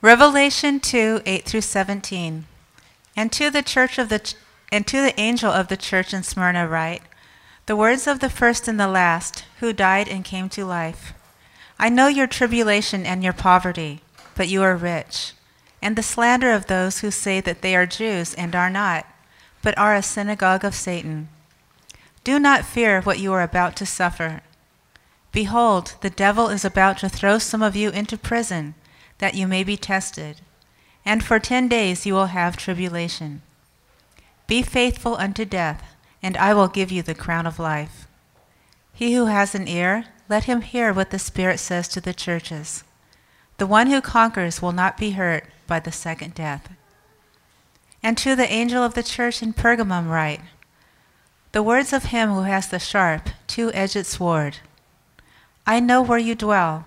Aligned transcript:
Revelation 0.00 0.78
2 0.78 1.22
8 1.26 1.44
through 1.44 1.60
17. 1.60 2.46
And 3.16 3.32
to 3.32 3.50
the 3.50 3.62
church 3.62 3.98
of 3.98 4.08
the 4.08 4.20
ch- 4.20 4.36
and 4.70 4.86
to 4.86 5.02
the 5.02 5.18
angel 5.18 5.50
of 5.50 5.66
the 5.66 5.76
church 5.76 6.14
in 6.14 6.22
Smyrna 6.22 6.68
write, 6.68 7.02
the 7.66 7.74
words 7.74 8.06
of 8.06 8.20
the 8.20 8.30
first 8.30 8.68
and 8.68 8.78
the 8.78 8.86
last, 8.86 9.44
who 9.58 9.72
died 9.72 10.06
and 10.06 10.24
came 10.24 10.48
to 10.50 10.64
life. 10.64 11.12
I 11.80 11.88
know 11.88 12.06
your 12.06 12.28
tribulation 12.28 13.04
and 13.04 13.24
your 13.24 13.32
poverty, 13.32 14.00
but 14.36 14.46
you 14.46 14.62
are 14.62 14.76
rich, 14.76 15.32
and 15.82 15.96
the 15.96 16.02
slander 16.04 16.52
of 16.52 16.66
those 16.66 17.00
who 17.00 17.10
say 17.10 17.40
that 17.40 17.60
they 17.60 17.74
are 17.74 17.84
Jews 17.86 18.34
and 18.34 18.54
are 18.54 18.70
not, 18.70 19.04
but 19.62 19.76
are 19.76 19.96
a 19.96 20.02
synagogue 20.02 20.64
of 20.64 20.76
Satan. 20.76 21.28
Do 22.22 22.38
not 22.38 22.64
fear 22.64 23.00
what 23.00 23.18
you 23.18 23.32
are 23.32 23.42
about 23.42 23.74
to 23.76 23.86
suffer. 23.86 24.42
Behold, 25.32 25.96
the 26.02 26.10
devil 26.10 26.48
is 26.50 26.64
about 26.64 26.98
to 26.98 27.08
throw 27.08 27.38
some 27.38 27.62
of 27.62 27.74
you 27.74 27.90
into 27.90 28.16
prison, 28.16 28.74
that 29.18 29.34
you 29.34 29.46
may 29.46 29.64
be 29.64 29.76
tested, 29.76 30.40
and 31.04 31.24
for 31.24 31.38
ten 31.38 31.68
days 31.68 32.06
you 32.06 32.14
will 32.14 32.26
have 32.26 32.56
tribulation. 32.56 33.42
Be 34.46 34.62
faithful 34.62 35.16
unto 35.16 35.44
death, 35.44 35.82
and 36.22 36.36
I 36.36 36.54
will 36.54 36.68
give 36.68 36.90
you 36.90 37.02
the 37.02 37.14
crown 37.14 37.46
of 37.46 37.58
life. 37.58 38.06
He 38.92 39.14
who 39.14 39.26
has 39.26 39.54
an 39.54 39.68
ear, 39.68 40.06
let 40.28 40.44
him 40.44 40.62
hear 40.62 40.92
what 40.92 41.10
the 41.10 41.18
Spirit 41.18 41.58
says 41.58 41.88
to 41.88 42.00
the 42.00 42.14
churches. 42.14 42.84
The 43.58 43.66
one 43.66 43.88
who 43.88 44.00
conquers 44.00 44.62
will 44.62 44.72
not 44.72 44.96
be 44.96 45.12
hurt 45.12 45.44
by 45.66 45.80
the 45.80 45.92
second 45.92 46.34
death. 46.34 46.68
And 48.02 48.16
to 48.18 48.36
the 48.36 48.50
angel 48.50 48.82
of 48.82 48.94
the 48.94 49.02
church 49.02 49.42
in 49.42 49.52
Pergamum 49.52 50.08
write 50.08 50.40
The 51.52 51.62
words 51.62 51.92
of 51.92 52.06
him 52.06 52.30
who 52.30 52.42
has 52.42 52.68
the 52.68 52.78
sharp, 52.78 53.30
two 53.46 53.72
edged 53.72 54.06
sword. 54.06 54.58
I 55.66 55.80
know 55.80 56.02
where 56.02 56.18
you 56.18 56.34
dwell, 56.34 56.86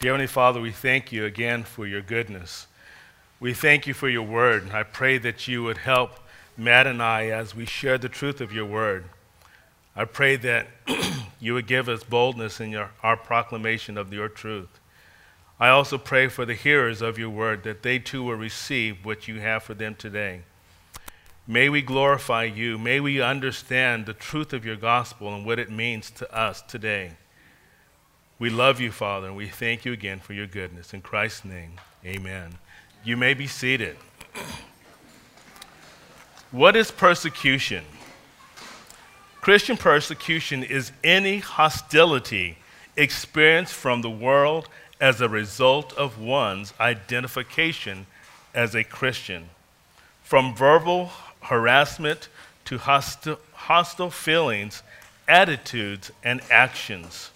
Dear 0.00 0.12
Heavenly 0.12 0.28
Father, 0.28 0.62
we 0.62 0.70
thank 0.70 1.12
you 1.12 1.26
again 1.26 1.62
for 1.62 1.86
your 1.86 2.00
goodness. 2.00 2.66
We 3.38 3.52
thank 3.52 3.86
you 3.86 3.92
for 3.92 4.08
your 4.08 4.22
word. 4.22 4.70
I 4.70 4.82
pray 4.82 5.18
that 5.18 5.46
you 5.46 5.62
would 5.64 5.76
help 5.76 6.12
Matt 6.56 6.86
and 6.86 7.02
I 7.02 7.26
as 7.26 7.54
we 7.54 7.66
share 7.66 7.98
the 7.98 8.08
truth 8.08 8.40
of 8.40 8.50
your 8.50 8.64
word. 8.64 9.04
I 9.94 10.06
pray 10.06 10.36
that 10.36 10.68
you 11.38 11.52
would 11.52 11.66
give 11.66 11.86
us 11.86 12.02
boldness 12.02 12.60
in 12.60 12.70
your, 12.70 12.92
our 13.02 13.18
proclamation 13.18 13.98
of 13.98 14.10
your 14.10 14.30
truth. 14.30 14.80
I 15.58 15.68
also 15.68 15.98
pray 15.98 16.28
for 16.28 16.46
the 16.46 16.54
hearers 16.54 17.02
of 17.02 17.18
your 17.18 17.28
word 17.28 17.62
that 17.64 17.82
they 17.82 17.98
too 17.98 18.22
will 18.22 18.36
receive 18.36 19.04
what 19.04 19.28
you 19.28 19.40
have 19.40 19.64
for 19.64 19.74
them 19.74 19.96
today. 19.96 20.44
May 21.46 21.68
we 21.68 21.82
glorify 21.82 22.44
you. 22.44 22.78
May 22.78 23.00
we 23.00 23.20
understand 23.20 24.06
the 24.06 24.14
truth 24.14 24.54
of 24.54 24.64
your 24.64 24.76
gospel 24.76 25.34
and 25.34 25.44
what 25.44 25.58
it 25.58 25.70
means 25.70 26.10
to 26.12 26.34
us 26.34 26.62
today. 26.62 27.16
We 28.40 28.48
love 28.48 28.80
you, 28.80 28.90
Father, 28.90 29.26
and 29.26 29.36
we 29.36 29.48
thank 29.48 29.84
you 29.84 29.92
again 29.92 30.18
for 30.18 30.32
your 30.32 30.46
goodness. 30.46 30.94
In 30.94 31.02
Christ's 31.02 31.44
name, 31.44 31.72
amen. 32.06 32.54
You 33.04 33.18
may 33.18 33.34
be 33.34 33.46
seated. 33.46 33.98
What 36.50 36.74
is 36.74 36.90
persecution? 36.90 37.84
Christian 39.42 39.76
persecution 39.76 40.62
is 40.62 40.90
any 41.04 41.40
hostility 41.40 42.56
experienced 42.96 43.74
from 43.74 44.00
the 44.00 44.08
world 44.08 44.70
as 45.02 45.20
a 45.20 45.28
result 45.28 45.92
of 45.92 46.18
one's 46.18 46.72
identification 46.80 48.06
as 48.54 48.74
a 48.74 48.82
Christian. 48.82 49.50
From 50.24 50.54
verbal 50.56 51.10
harassment 51.42 52.30
to 52.64 52.78
hostile, 52.78 53.38
hostile 53.52 54.10
feelings, 54.10 54.82
attitudes, 55.28 56.10
and 56.24 56.40
actions. 56.50 57.32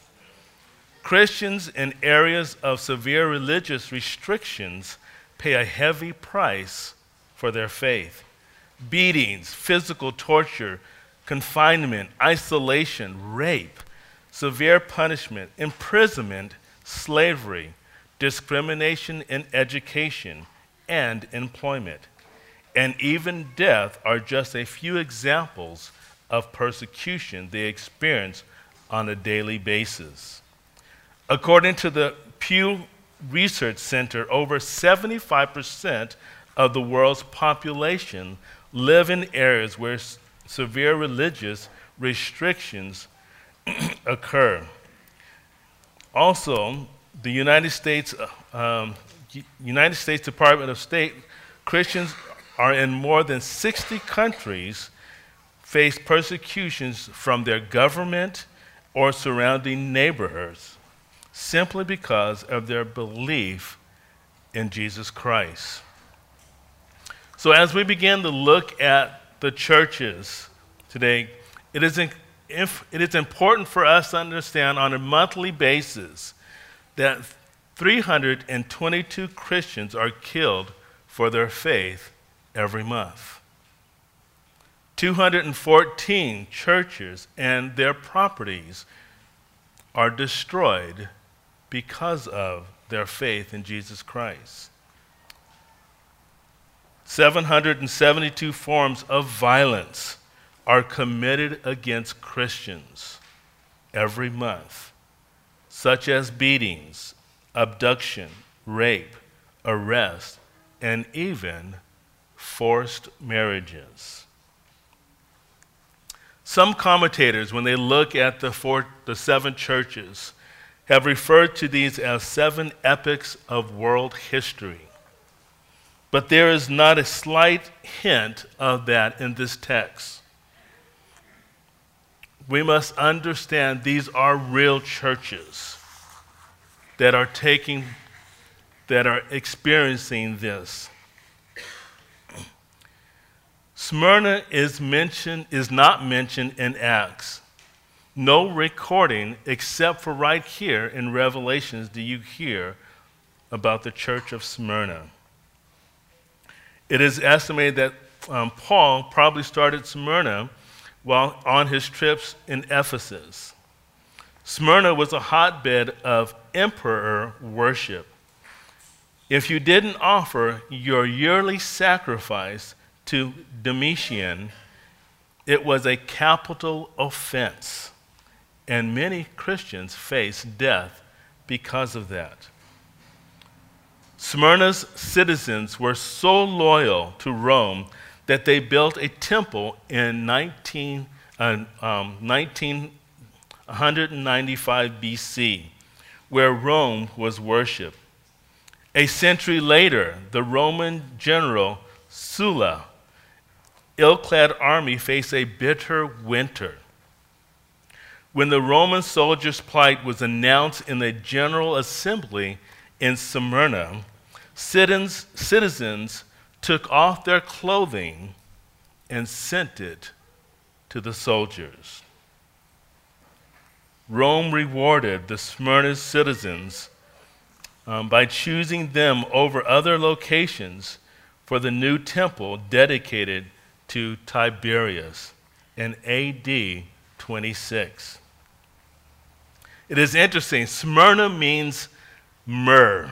Christians 1.05 1.69
in 1.69 1.93
areas 2.03 2.57
of 2.63 2.81
severe 2.81 3.29
religious 3.29 3.93
restrictions 3.93 4.97
pay 5.37 5.53
a 5.53 5.65
heavy 5.65 6.15
price 6.15 6.95
for 7.37 7.51
their 7.51 7.69
faith. 7.69 8.25
Beatings, 8.89 9.53
physical 9.53 10.13
torture, 10.13 10.81
confinement, 11.27 12.09
isolation, 12.23 13.35
rape, 13.35 13.81
severe 14.31 14.81
punishment, 14.81 15.51
imprisonment, 15.59 16.55
slavery, 16.85 17.75
discrimination 18.19 19.25
in 19.29 19.45
education 19.53 20.47
and 20.89 21.29
employment, 21.33 22.01
and 22.75 22.95
even 22.99 23.51
death 23.57 24.01
are 24.07 24.19
just 24.19 24.57
a 24.57 24.65
few 24.65 24.97
examples 24.97 25.93
of 26.31 26.51
persecution 26.51 27.49
they 27.51 27.67
experience 27.67 28.43
on 28.91 29.11
a 29.11 29.15
daily 29.15 29.59
basis. 29.59 30.41
According 31.29 31.77
to 31.77 31.91
the 31.91 32.15
Pew 32.39 32.85
Research 33.31 33.79
Center, 33.79 34.31
over 34.31 34.59
75% 34.59 36.17
of 36.57 36.75
the 36.75 36.81
world's 36.81 37.23
population 37.23 38.37
live 38.73 39.09
in 39.09 39.35
areas 39.35 39.79
where 39.79 39.95
s- 39.95 40.19
severe 40.47 40.95
religious 40.95 41.69
restrictions 41.99 43.09
occur. 44.07 44.67
Also, 46.15 46.87
the 47.23 47.31
United 47.31 47.71
States, 47.71 48.15
uh, 48.53 48.57
um, 48.57 48.95
United 49.63 49.95
States 49.95 50.23
Department 50.25 50.71
of 50.71 50.79
State, 50.79 51.15
Christians 51.65 52.15
are 52.59 52.75
in 52.75 52.91
more 52.91 53.25
than 53.25 53.41
60 53.41 53.99
countries 54.01 54.91
face 55.63 55.99
persecutions 55.99 57.09
from 57.09 57.45
their 57.45 57.59
government 57.59 58.47
or 58.93 59.11
surrounding 59.11 59.93
neighborhoods 59.93 60.74
simply 61.35 61.83
because 61.83 62.45
of 62.45 62.69
their 62.69 62.85
belief 62.85 63.77
in 64.55 64.71
Jesus 64.71 65.11
Christ. 65.11 65.83
So, 67.37 67.51
as 67.51 67.75
we 67.75 67.83
begin 67.83 68.23
to 68.23 68.29
look 68.29 68.81
at 68.81 69.21
the 69.41 69.51
churches 69.51 70.49
today, 70.89 71.29
it 71.73 71.83
is, 71.83 71.99
in, 71.99 72.11
if, 72.49 72.87
it 72.93 73.03
is 73.03 73.17
important 73.17 73.67
for 73.67 73.85
us 73.85 74.13
to 74.13 74.17
understand 74.17 74.79
on 74.79 74.95
a 74.95 74.99
monthly 74.99 75.51
basis 75.51 76.35
that 76.95 77.19
322 77.75 79.27
Christians 79.27 79.93
are 79.97 80.11
killed 80.11 80.73
for 81.09 81.31
their 81.31 81.49
faith 81.49 82.13
every 82.55 82.85
month. 82.85 83.41
214 84.95 86.47
churches 86.49 87.27
and 87.37 87.75
their 87.75 87.93
properties 87.93 88.87
are 89.97 90.11
destroyed 90.11 91.09
because 91.71 92.27
of 92.27 92.67
their 92.89 93.07
faith 93.07 93.53
in 93.55 93.63
Jesus 93.63 94.03
Christ. 94.03 94.71
772 97.05 98.53
forms 98.53 99.05
of 99.09 99.27
violence 99.27 100.19
are 100.67 100.83
committed 100.83 101.61
against 101.65 102.21
Christians 102.21 103.19
every 103.93 104.31
month, 104.31 104.93
such 105.69 106.09
as 106.09 106.31
beatings, 106.31 107.15
abduction, 107.55 108.31
rape, 108.67 109.15
arrest, 109.65 110.39
and 110.81 111.05
even 111.13 111.77
forced 112.35 113.09
marriages. 113.21 114.25
Some 116.45 116.75
commentators, 116.75 117.53
when 117.53 117.65
they 117.65 117.77
look 117.77 118.15
at 118.15 118.41
the, 118.41 118.53
four, 118.53 118.87
the 119.07 119.17
seven 119.17 119.55
churches, 119.55 120.33
have 120.87 121.07
referred 121.07 121.57
to 121.57 121.69
these 121.69 121.99
as 121.99 122.23
seven 122.23 122.73
epochs 122.83 123.37
of 123.49 123.75
world 123.75 124.15
history. 124.15 124.83
But 126.11 126.29
there 126.29 126.51
is 126.51 126.69
not 126.69 126.99
a 126.99 127.05
slight 127.05 127.71
hint 127.83 128.45
of 128.59 128.87
that 128.87 129.21
in 129.21 129.35
this 129.35 129.57
text. 129.57 130.21
We 132.49 132.63
must 132.63 132.97
understand 132.99 133.83
these 133.83 134.09
are 134.11 134.37
real 134.37 134.81
churches 134.81 135.79
that 136.99 137.15
are 137.15 137.27
taking, 137.27 137.85
that 138.87 139.07
are 139.07 139.23
experiencing 139.31 140.37
this. 140.37 140.91
Smyrna 143.75 144.45
is 144.51 144.81
mentioned, 144.81 145.47
is 145.51 145.71
not 145.71 146.05
mentioned 146.05 146.55
in 146.59 146.77
Acts. 146.77 147.41
No 148.17 148.49
recording, 148.49 149.37
except 149.45 150.01
for 150.01 150.13
right 150.13 150.45
here 150.45 150.87
in 150.87 151.13
Revelations, 151.13 151.89
do 151.89 152.01
you 152.01 152.19
hear 152.21 152.77
about 153.55 153.85
the 153.85 153.91
church 153.93 154.33
of 154.33 154.43
Smyrna. 154.43 155.11
It 156.89 157.01
is 157.01 157.21
estimated 157.21 157.77
that 157.77 157.95
um, 158.29 158.51
Paul 158.51 159.05
probably 159.05 159.45
started 159.45 159.87
Smyrna 159.87 160.51
while 161.05 161.41
on 161.47 161.69
his 161.69 161.89
trips 161.89 162.35
in 162.49 162.65
Ephesus. 162.71 163.55
Smyrna 164.43 164.93
was 164.93 165.13
a 165.13 165.21
hotbed 165.21 165.91
of 166.03 166.35
emperor 166.53 167.35
worship. 167.41 168.07
If 169.31 169.49
you 169.49 169.61
didn't 169.61 169.97
offer 170.01 170.63
your 170.69 171.07
yearly 171.07 171.59
sacrifice 171.59 172.75
to 173.07 173.33
Domitian, 173.63 174.51
it 175.47 175.65
was 175.65 175.87
a 175.87 175.97
capital 175.97 176.91
offense, 176.99 177.93
and 178.67 178.95
many 178.95 179.27
Christians 179.37 179.95
face 179.95 180.43
death 180.43 181.03
because 181.47 181.95
of 181.95 182.09
that. 182.09 182.49
Smyrna's 184.17 184.87
citizens 184.95 185.79
were 185.79 185.95
so 185.95 186.43
loyal 186.45 187.13
to 187.19 187.31
Rome 187.31 187.89
that 188.27 188.47
they 188.47 188.59
built 188.59 188.97
a 188.97 189.09
temple 189.09 189.77
in 189.89 190.25
19, 190.25 191.07
uh, 191.39 191.65
um, 191.83 192.27
1995 192.27 194.93
BC, 195.03 195.67
where 196.31 196.53
Rome 196.53 197.11
was 197.17 197.39
worshipped. 197.39 197.99
A 198.95 199.07
century 199.07 199.61
later, 199.61 200.17
the 200.31 200.43
Roman 200.43 201.03
general 201.19 201.81
Sulla, 202.09 202.87
ill 203.99 204.17
clad 204.17 204.55
army, 204.61 204.97
faced 204.97 205.35
a 205.35 205.45
bitter 205.45 206.07
winter. 206.07 206.79
When 208.35 208.49
the 208.49 208.61
Roman 208.61 209.03
soldiers' 209.03 209.61
plight 209.61 210.05
was 210.05 210.21
announced 210.21 210.89
in 210.89 210.99
the 210.99 211.13
General 211.13 211.77
Assembly 211.77 212.59
in 212.99 213.17
Smyrna, 213.17 214.03
citizens, 214.57 216.25
took 216.61 216.91
off 216.91 217.25
their 217.25 217.41
clothing 217.41 218.35
and 219.09 219.29
sent 219.29 219.81
it 219.81 220.11
to 220.89 221.01
the 221.01 221.15
soldiers. 221.15 222.03
Rome 224.09 224.53
rewarded 224.53 225.29
the 225.29 225.39
Smyrna 225.39 225.95
citizens 225.95 226.91
um, 227.87 228.09
by 228.09 228.27
choosing 228.27 228.91
them 228.95 229.27
over 229.33 229.65
other 229.65 229.97
locations 229.97 230.99
for 231.47 231.61
the 231.61 231.71
new 231.71 231.99
temple 231.99 232.57
dedicated 232.57 233.45
to 233.87 234.17
Tiberius 234.27 235.35
in 235.77 235.95
AD 236.05 236.83
26. 237.19 238.19
It 239.89 239.99
is 239.99 240.15
interesting. 240.15 240.67
Smyrna 240.67 241.29
means 241.29 241.89
myrrh 242.47 243.11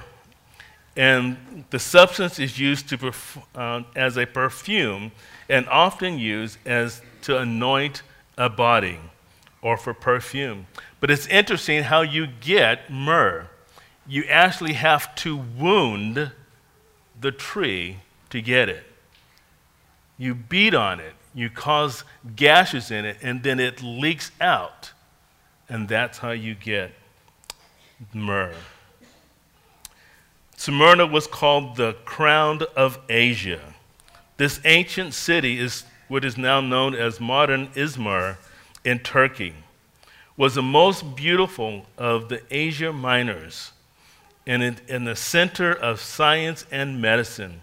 and 0.97 1.65
the 1.71 1.79
substance 1.79 2.39
is 2.39 2.59
used 2.59 2.89
to 2.91 2.99
perf- 2.99 3.43
uh, 3.55 3.83
as 3.97 4.17
a 4.17 4.27
perfume 4.27 5.13
and 5.49 5.67
often 5.69 6.19
used 6.19 6.59
as 6.67 7.01
to 7.23 7.39
anoint 7.39 8.03
a 8.37 8.49
body 8.49 8.99
or 9.63 9.77
for 9.77 9.95
perfume. 9.95 10.67
But 11.01 11.11
it's 11.11 11.27
interesting 11.29 11.85
how 11.85 12.03
you 12.03 12.27
get 12.27 12.91
myrrh. 12.91 13.49
You 14.07 14.25
actually 14.25 14.75
have 14.75 15.15
to 15.17 15.37
wound 15.37 16.33
the 17.21 17.33
tree 17.33 17.99
to 18.31 18.43
get 18.43 18.69
it. 18.69 18.85
You 20.19 20.35
beat 20.35 20.75
on 20.75 21.01
it, 21.01 21.15
you 21.35 21.49
cause 21.49 22.05
gashes 22.37 22.91
in 22.91 23.05
it, 23.05 23.17
and 23.23 23.43
then 23.43 23.59
it 23.59 23.83
leaks 23.83 24.31
out. 24.41 24.93
And 25.73 25.89
that's 25.89 26.19
how 26.19 26.33
you 26.33 26.55
get 26.55 26.93
myrrh. 28.13 28.53
Smyrna 30.55 31.07
was 31.07 31.27
called 31.27 31.77
the 31.77 31.95
crown 32.05 32.61
of 32.77 32.99
Asia. 33.09 33.73
This 34.37 34.61
ancient 34.67 35.15
city 35.15 35.59
is 35.59 35.85
what 36.09 36.27
is 36.27 36.37
now 36.37 36.61
known 36.61 36.95
as 36.95 37.21
modern 37.21 37.69
Izmir 37.69 38.37
in 38.85 38.99
Turkey. 38.99 39.55
Was 40.37 40.57
the 40.57 40.63
most 40.63 41.17
beautiful 41.17 41.87
of 41.97 42.29
the 42.29 42.43
Asia 42.51 42.93
Minors 42.93 43.73
and 44.47 44.63
in, 44.63 44.77
in 44.89 45.05
the 45.05 45.17
center 45.17 45.73
of 45.73 46.03
science 46.03 46.67
and 46.71 47.01
medicine, 47.01 47.63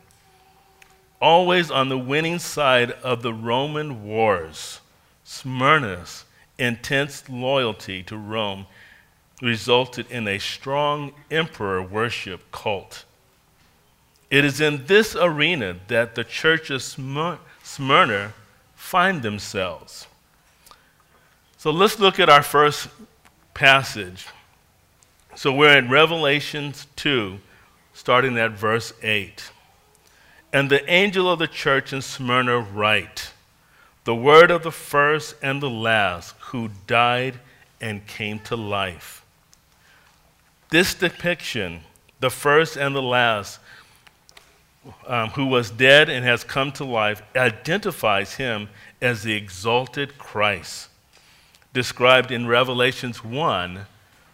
always 1.22 1.70
on 1.70 1.90
the 1.90 2.00
winning 2.00 2.40
side 2.40 2.90
of 3.04 3.22
the 3.22 3.36
Roman 3.36 4.04
wars. 4.04 4.80
Smyrna's 5.24 6.26
intense 6.60 7.28
loyalty 7.30 8.04
to 8.04 8.18
Rome 8.18 8.68
resulted 9.42 10.12
in 10.12 10.28
a 10.28 10.38
strong 10.38 11.14
emperor 11.32 11.82
worship 11.82 12.52
cult. 12.52 13.06
It 14.30 14.46
is 14.46 14.62
in 14.62 14.86
this 14.86 15.16
arena 15.16 15.78
that 15.88 16.14
the 16.14 16.24
church 16.24 16.70
of 16.70 16.84
Smyrna 16.84 18.34
find 18.76 19.22
themselves. 19.22 20.08
So 21.58 21.72
let's 21.72 22.00
look 22.00 22.20
at 22.20 22.30
our 22.30 22.44
first 22.44 22.90
passage. 23.54 24.28
So 25.36 25.52
we're 25.54 25.78
in 25.78 25.90
Revelations 25.90 26.86
2, 26.98 27.40
starting 27.94 28.38
at 28.38 28.52
verse 28.52 28.94
8. 29.02 29.52
And 30.52 30.70
the 30.70 30.90
angel 30.92 31.32
of 31.32 31.40
the 31.40 31.48
church 31.48 31.94
in 31.94 32.02
Smyrna 32.02 32.60
write, 32.60 33.32
the 34.10 34.16
word 34.16 34.50
of 34.50 34.64
the 34.64 34.72
first 34.72 35.36
and 35.44 35.62
the 35.62 35.70
last 35.70 36.34
who 36.40 36.68
died 36.88 37.40
and 37.80 38.08
came 38.08 38.40
to 38.40 38.56
life. 38.56 39.24
This 40.72 40.96
depiction, 40.96 41.82
the 42.20 42.32
first 42.32 42.76
and 42.76 42.96
the 42.96 43.04
last, 43.04 43.60
um, 45.06 45.30
who 45.30 45.46
was 45.46 45.70
dead 45.70 46.10
and 46.10 46.26
has 46.26 46.44
come 46.44 46.72
to 46.72 46.86
life, 46.86 47.22
identifies 47.36 48.34
him 48.34 48.68
as 49.00 49.22
the 49.22 49.36
exalted 49.36 50.18
Christ, 50.18 50.90
described 51.72 52.32
in 52.32 52.48
Revelations 52.48 53.24
1 53.24 53.86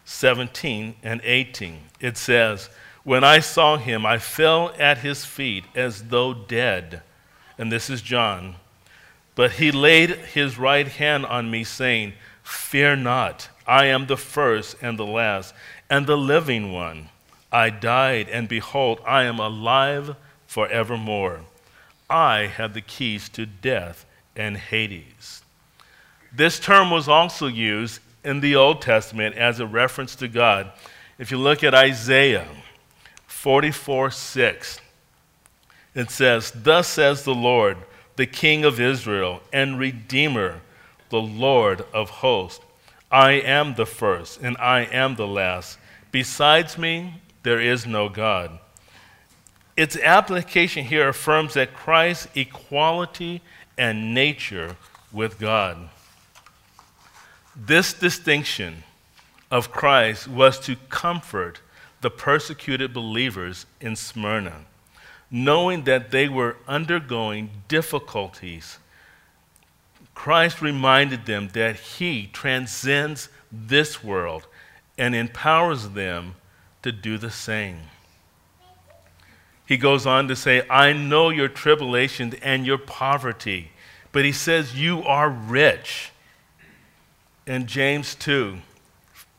17 0.06 0.96
and 1.04 1.20
18. 1.22 1.80
It 2.00 2.16
says, 2.16 2.70
When 3.04 3.26
I 3.26 3.40
saw 3.40 3.76
him, 3.76 4.06
I 4.06 4.20
fell 4.20 4.74
at 4.80 5.00
his 5.00 5.26
feet 5.26 5.66
as 5.76 6.04
though 6.04 6.34
dead. 6.34 7.02
And 7.58 7.70
this 7.70 7.90
is 7.90 8.02
John. 8.02 8.56
But 9.36 9.52
he 9.54 9.72
laid 9.72 10.10
his 10.10 10.58
right 10.58 10.88
hand 10.88 11.26
on 11.26 11.52
me, 11.52 11.64
saying, 11.64 12.14
Fear 12.44 12.98
not, 12.98 13.50
I 13.68 13.86
am 13.86 14.08
the 14.08 14.18
first 14.18 14.78
and 14.82 14.98
the 14.98 15.06
last 15.06 15.54
and 15.90 16.08
the 16.08 16.18
living 16.18 16.72
one. 16.72 17.10
I 17.52 17.70
died, 17.70 18.30
and 18.30 18.48
behold, 18.48 19.00
I 19.06 19.24
am 19.24 19.40
alive 19.40 20.16
forevermore. 20.48 21.42
I 22.10 22.48
have 22.48 22.74
the 22.74 22.82
keys 22.82 23.30
to 23.30 23.46
death 23.46 24.06
and 24.36 24.58
Hades. 24.58 25.44
This 26.34 26.60
term 26.60 26.92
was 26.92 27.08
also 27.08 27.48
used 27.48 28.02
in 28.24 28.42
the 28.42 28.56
Old 28.56 28.82
Testament 28.82 29.36
as 29.36 29.60
a 29.60 29.68
reference 29.68 30.16
to 30.18 30.28
God. 30.28 30.72
If 31.18 31.32
you 31.32 31.38
look 31.38 31.64
at 31.64 31.74
Isaiah 31.74 32.48
44 33.28 34.12
6, 34.12 34.82
it 35.94 36.12
says, 36.12 36.52
Thus 36.54 36.88
says 36.88 37.24
the 37.24 37.34
Lord, 37.34 37.78
the 38.16 38.26
King 38.26 38.64
of 38.64 38.80
Israel 38.80 39.42
and 39.52 39.80
Redeemer, 39.80 40.62
the 41.10 41.22
Lord 41.22 41.86
of 41.94 42.10
hosts. 42.10 42.64
I 43.12 43.34
am 43.34 43.76
the 43.76 43.86
first 43.86 44.42
and 44.42 44.58
I 44.58 44.82
am 44.82 45.16
the 45.16 45.28
last. 45.28 45.78
Besides 46.12 46.78
me, 46.78 47.22
there 47.44 47.60
is 47.60 47.86
no 47.86 48.10
God. 48.10 48.60
Its 49.78 49.98
application 49.98 50.86
here 50.86 51.10
affirms 51.10 51.54
that 51.54 51.74
Christ's 51.74 52.28
equality 52.36 53.42
and 53.78 54.14
nature 54.14 54.78
with 55.12 55.40
God. 55.40 55.90
This 57.56 57.94
distinction 57.94 58.84
of 59.52 59.72
Christ 59.72 60.28
was 60.28 60.60
to 60.62 60.76
comfort 60.90 61.60
the 62.02 62.10
persecuted 62.10 62.94
believers 62.94 63.66
in 63.80 63.96
Smyrna, 63.96 64.66
knowing 65.30 65.84
that 65.84 66.12
they 66.12 66.28
were 66.28 66.58
undergoing 66.68 67.50
difficulties 67.68 68.80
Christ 70.16 70.62
reminded 70.62 71.26
them 71.26 71.50
that 71.50 71.76
He 71.76 72.30
transcends 72.34 73.30
this 73.52 74.04
world 74.04 74.48
and 74.98 75.14
empowers 75.14 75.90
them 75.90 76.36
to 76.82 76.92
do 76.92 77.18
the 77.18 77.30
same. 77.30 77.78
He 79.68 79.78
goes 79.78 80.06
on 80.06 80.28
to 80.30 80.36
say, 80.36 80.64
I 80.70 80.94
know 80.94 81.30
your 81.30 81.48
tribulations 81.48 82.34
and 82.42 82.66
your 82.66 82.78
poverty, 82.78 83.72
but 84.12 84.24
he 84.24 84.32
says, 84.32 84.80
You 84.80 85.04
are 85.04 85.30
rich. 85.30 86.12
In 87.48 87.68
James 87.68 88.16
2, 88.16 88.58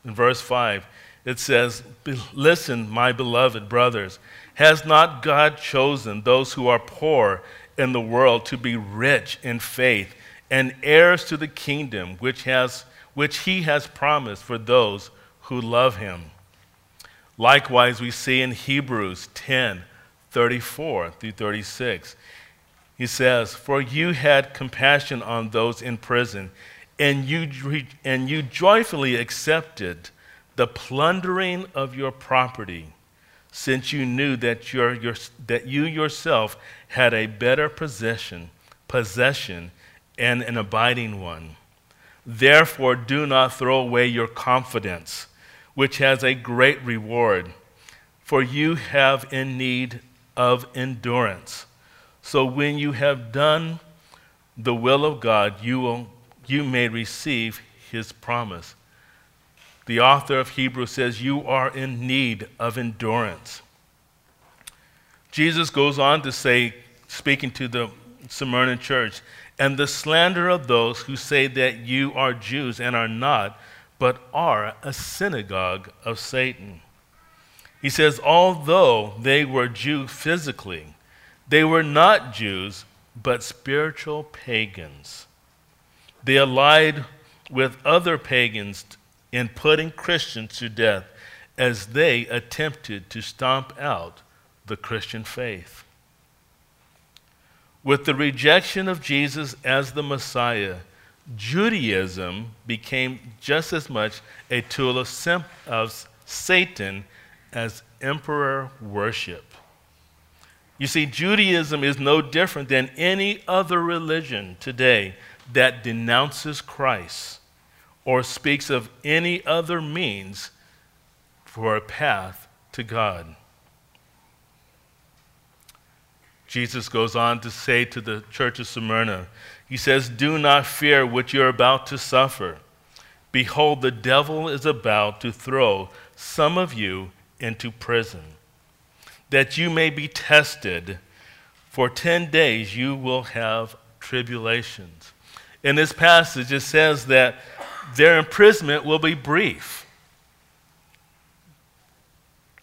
in 0.05 0.15
verse 0.15 0.39
5, 0.41 0.85
it 1.25 1.39
says, 1.39 1.83
Listen, 2.33 2.89
my 2.89 3.11
beloved 3.11 3.67
brothers, 3.67 4.19
has 4.57 4.83
not 4.83 5.21
God 5.21 5.57
chosen 5.57 6.23
those 6.23 6.53
who 6.53 6.67
are 6.67 6.79
poor 6.79 7.43
in 7.77 7.91
the 7.91 8.01
world 8.01 8.43
to 8.47 8.57
be 8.57 8.75
rich 8.75 9.37
in 9.43 9.59
faith 9.59 10.15
and 10.49 10.73
heirs 10.81 11.25
to 11.25 11.37
the 11.37 11.47
kingdom 11.47 12.15
which, 12.17 12.41
has, 12.43 12.83
which 13.13 13.39
he 13.39 13.61
has 13.61 13.85
promised 13.85 14.41
for 14.43 14.57
those 14.57 15.11
who 15.41 15.61
love 15.61 15.97
him? 15.97 16.31
Likewise, 17.37 18.01
we 18.01 18.09
see 18.09 18.41
in 18.41 18.51
Hebrews 18.51 19.29
10 19.35 19.83
34 20.31 21.11
through 21.11 21.31
36. 21.33 22.15
He 22.97 23.05
says, 23.05 23.53
For 23.53 23.79
you 23.79 24.13
had 24.13 24.55
compassion 24.55 25.21
on 25.21 25.51
those 25.51 25.83
in 25.83 25.97
prison, 25.97 26.49
and 26.97 27.25
you, 27.25 27.47
and 28.03 28.27
you 28.27 28.41
joyfully 28.41 29.17
accepted 29.17 30.09
the 30.55 30.65
plundering 30.65 31.67
of 31.75 31.95
your 31.95 32.11
property, 32.11 32.87
since 33.57 33.91
you 33.91 34.05
knew 34.05 34.35
that, 34.35 34.71
your, 34.71 34.93
your, 34.93 35.15
that 35.47 35.65
you 35.65 35.83
yourself 35.83 36.55
had 36.89 37.11
a 37.11 37.25
better 37.25 37.67
possession, 37.67 38.51
possession 38.87 39.71
and 40.15 40.43
an 40.43 40.57
abiding 40.57 41.19
one. 41.19 41.55
Therefore, 42.23 42.95
do 42.95 43.25
not 43.25 43.51
throw 43.51 43.79
away 43.79 44.05
your 44.05 44.27
confidence, 44.27 45.25
which 45.73 45.97
has 45.97 46.23
a 46.23 46.35
great 46.35 46.79
reward, 46.83 47.51
for 48.23 48.43
you 48.43 48.75
have 48.75 49.25
in 49.33 49.57
need 49.57 50.01
of 50.35 50.67
endurance. 50.75 51.65
So 52.21 52.45
when 52.45 52.77
you 52.77 52.91
have 52.91 53.31
done 53.31 53.79
the 54.55 54.75
will 54.75 55.03
of 55.03 55.19
God, 55.19 55.63
you, 55.63 55.79
will, 55.79 56.07
you 56.45 56.63
may 56.63 56.89
receive 56.89 57.63
his 57.91 58.11
promise. 58.11 58.75
The 59.87 60.01
author 60.01 60.37
of 60.37 60.49
Hebrews 60.49 60.91
says, 60.91 61.23
You 61.23 61.43
are 61.47 61.75
in 61.75 62.05
need 62.05 62.47
of 62.59 62.77
endurance. 62.77 63.61
Jesus 65.31 65.69
goes 65.69 65.97
on 65.97 66.21
to 66.23 66.31
say, 66.31 66.75
speaking 67.07 67.51
to 67.51 67.67
the 67.67 67.89
Smyrna 68.27 68.75
church, 68.75 69.21
and 69.57 69.77
the 69.77 69.87
slander 69.87 70.49
of 70.49 70.67
those 70.67 71.01
who 71.01 71.15
say 71.15 71.47
that 71.47 71.77
you 71.77 72.13
are 72.13 72.33
Jews 72.33 72.79
and 72.79 72.95
are 72.95 73.07
not, 73.07 73.59
but 73.97 74.19
are 74.33 74.75
a 74.83 74.91
synagogue 74.91 75.89
of 76.03 76.19
Satan. 76.19 76.81
He 77.81 77.89
says, 77.89 78.19
although 78.19 79.13
they 79.21 79.45
were 79.45 79.67
Jew 79.67 80.07
physically, 80.07 80.95
they 81.47 81.63
were 81.63 81.83
not 81.83 82.33
Jews, 82.33 82.83
but 83.15 83.41
spiritual 83.41 84.23
pagans. 84.23 85.27
They 86.23 86.35
allied 86.35 87.05
with 87.49 87.77
other 87.85 88.17
pagans 88.17 88.83
in 89.31 89.49
putting 89.49 89.91
Christians 89.91 90.57
to 90.59 90.69
death 90.69 91.05
as 91.57 91.87
they 91.87 92.27
attempted 92.27 93.09
to 93.09 93.21
stomp 93.21 93.73
out 93.79 94.21
the 94.67 94.77
Christian 94.77 95.23
faith. 95.23 95.83
With 97.83 98.05
the 98.05 98.15
rejection 98.15 98.87
of 98.87 99.01
Jesus 99.01 99.55
as 99.63 99.93
the 99.93 100.03
Messiah, 100.03 100.77
Judaism 101.35 102.51
became 102.65 103.19
just 103.41 103.73
as 103.73 103.89
much 103.89 104.21
a 104.49 104.61
tool 104.61 104.97
of, 104.99 105.09
of 105.65 106.09
Satan 106.25 107.05
as 107.51 107.81
emperor 108.01 108.71
worship. 108.81 109.53
You 110.77 110.87
see, 110.87 111.05
Judaism 111.05 111.83
is 111.83 111.97
no 111.97 112.21
different 112.21 112.69
than 112.69 112.91
any 112.97 113.41
other 113.47 113.81
religion 113.81 114.57
today 114.59 115.15
that 115.51 115.83
denounces 115.83 116.61
Christ 116.61 117.36
or 118.07 118.23
speaks 118.23 118.69
of 118.69 118.89
any 119.03 119.45
other 119.45 119.81
means 119.81 120.51
for 121.43 121.75
a 121.75 121.81
path 121.81 122.47
to 122.71 122.81
God. 122.81 123.35
Jesus 126.47 126.87
goes 126.87 127.17
on 127.17 127.41
to 127.41 127.51
say 127.51 127.83
to 127.83 127.99
the 127.99 128.23
church 128.31 128.59
of 128.59 128.67
Smyrna, 128.67 129.27
He 129.67 129.75
says, 129.75 130.07
Do 130.07 130.37
not 130.37 130.65
fear 130.65 131.05
what 131.05 131.33
you're 131.33 131.49
about 131.49 131.85
to 131.87 131.97
suffer. 131.97 132.59
Behold, 133.33 133.81
the 133.81 133.91
devil 133.91 134.47
is 134.47 134.65
about 134.65 135.19
to 135.19 135.33
throw 135.33 135.89
some 136.15 136.57
of 136.57 136.73
you 136.73 137.11
into 137.41 137.71
prison, 137.71 138.23
that 139.31 139.57
you 139.57 139.69
may 139.69 139.89
be 139.89 140.07
tested. 140.07 140.99
For 141.69 141.89
10 141.89 142.31
days 142.31 142.77
you 142.77 142.95
will 142.95 143.23
have 143.23 143.75
tribulations. 143.99 145.11
In 145.61 145.75
this 145.75 145.91
passage, 145.91 146.53
it 146.53 146.61
says 146.61 147.07
that 147.07 147.35
their 147.95 148.19
imprisonment 148.19 148.85
will 148.85 148.99
be 148.99 149.13
brief. 149.13 149.85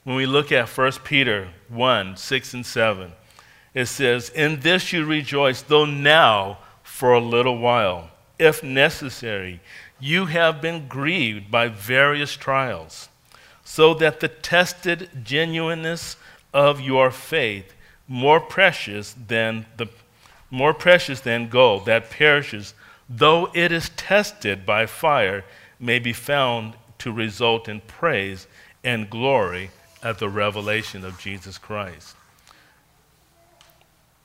When 0.05 0.17
we 0.17 0.27
look 0.27 0.53
at 0.53 0.69
1 0.69 0.93
Peter 1.05 1.49
1 1.69 2.17
6 2.17 2.55
and 2.55 2.67
7, 2.67 3.13
it 3.73 3.87
says, 3.87 4.29
In 4.31 4.61
this 4.61 4.93
you 4.93 5.05
rejoice, 5.05 5.63
though 5.63 5.87
now 5.87 6.59
for 6.83 7.15
a 7.15 7.21
little 7.21 7.59
while, 7.59 8.11
if 8.39 8.63
necessary, 8.63 9.61
you 9.99 10.27
have 10.27 10.61
been 10.61 10.89
grieved 10.89 11.51
by 11.51 11.69
various 11.69 12.37
trials 12.37 13.09
so 13.65 13.95
that 13.95 14.21
the 14.21 14.29
tested 14.29 15.09
genuineness 15.25 16.17
of 16.53 16.81
your 16.81 17.11
faith, 17.11 17.75
more 18.07 18.39
precious 18.39 19.15
than 19.27 19.65
the 19.79 19.89
more 20.51 20.75
precious 20.75 21.21
than 21.21 21.49
gold 21.49 21.87
that 21.87 22.11
perishes, 22.11 22.75
though 23.09 23.51
it 23.55 23.73
is 23.73 23.91
tested 23.91 24.65
by 24.65 24.87
fire, 24.87 25.45
may 25.79 25.99
be 25.99 26.13
found 26.13 26.75
to 26.99 27.13
result 27.13 27.69
in 27.69 27.81
praise 27.81 28.47
and 28.83 29.11
glory 29.11 29.71
at 30.03 30.19
the 30.19 30.29
revelation 30.29 31.05
of 31.05 31.19
Jesus 31.19 31.59
Christ. 31.59 32.17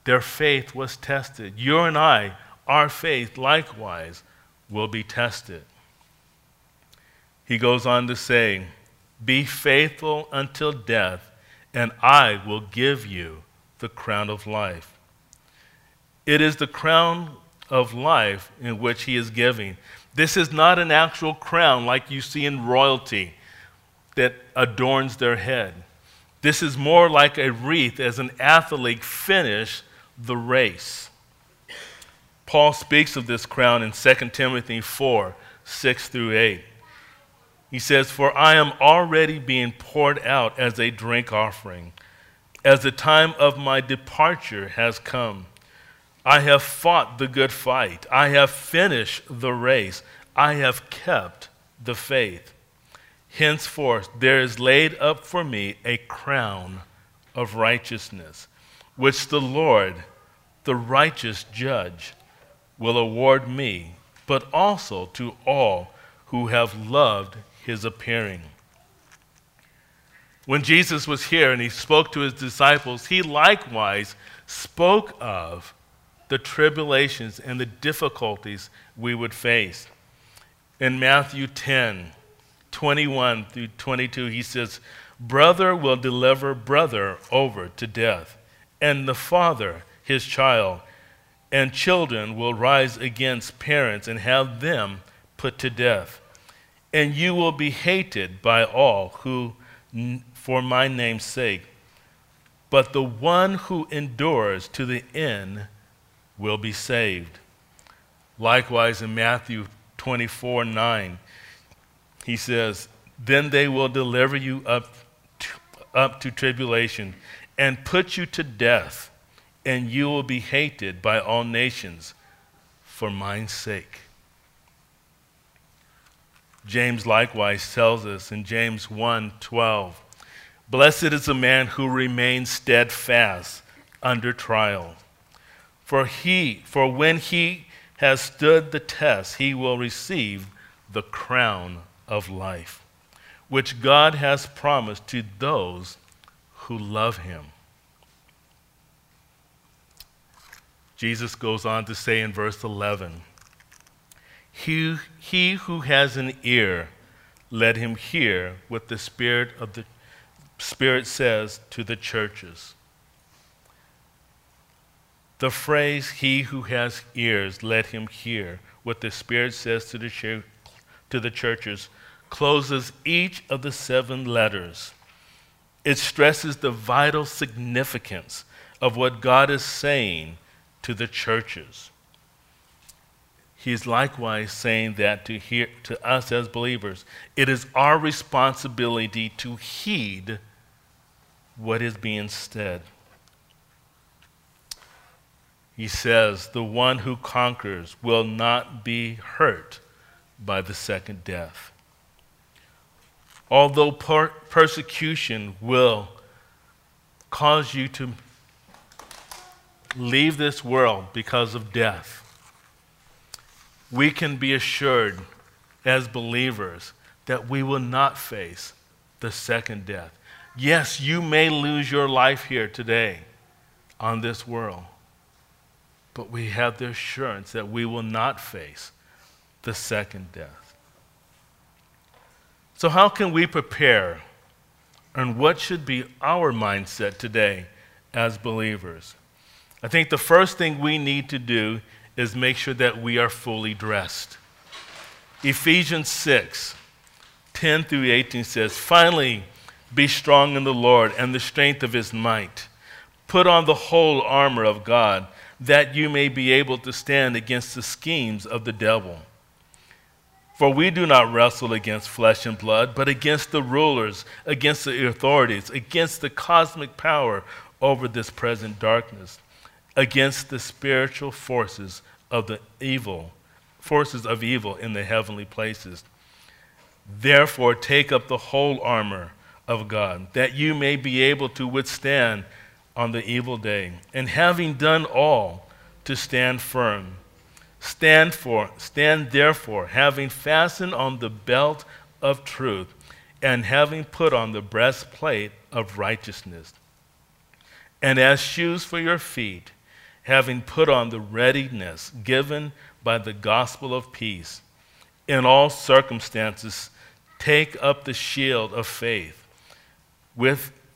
Their 0.05 0.21
faith 0.21 0.73
was 0.73 0.97
tested. 0.97 1.53
You 1.57 1.79
and 1.79 1.97
I, 1.97 2.33
our 2.67 2.89
faith 2.89 3.37
likewise, 3.37 4.23
will 4.69 4.87
be 4.87 5.03
tested. 5.03 5.63
He 7.45 7.57
goes 7.57 7.85
on 7.85 8.07
to 8.07 8.15
say, 8.15 8.67
be 9.23 9.43
faithful 9.43 10.29
until 10.31 10.71
death, 10.71 11.31
and 11.73 11.91
I 12.01 12.41
will 12.45 12.61
give 12.61 13.05
you 13.05 13.43
the 13.79 13.89
crown 13.89 14.29
of 14.29 14.47
life. 14.47 14.97
It 16.25 16.41
is 16.41 16.57
the 16.57 16.67
crown 16.67 17.35
of 17.69 17.93
life 17.93 18.51
in 18.61 18.79
which 18.79 19.03
he 19.03 19.15
is 19.15 19.29
giving. 19.29 19.77
This 20.13 20.35
is 20.35 20.51
not 20.51 20.79
an 20.79 20.91
actual 20.91 21.33
crown 21.33 21.85
like 21.85 22.09
you 22.09 22.21
see 22.21 22.45
in 22.45 22.65
royalty 22.65 23.33
that 24.15 24.35
adorns 24.55 25.17
their 25.17 25.35
head. 25.35 25.73
This 26.41 26.63
is 26.63 26.77
more 26.77 27.09
like 27.09 27.37
a 27.37 27.51
wreath 27.51 27.99
as 27.99 28.19
an 28.19 28.31
athlete 28.39 29.03
finishes 29.03 29.83
the 30.17 30.37
race. 30.37 31.09
Paul 32.45 32.73
speaks 32.73 33.15
of 33.15 33.27
this 33.27 33.45
crown 33.45 33.83
in 33.83 33.91
2 33.91 34.13
Timothy 34.31 34.81
4 34.81 35.35
6 35.63 36.09
through 36.09 36.35
8. 36.35 36.61
He 37.69 37.77
says, 37.77 38.09
For 38.09 38.35
I 38.35 38.55
am 38.55 38.73
already 38.81 39.37
being 39.37 39.71
poured 39.71 40.19
out 40.25 40.57
as 40.57 40.79
a 40.79 40.89
drink 40.89 41.31
offering, 41.31 41.93
as 42.65 42.81
the 42.81 42.91
time 42.91 43.35
of 43.37 43.57
my 43.57 43.81
departure 43.81 44.69
has 44.69 44.97
come. 44.97 45.45
I 46.29 46.41
have 46.41 46.61
fought 46.61 47.17
the 47.17 47.27
good 47.27 47.51
fight. 47.51 48.05
I 48.11 48.27
have 48.27 48.51
finished 48.51 49.23
the 49.31 49.51
race. 49.51 50.03
I 50.35 50.53
have 50.53 50.87
kept 50.91 51.49
the 51.83 51.95
faith. 51.95 52.53
Henceforth, 53.29 54.09
there 54.19 54.39
is 54.39 54.59
laid 54.59 54.95
up 54.99 55.25
for 55.25 55.43
me 55.43 55.77
a 55.83 55.97
crown 55.97 56.81
of 57.33 57.55
righteousness, 57.55 58.47
which 58.95 59.29
the 59.29 59.41
Lord, 59.41 59.95
the 60.65 60.75
righteous 60.75 61.45
judge, 61.51 62.13
will 62.77 62.99
award 62.99 63.47
me, 63.49 63.95
but 64.27 64.45
also 64.53 65.07
to 65.13 65.35
all 65.47 65.87
who 66.27 66.45
have 66.45 66.87
loved 66.87 67.37
his 67.65 67.83
appearing. 67.83 68.41
When 70.45 70.61
Jesus 70.61 71.07
was 71.07 71.25
here 71.25 71.51
and 71.51 71.59
he 71.59 71.69
spoke 71.69 72.11
to 72.11 72.19
his 72.19 72.33
disciples, 72.33 73.07
he 73.07 73.23
likewise 73.23 74.15
spoke 74.45 75.17
of 75.19 75.73
the 76.29 76.37
tribulations 76.37 77.39
and 77.39 77.59
the 77.59 77.65
difficulties 77.65 78.69
we 78.97 79.13
would 79.13 79.33
face. 79.33 79.87
In 80.79 80.99
Matthew 80.99 81.47
10, 81.47 82.11
21 82.71 83.45
through 83.45 83.67
22, 83.77 84.27
he 84.27 84.41
says, 84.41 84.79
Brother 85.19 85.75
will 85.75 85.97
deliver 85.97 86.55
brother 86.55 87.17
over 87.31 87.69
to 87.75 87.85
death, 87.85 88.37
and 88.79 89.07
the 89.07 89.15
father 89.15 89.83
his 90.01 90.23
child, 90.23 90.79
and 91.51 91.73
children 91.73 92.37
will 92.37 92.53
rise 92.53 92.95
against 92.95 93.59
parents 93.59 94.07
and 94.07 94.19
have 94.19 94.61
them 94.61 95.01
put 95.35 95.57
to 95.59 95.69
death 95.69 96.21
and 96.93 97.13
you 97.13 97.35
will 97.35 97.51
be 97.51 97.69
hated 97.69 98.41
by 98.41 98.63
all 98.63 99.09
who, 99.19 99.53
for 100.33 100.61
my 100.61 100.87
name's 100.87 101.23
sake, 101.23 101.63
but 102.69 102.93
the 102.93 103.03
one 103.03 103.55
who 103.55 103.87
endures 103.91 104.67
to 104.69 104.85
the 104.85 105.03
end 105.13 105.67
will 106.39 106.57
be 106.57 106.71
saved. 106.71 107.37
Likewise, 108.39 109.01
in 109.01 109.13
Matthew 109.13 109.67
24 109.97 110.65
9, 110.65 111.19
he 112.25 112.37
says, 112.37 112.87
Then 113.23 113.49
they 113.49 113.67
will 113.67 113.89
deliver 113.89 114.37
you 114.37 114.63
up 114.65 114.93
to, 115.39 115.49
up 115.93 116.21
to 116.21 116.31
tribulation 116.31 117.15
and 117.57 117.83
put 117.83 118.15
you 118.15 118.25
to 118.25 118.41
death, 118.41 119.11
and 119.65 119.91
you 119.91 120.05
will 120.05 120.23
be 120.23 120.39
hated 120.39 121.01
by 121.01 121.19
all 121.19 121.43
nations 121.43 122.13
for 122.83 123.11
my 123.11 123.45
sake. 123.45 123.99
James 126.65 127.05
likewise 127.05 127.73
tells 127.73 128.05
us 128.05 128.31
in 128.31 128.43
James 128.43 128.89
1 128.89 129.33
12, 129.39 130.01
Blessed 130.69 131.03
is 131.03 131.25
the 131.25 131.33
man 131.33 131.67
who 131.67 131.89
remains 131.89 132.49
steadfast 132.49 133.63
under 134.03 134.31
trial. 134.31 134.95
For 135.89 136.05
he, 136.05 136.61
for 136.65 136.87
when 136.87 137.17
he 137.17 137.65
has 137.97 138.21
stood 138.21 138.71
the 138.71 138.79
test, 138.79 139.37
he 139.37 139.55
will 139.55 139.79
receive 139.79 140.45
the 140.87 141.01
crown 141.01 141.79
of 142.07 142.29
life, 142.29 142.85
which 143.47 143.81
God 143.81 144.13
has 144.13 144.45
promised 144.45 145.07
to 145.07 145.23
those 145.39 145.97
who 146.53 146.77
love 146.77 147.17
him. 147.17 147.45
Jesus 150.95 151.33
goes 151.33 151.65
on 151.65 151.85
to 151.85 151.95
say 151.95 152.21
in 152.21 152.33
verse 152.33 152.63
11, 152.63 153.21
he, 154.51 154.97
he 155.17 155.53
who 155.53 155.79
has 155.79 156.17
an 156.17 156.37
ear, 156.43 156.89
let 157.49 157.77
him 157.77 157.95
hear 157.95 158.57
what 158.67 158.89
the 158.89 158.99
Spirit 158.99 159.53
of 159.59 159.73
the 159.73 159.85
Spirit 160.59 161.07
says 161.07 161.61
to 161.71 161.83
the 161.83 161.95
churches. 161.95 162.75
The 165.39 165.49
phrase, 165.49 166.09
he 166.11 166.43
who 166.43 166.63
has 166.63 167.03
ears, 167.15 167.63
let 167.63 167.87
him 167.87 168.07
hear 168.07 168.59
what 168.83 169.01
the 169.01 169.09
Spirit 169.09 169.53
says 169.53 169.85
to 169.85 169.97
the, 169.97 170.43
to 171.09 171.19
the 171.19 171.31
churches, 171.31 171.89
closes 172.29 172.91
each 173.05 173.43
of 173.49 173.61
the 173.61 173.71
seven 173.71 174.25
letters. 174.25 174.93
It 175.85 175.97
stresses 175.97 176.57
the 176.57 176.71
vital 176.71 177.25
significance 177.25 178.43
of 178.81 178.97
what 178.97 179.21
God 179.21 179.49
is 179.49 179.63
saying 179.63 180.37
to 180.81 180.93
the 180.93 181.07
churches. 181.07 181.89
He's 183.55 183.87
likewise 183.87 184.51
saying 184.51 184.95
that 184.95 185.25
to, 185.25 185.37
hear, 185.37 185.67
to 185.83 186.05
us 186.05 186.31
as 186.31 186.47
believers, 186.47 187.05
it 187.35 187.49
is 187.49 187.65
our 187.75 187.97
responsibility 187.97 189.29
to 189.37 189.55
heed 189.55 190.39
what 191.57 191.81
is 191.81 191.97
being 191.97 192.29
said. 192.29 192.81
He 195.79 195.87
says, 195.87 196.49
The 196.49 196.61
one 196.61 196.97
who 196.97 197.15
conquers 197.15 197.95
will 198.03 198.25
not 198.25 198.83
be 198.83 199.13
hurt 199.13 199.79
by 200.37 200.59
the 200.59 200.73
second 200.73 201.23
death. 201.23 201.71
Although 203.49 203.93
per- 203.93 204.33
persecution 204.49 205.55
will 205.61 206.09
cause 207.29 207.73
you 207.73 207.87
to 207.87 208.09
leave 209.95 210.35
this 210.35 210.65
world 210.65 211.13
because 211.13 211.55
of 211.55 211.71
death, 211.71 212.25
we 213.89 214.11
can 214.11 214.35
be 214.35 214.53
assured 214.53 215.21
as 215.85 216.09
believers 216.09 216.91
that 217.25 217.49
we 217.49 217.63
will 217.63 217.79
not 217.79 218.17
face 218.17 218.73
the 219.21 219.31
second 219.31 219.85
death. 219.85 220.11
Yes, 220.57 220.99
you 220.99 221.21
may 221.21 221.49
lose 221.49 221.89
your 221.89 222.09
life 222.09 222.43
here 222.43 222.67
today 222.67 223.19
on 223.97 224.19
this 224.19 224.45
world, 224.45 224.83
but 226.19 226.31
we 226.31 226.49
have 226.49 226.77
the 226.79 226.87
assurance 226.87 227.53
that 227.53 227.69
we 227.69 227.85
will 227.85 228.03
not 228.03 228.41
face 228.41 228.91
the 229.61 229.73
second 229.73 230.29
death. 230.33 230.75
So, 232.75 232.89
how 232.89 233.07
can 233.07 233.31
we 233.31 233.47
prepare? 233.47 234.21
And 235.15 235.37
what 235.37 235.61
should 235.61 235.85
be 235.85 236.03
our 236.21 236.51
mindset 236.51 237.19
today 237.19 237.67
as 238.13 238.37
believers? 238.37 239.15
I 239.81 239.87
think 239.87 240.09
the 240.09 240.17
first 240.17 240.57
thing 240.57 240.81
we 240.81 240.97
need 240.97 241.29
to 241.29 241.39
do 241.39 241.79
is 242.17 242.35
make 242.35 242.57
sure 242.57 242.73
that 242.73 243.01
we 243.01 243.17
are 243.17 243.29
fully 243.29 243.73
dressed. 243.73 244.37
Ephesians 245.41 246.09
6 246.09 246.75
10 247.53 247.85
through 247.85 248.11
18 248.11 248.43
says, 248.43 248.77
Finally, 248.77 249.45
be 249.95 250.05
strong 250.05 250.57
in 250.57 250.65
the 250.65 250.73
Lord 250.73 251.13
and 251.17 251.33
the 251.33 251.39
strength 251.39 251.81
of 251.81 251.93
his 251.93 252.11
might. 252.11 252.67
Put 253.29 253.47
on 253.47 253.63
the 253.63 253.73
whole 253.73 254.21
armor 254.21 254.65
of 254.65 254.83
God, 254.83 255.25
that 255.59 255.93
you 255.95 256.09
may 256.09 256.29
be 256.29 256.51
able 256.51 256.77
to 256.77 256.93
stand 256.93 257.35
against 257.35 257.75
the 257.75 257.81
schemes 257.81 258.45
of 258.45 258.65
the 258.65 258.71
devil. 258.71 259.19
For 260.57 260.73
we 260.73 260.89
do 260.89 261.05
not 261.05 261.31
wrestle 261.31 261.71
against 261.73 262.09
flesh 262.09 262.45
and 262.45 262.57
blood, 262.57 262.93
but 262.93 263.07
against 263.07 263.51
the 263.51 263.63
rulers, 263.63 264.25
against 264.45 264.85
the 264.85 265.07
authorities, 265.07 265.69
against 265.69 266.21
the 266.21 266.29
cosmic 266.29 266.97
power 266.97 267.43
over 267.81 268.07
this 268.07 268.29
present 268.29 268.77
darkness, 268.77 269.39
against 269.95 270.49
the 270.49 270.59
spiritual 270.59 271.31
forces 271.31 272.01
of 272.29 272.47
the 272.47 272.59
evil, 272.81 273.31
forces 273.79 274.25
of 274.25 274.43
evil 274.43 274.75
in 274.75 274.93
the 274.93 275.03
heavenly 275.03 275.45
places. 275.45 276.03
Therefore, 277.09 277.73
take 277.73 278.11
up 278.11 278.27
the 278.27 278.37
whole 278.37 278.81
armor 278.81 279.31
of 279.67 279.87
God, 279.87 280.33
that 280.33 280.53
you 280.53 280.75
may 280.75 280.95
be 280.95 281.21
able 281.21 281.49
to 281.49 281.67
withstand 281.67 282.43
on 282.99 283.13
the 283.13 283.25
evil 283.25 283.55
day, 283.55 283.93
and 284.13 284.27
having 284.27 284.73
done 284.73 285.05
all, 285.05 285.65
to 286.03 286.17
stand 286.17 286.61
firm. 286.61 287.15
Stand 287.79 288.35
for, 288.35 288.71
stand 288.77 289.31
therefore, 289.31 289.87
having 289.87 290.27
fastened 290.27 290.93
on 290.93 291.19
the 291.19 291.29
belt 291.29 291.85
of 292.21 292.43
truth, 292.43 292.93
and 293.41 293.63
having 293.63 294.03
put 294.03 294.33
on 294.33 294.51
the 294.51 294.61
breastplate 294.61 295.53
of 295.71 295.97
righteousness. 295.97 296.73
And 298.01 298.19
as 298.19 298.41
shoes 298.41 298.83
for 298.83 298.99
your 298.99 299.17
feet, 299.17 299.71
having 300.23 300.61
put 300.61 300.89
on 300.89 301.07
the 301.07 301.21
readiness 301.21 302.11
given 302.25 302.73
by 303.01 303.17
the 303.17 303.31
gospel 303.31 303.95
of 303.95 304.11
peace. 304.11 304.61
In 305.25 305.45
all 305.45 305.69
circumstances, 305.69 306.89
take 307.37 307.81
up 307.81 308.03
the 308.03 308.13
shield 308.13 308.73
of 308.73 308.87
faith 308.87 309.47
with 310.35 310.73